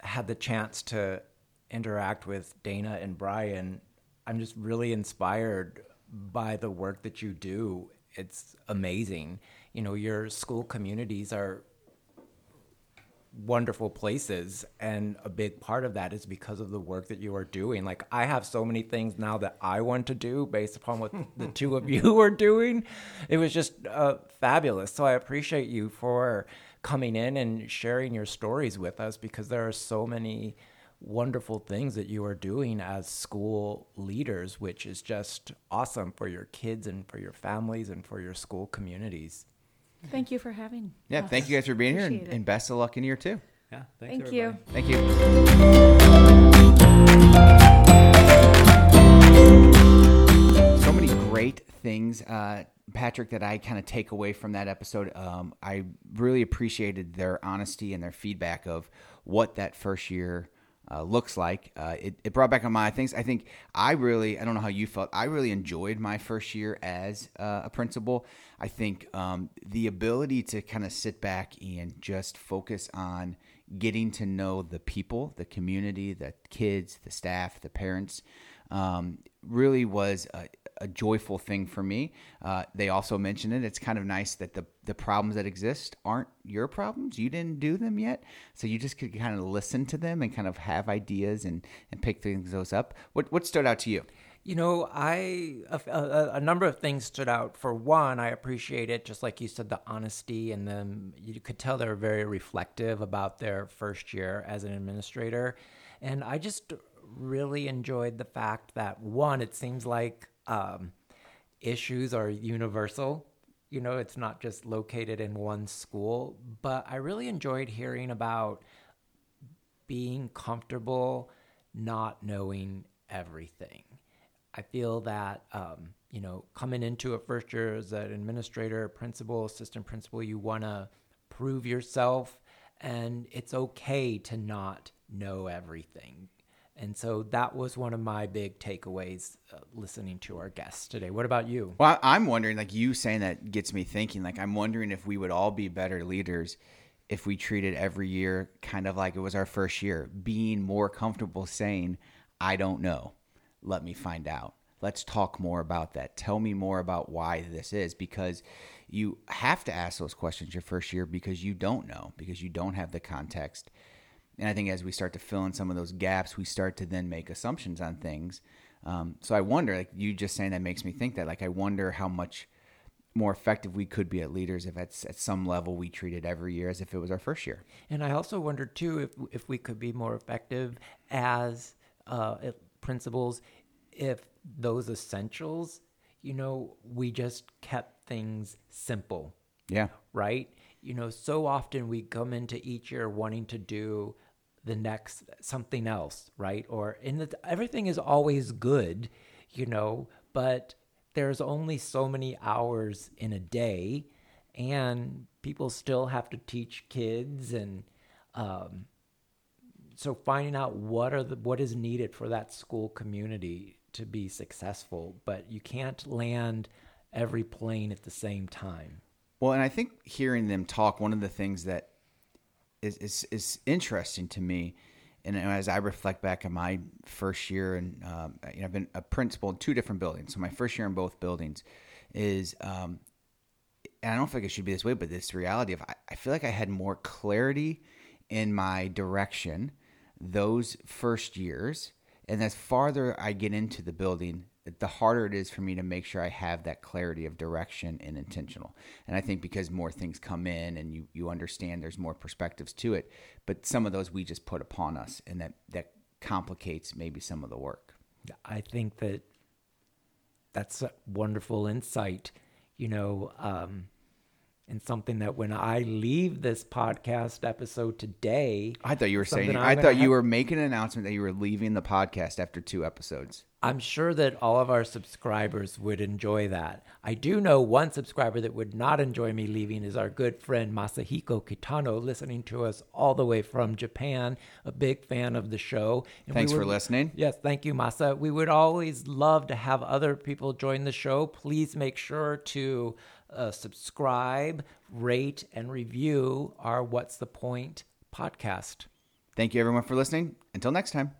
had 0.00 0.26
the 0.26 0.34
chance 0.34 0.82
to 0.82 1.22
interact 1.70 2.26
with 2.26 2.60
Dana 2.64 2.98
and 3.00 3.16
Brian, 3.16 3.80
I'm 4.26 4.40
just 4.40 4.56
really 4.56 4.92
inspired 4.92 5.84
by 6.12 6.56
the 6.56 6.68
work 6.68 7.02
that 7.02 7.22
you 7.22 7.32
do. 7.32 7.92
It's 8.16 8.56
amazing. 8.66 9.38
You 9.74 9.82
know, 9.82 9.94
your 9.94 10.28
school 10.28 10.64
communities 10.64 11.32
are 11.32 11.62
wonderful 13.46 13.88
places 13.88 14.64
and 14.80 15.16
a 15.24 15.28
big 15.28 15.60
part 15.60 15.84
of 15.84 15.94
that 15.94 16.12
is 16.12 16.26
because 16.26 16.58
of 16.58 16.70
the 16.70 16.80
work 16.80 17.06
that 17.08 17.20
you 17.20 17.34
are 17.36 17.44
doing. 17.44 17.84
Like 17.84 18.04
i 18.10 18.24
have 18.24 18.44
so 18.44 18.64
many 18.64 18.82
things 18.82 19.16
now 19.16 19.38
that 19.38 19.56
i 19.60 19.80
want 19.80 20.06
to 20.08 20.14
do 20.14 20.46
based 20.46 20.76
upon 20.76 20.98
what 20.98 21.12
the 21.36 21.46
two 21.48 21.76
of 21.76 21.88
you 21.88 22.18
are 22.20 22.30
doing. 22.30 22.84
It 23.28 23.38
was 23.38 23.52
just 23.52 23.86
uh, 23.86 24.16
fabulous. 24.40 24.92
So 24.92 25.04
i 25.04 25.12
appreciate 25.12 25.68
you 25.68 25.88
for 25.88 26.46
coming 26.82 27.16
in 27.16 27.36
and 27.36 27.70
sharing 27.70 28.14
your 28.14 28.26
stories 28.26 28.78
with 28.78 29.00
us 29.00 29.16
because 29.16 29.48
there 29.48 29.66
are 29.66 29.72
so 29.72 30.06
many 30.06 30.56
wonderful 31.00 31.60
things 31.60 31.94
that 31.94 32.08
you 32.08 32.24
are 32.24 32.34
doing 32.34 32.80
as 32.80 33.08
school 33.08 33.88
leaders 33.96 34.60
which 34.60 34.84
is 34.84 35.00
just 35.00 35.52
awesome 35.70 36.12
for 36.16 36.26
your 36.26 36.46
kids 36.46 36.88
and 36.88 37.06
for 37.06 37.18
your 37.18 37.32
families 37.32 37.88
and 37.88 38.04
for 38.04 38.20
your 38.20 38.34
school 38.34 38.66
communities 38.66 39.46
Thank 40.10 40.30
you 40.30 40.38
for 40.38 40.52
having. 40.52 40.92
Yeah, 41.08 41.24
us. 41.24 41.30
thank 41.30 41.48
you 41.48 41.56
guys 41.56 41.66
for 41.66 41.74
being 41.74 41.96
here, 41.96 42.06
and, 42.06 42.26
and 42.28 42.44
best 42.44 42.70
of 42.70 42.76
luck 42.76 42.96
in 42.96 43.04
year 43.04 43.16
two. 43.16 43.40
yeah 43.72 43.82
Thank 44.00 44.32
you. 44.32 44.56
Thank 44.68 44.88
you. 44.88 44.96
So 50.82 50.92
many 50.92 51.08
great 51.30 51.66
things, 51.82 52.22
uh, 52.22 52.64
Patrick, 52.94 53.30
that 53.30 53.42
I 53.42 53.58
kind 53.58 53.78
of 53.78 53.84
take 53.86 54.12
away 54.12 54.32
from 54.32 54.52
that 54.52 54.68
episode. 54.68 55.12
Um, 55.14 55.54
I 55.62 55.84
really 56.14 56.42
appreciated 56.42 57.14
their 57.14 57.44
honesty 57.44 57.92
and 57.92 58.02
their 58.02 58.12
feedback 58.12 58.66
of 58.66 58.88
what 59.24 59.56
that 59.56 59.74
first 59.76 60.10
year 60.10 60.48
uh, 60.90 61.02
looks 61.02 61.36
like. 61.36 61.72
Uh, 61.76 61.96
it, 62.00 62.14
it 62.24 62.32
brought 62.32 62.50
back 62.50 62.64
on 62.64 62.72
my 62.72 62.90
things. 62.90 63.14
I 63.14 63.22
think 63.22 63.46
I 63.74 63.92
really, 63.92 64.38
I 64.38 64.44
don't 64.44 64.54
know 64.54 64.60
how 64.60 64.68
you 64.68 64.86
felt, 64.86 65.10
I 65.12 65.24
really 65.24 65.50
enjoyed 65.50 65.98
my 65.98 66.18
first 66.18 66.54
year 66.54 66.78
as 66.82 67.28
uh, 67.38 67.62
a 67.64 67.70
principal. 67.70 68.26
I 68.58 68.68
think 68.68 69.08
um, 69.14 69.50
the 69.64 69.86
ability 69.86 70.42
to 70.44 70.62
kind 70.62 70.84
of 70.84 70.92
sit 70.92 71.20
back 71.20 71.54
and 71.62 71.94
just 72.00 72.36
focus 72.38 72.88
on 72.94 73.36
getting 73.78 74.10
to 74.12 74.24
know 74.24 74.62
the 74.62 74.78
people, 74.78 75.34
the 75.36 75.44
community, 75.44 76.14
the 76.14 76.32
kids, 76.50 77.00
the 77.04 77.10
staff, 77.10 77.60
the 77.60 77.68
parents, 77.68 78.22
um, 78.70 79.18
really 79.46 79.84
was 79.84 80.26
a, 80.32 80.48
a 80.80 80.88
joyful 80.88 81.38
thing 81.38 81.66
for 81.66 81.82
me. 81.82 82.12
Uh, 82.42 82.64
they 82.74 82.88
also 82.88 83.18
mentioned 83.18 83.52
it. 83.52 83.64
It's 83.64 83.78
kind 83.78 83.98
of 83.98 84.04
nice 84.04 84.34
that 84.36 84.54
the 84.54 84.64
the 84.84 84.94
problems 84.94 85.34
that 85.34 85.46
exist 85.46 85.96
aren't 86.04 86.28
your 86.44 86.66
problems. 86.66 87.18
You 87.18 87.28
didn't 87.28 87.60
do 87.60 87.76
them 87.76 87.98
yet, 87.98 88.24
so 88.54 88.66
you 88.66 88.78
just 88.78 88.98
could 88.98 89.16
kind 89.16 89.38
of 89.38 89.44
listen 89.44 89.86
to 89.86 89.98
them 89.98 90.22
and 90.22 90.34
kind 90.34 90.48
of 90.48 90.58
have 90.58 90.88
ideas 90.88 91.44
and 91.44 91.66
and 91.92 92.00
pick 92.00 92.22
things 92.22 92.50
those 92.50 92.72
up. 92.72 92.94
What 93.12 93.30
what 93.32 93.46
stood 93.46 93.66
out 93.66 93.78
to 93.80 93.90
you? 93.90 94.04
You 94.44 94.54
know, 94.54 94.88
I 94.90 95.56
a, 95.68 95.80
a, 95.88 96.30
a, 96.34 96.40
number 96.40 96.64
of 96.64 96.78
things 96.78 97.04
stood 97.04 97.28
out. 97.28 97.56
For 97.56 97.74
one, 97.74 98.18
I 98.18 98.28
appreciate 98.28 98.88
it, 98.88 99.04
just 99.04 99.22
like 99.22 99.42
you 99.42 99.48
said, 99.48 99.68
the 99.68 99.80
honesty, 99.86 100.52
and 100.52 100.66
then 100.66 101.12
you 101.18 101.38
could 101.38 101.58
tell 101.58 101.76
they're 101.76 101.94
very 101.94 102.24
reflective 102.24 103.02
about 103.02 103.40
their 103.40 103.66
first 103.66 104.14
year 104.14 104.44
as 104.48 104.64
an 104.64 104.72
administrator. 104.72 105.56
And 106.00 106.24
I 106.24 106.38
just 106.38 106.72
really 107.16 107.68
enjoyed 107.68 108.16
the 108.16 108.24
fact 108.24 108.74
that 108.74 109.00
one, 109.00 109.40
it 109.40 109.54
seems 109.54 109.84
like 109.84 110.28
um, 110.48 110.92
issues 111.60 112.12
are 112.12 112.28
universal. 112.28 113.26
You 113.70 113.80
know, 113.80 113.98
it's 113.98 114.16
not 114.16 114.40
just 114.40 114.64
located 114.64 115.20
in 115.20 115.34
one 115.34 115.66
school. 115.66 116.36
But 116.62 116.86
I 116.88 116.96
really 116.96 117.28
enjoyed 117.28 117.68
hearing 117.68 118.10
about 118.10 118.62
being 119.86 120.28
comfortable 120.30 121.30
not 121.74 122.22
knowing 122.22 122.84
everything. 123.10 123.84
I 124.54 124.62
feel 124.62 125.00
that, 125.02 125.44
um, 125.52 125.90
you 126.10 126.20
know, 126.20 126.44
coming 126.54 126.82
into 126.82 127.14
a 127.14 127.18
first 127.18 127.52
year 127.52 127.76
as 127.76 127.92
an 127.92 128.12
administrator, 128.12 128.88
principal, 128.88 129.44
assistant 129.44 129.86
principal, 129.86 130.22
you 130.22 130.38
want 130.38 130.64
to 130.64 130.88
prove 131.28 131.66
yourself, 131.66 132.38
and 132.80 133.26
it's 133.30 133.54
okay 133.54 134.18
to 134.18 134.36
not 134.36 134.90
know 135.08 135.46
everything. 135.46 136.28
And 136.80 136.96
so 136.96 137.24
that 137.30 137.56
was 137.56 137.76
one 137.76 137.92
of 137.92 137.98
my 137.98 138.26
big 138.26 138.60
takeaways 138.60 139.36
uh, 139.52 139.58
listening 139.74 140.20
to 140.20 140.38
our 140.38 140.48
guests 140.48 140.86
today. 140.86 141.10
What 141.10 141.24
about 141.24 141.48
you? 141.48 141.74
Well, 141.76 141.98
I'm 142.02 142.26
wondering, 142.26 142.56
like 142.56 142.72
you 142.72 142.94
saying 142.94 143.20
that 143.20 143.50
gets 143.50 143.72
me 143.72 143.82
thinking. 143.82 144.22
Like, 144.22 144.38
I'm 144.38 144.54
wondering 144.54 144.92
if 144.92 145.04
we 145.04 145.16
would 145.16 145.32
all 145.32 145.50
be 145.50 145.66
better 145.68 146.04
leaders 146.04 146.56
if 147.08 147.26
we 147.26 147.36
treated 147.36 147.74
every 147.74 148.08
year 148.08 148.50
kind 148.62 148.86
of 148.86 148.96
like 148.96 149.16
it 149.16 149.20
was 149.20 149.34
our 149.34 149.46
first 149.46 149.82
year, 149.82 150.08
being 150.22 150.62
more 150.62 150.88
comfortable 150.88 151.46
saying, 151.46 151.96
I 152.40 152.56
don't 152.56 152.80
know. 152.80 153.12
Let 153.62 153.82
me 153.82 153.92
find 153.92 154.28
out. 154.28 154.54
Let's 154.80 155.02
talk 155.02 155.40
more 155.40 155.58
about 155.58 155.94
that. 155.94 156.16
Tell 156.16 156.38
me 156.38 156.54
more 156.54 156.78
about 156.78 157.10
why 157.10 157.44
this 157.50 157.72
is 157.72 157.94
because 157.94 158.44
you 158.88 159.18
have 159.26 159.64
to 159.64 159.74
ask 159.74 159.98
those 159.98 160.14
questions 160.14 160.54
your 160.54 160.60
first 160.60 160.92
year 160.92 161.04
because 161.04 161.42
you 161.42 161.54
don't 161.54 161.88
know, 161.88 162.12
because 162.16 162.40
you 162.40 162.48
don't 162.48 162.74
have 162.74 162.92
the 162.92 163.00
context 163.00 163.70
and 164.38 164.48
I 164.48 164.52
think 164.52 164.68
as 164.68 164.84
we 164.84 164.92
start 164.92 165.12
to 165.14 165.18
fill 165.18 165.44
in 165.44 165.52
some 165.52 165.70
of 165.70 165.76
those 165.76 165.92
gaps, 165.92 166.36
we 166.36 166.44
start 166.44 166.76
to 166.78 166.86
then 166.86 167.08
make 167.08 167.30
assumptions 167.30 167.80
on 167.80 167.96
things. 167.96 168.40
Um, 168.84 169.16
so 169.20 169.34
I 169.34 169.40
wonder, 169.40 169.76
like 169.76 169.90
you 169.96 170.12
just 170.12 170.36
saying 170.36 170.52
that 170.52 170.62
makes 170.62 170.84
me 170.84 170.92
think 170.92 171.16
that, 171.16 171.26
like, 171.26 171.42
I 171.42 171.48
wonder 171.48 171.92
how 171.92 172.08
much 172.08 172.48
more 173.14 173.32
effective 173.32 173.74
we 173.74 173.84
could 173.84 174.08
be 174.08 174.20
at 174.20 174.32
leaders 174.32 174.64
if 174.64 174.76
at, 174.76 175.04
at 175.08 175.18
some 175.18 175.44
level 175.44 175.76
we 175.76 175.88
treated 175.88 176.24
every 176.24 176.54
year 176.54 176.68
as 176.68 176.80
if 176.80 176.94
it 176.94 176.98
was 176.98 177.10
our 177.10 177.18
first 177.18 177.46
year. 177.46 177.64
And 177.90 178.04
I 178.04 178.12
also 178.12 178.38
wonder 178.38 178.64
too 178.64 179.00
if 179.00 179.10
if 179.32 179.48
we 179.48 179.58
could 179.58 179.78
be 179.78 179.92
more 179.92 180.14
effective 180.14 180.78
as 181.10 181.74
uh, 182.06 182.36
principals 182.80 183.42
if 183.92 184.20
those 184.58 184.88
essentials, 184.88 185.80
you 186.22 186.32
know, 186.32 186.76
we 186.84 187.10
just 187.10 187.60
kept 187.60 188.06
things 188.06 188.56
simple. 188.68 189.34
Yeah. 189.68 189.88
Right. 190.12 190.48
You 190.80 190.94
know, 190.94 191.10
so 191.10 191.46
often 191.46 191.88
we 191.88 192.02
come 192.02 192.32
into 192.32 192.64
each 192.64 192.92
year 192.92 193.08
wanting 193.08 193.46
to 193.46 193.58
do 193.58 194.14
the 194.64 194.76
next 194.76 195.24
something 195.40 195.86
else, 195.86 196.30
right? 196.36 196.66
Or 196.68 196.98
in 197.02 197.18
the, 197.18 197.38
everything 197.44 197.86
is 197.86 197.98
always 197.98 198.52
good, 198.52 199.08
you 199.52 199.66
know, 199.66 200.08
but 200.32 200.74
there's 201.14 201.40
only 201.40 201.78
so 201.78 202.08
many 202.08 202.36
hours 202.42 203.10
in 203.16 203.32
a 203.32 203.40
day, 203.40 204.06
and 204.54 205.26
people 205.42 205.70
still 205.70 206.06
have 206.06 206.30
to 206.30 206.36
teach 206.36 206.84
kids, 206.88 207.52
and 207.52 207.84
um, 208.34 208.86
so 209.96 210.14
finding 210.14 210.54
out 210.54 210.76
what 210.76 211.12
are 211.12 211.24
the 211.24 211.36
what 211.36 211.60
is 211.60 211.74
needed 211.74 212.14
for 212.14 212.28
that 212.28 212.52
school 212.52 212.88
community 212.88 213.78
to 213.94 214.06
be 214.06 214.28
successful, 214.28 215.16
but 215.24 215.50
you 215.50 215.60
can't 215.60 216.06
land 216.06 216.68
every 217.12 217.42
plane 217.42 217.90
at 217.90 218.02
the 218.02 218.10
same 218.10 218.46
time. 218.46 219.00
Well, 219.40 219.52
and 219.52 219.62
I 219.62 219.68
think 219.68 219.90
hearing 220.04 220.48
them 220.48 220.64
talk, 220.64 221.00
one 221.00 221.12
of 221.12 221.20
the 221.20 221.28
things 221.28 221.64
that 221.64 221.88
is, 222.82 222.96
is, 222.98 223.26
is 223.30 223.58
interesting 223.66 224.28
to 224.28 224.40
me. 224.40 224.76
And 225.24 225.36
as 225.36 225.68
I 225.68 225.76
reflect 225.78 226.22
back 226.22 226.44
on 226.44 226.52
my 226.52 226.80
first 227.04 227.50
year, 227.50 227.76
and 227.76 228.02
um, 228.04 228.34
you 228.54 228.60
know, 228.60 228.66
I've 228.66 228.72
been 228.72 228.88
a 228.94 229.02
principal 229.02 229.50
in 229.50 229.56
two 229.56 229.74
different 229.74 230.00
buildings. 230.00 230.34
So 230.34 230.40
my 230.40 230.48
first 230.48 230.78
year 230.78 230.86
in 230.86 230.94
both 230.94 231.20
buildings 231.20 231.64
is, 232.14 232.54
um, 232.62 233.00
and 234.02 234.14
I 234.14 234.16
don't 234.16 234.30
think 234.30 234.44
it 234.44 234.50
should 234.50 234.64
be 234.64 234.72
this 234.72 234.84
way, 234.84 234.94
but 234.94 235.10
this 235.10 235.34
reality 235.34 235.72
of 235.72 235.82
I, 235.82 235.94
I 236.10 236.14
feel 236.14 236.32
like 236.32 236.44
I 236.44 236.50
had 236.50 236.68
more 236.68 236.96
clarity 236.96 237.82
in 238.30 238.54
my 238.54 238.88
direction 238.88 239.72
those 240.20 240.76
first 240.86 241.36
years, 241.36 241.92
and 242.28 242.42
as 242.42 242.54
farther 242.54 243.18
I 243.20 243.32
get 243.32 243.52
into 243.52 243.82
the 243.82 243.92
building, 243.92 244.44
the 244.78 244.86
harder 244.86 245.26
it 245.26 245.34
is 245.34 245.50
for 245.50 245.60
me 245.60 245.74
to 245.74 245.82
make 245.82 246.04
sure 246.04 246.22
I 246.22 246.28
have 246.28 246.64
that 246.64 246.82
clarity 246.82 247.26
of 247.26 247.38
direction 247.38 248.00
and 248.02 248.16
intentional. 248.16 248.74
And 249.06 249.16
I 249.16 249.20
think 249.20 249.40
because 249.40 249.70
more 249.70 249.90
things 249.90 250.18
come 250.18 250.46
in 250.46 250.76
and 250.76 250.92
you, 250.92 251.06
you 251.12 251.30
understand 251.30 251.82
there's 251.82 251.98
more 251.98 252.14
perspectives 252.14 252.72
to 252.74 252.94
it, 252.94 253.10
but 253.46 253.66
some 253.66 253.86
of 253.86 253.92
those 253.92 254.12
we 254.12 254.24
just 254.24 254.46
put 254.46 254.60
upon 254.60 254.96
us 254.96 255.22
and 255.26 255.40
that, 255.40 255.54
that 255.70 255.92
complicates 256.20 256.96
maybe 256.96 257.20
some 257.20 257.44
of 257.44 257.50
the 257.50 257.58
work. 257.58 257.94
I 258.44 258.60
think 258.60 258.96
that 258.98 259.22
that's 260.52 260.82
a 260.82 260.90
wonderful 261.06 261.66
insight. 261.66 262.30
You 262.76 262.88
know, 262.88 263.32
um, 263.38 263.88
and 264.68 264.82
something 264.82 265.18
that 265.20 265.36
when 265.36 265.52
I 265.52 265.80
leave 265.80 266.42
this 266.42 266.64
podcast 266.64 267.46
episode 267.46 267.98
today, 267.98 268.74
I 268.84 268.94
thought 268.94 269.10
you 269.10 269.18
were 269.18 269.24
saying, 269.24 269.56
I 269.56 269.76
thought 269.76 269.96
you 269.96 270.10
were 270.10 270.22
making 270.22 270.58
an 270.58 270.64
announcement 270.64 271.06
that 271.06 271.12
you 271.12 271.22
were 271.22 271.32
leaving 271.32 271.74
the 271.74 271.82
podcast 271.82 272.38
after 272.38 272.60
two 272.60 272.84
episodes. 272.84 273.44
I'm 273.60 273.80
sure 273.80 274.14
that 274.14 274.40
all 274.40 274.60
of 274.60 274.70
our 274.70 274.84
subscribers 274.84 275.80
would 275.80 276.00
enjoy 276.00 276.46
that. 276.46 276.86
I 277.02 277.14
do 277.14 277.40
know 277.40 277.60
one 277.60 277.90
subscriber 277.90 278.40
that 278.40 278.54
would 278.54 278.72
not 278.72 279.00
enjoy 279.00 279.32
me 279.32 279.48
leaving 279.48 279.82
is 279.82 279.96
our 279.96 280.08
good 280.08 280.40
friend 280.40 280.72
Masahiko 280.72 281.42
Kitano, 281.44 282.00
listening 282.00 282.44
to 282.44 282.64
us 282.64 282.84
all 282.94 283.16
the 283.16 283.26
way 283.26 283.42
from 283.42 283.74
Japan, 283.74 284.38
a 284.64 284.70
big 284.70 285.04
fan 285.04 285.34
of 285.34 285.50
the 285.50 285.58
show. 285.58 286.06
And 286.26 286.34
Thanks 286.36 286.52
would, 286.52 286.58
for 286.58 286.64
listening. 286.64 287.10
Yes, 287.16 287.36
thank 287.42 287.64
you, 287.64 287.74
Masa. 287.74 288.16
We 288.16 288.30
would 288.30 288.48
always 288.48 289.08
love 289.08 289.48
to 289.48 289.56
have 289.56 289.82
other 289.82 290.14
people 290.14 290.52
join 290.52 290.84
the 290.84 290.92
show. 290.92 291.26
Please 291.26 291.74
make 291.74 291.96
sure 291.96 292.36
to 292.36 292.94
uh, 293.30 293.50
subscribe, 293.50 294.64
rate, 294.90 295.44
and 295.52 295.70
review 295.70 296.54
our 296.58 296.82
What's 296.82 297.16
the 297.16 297.26
Point 297.26 297.84
podcast. 298.14 298.86
Thank 299.36 299.54
you, 299.54 299.60
everyone, 299.60 299.82
for 299.82 299.94
listening. 299.94 300.34
Until 300.54 300.72
next 300.72 300.90
time. 300.90 301.12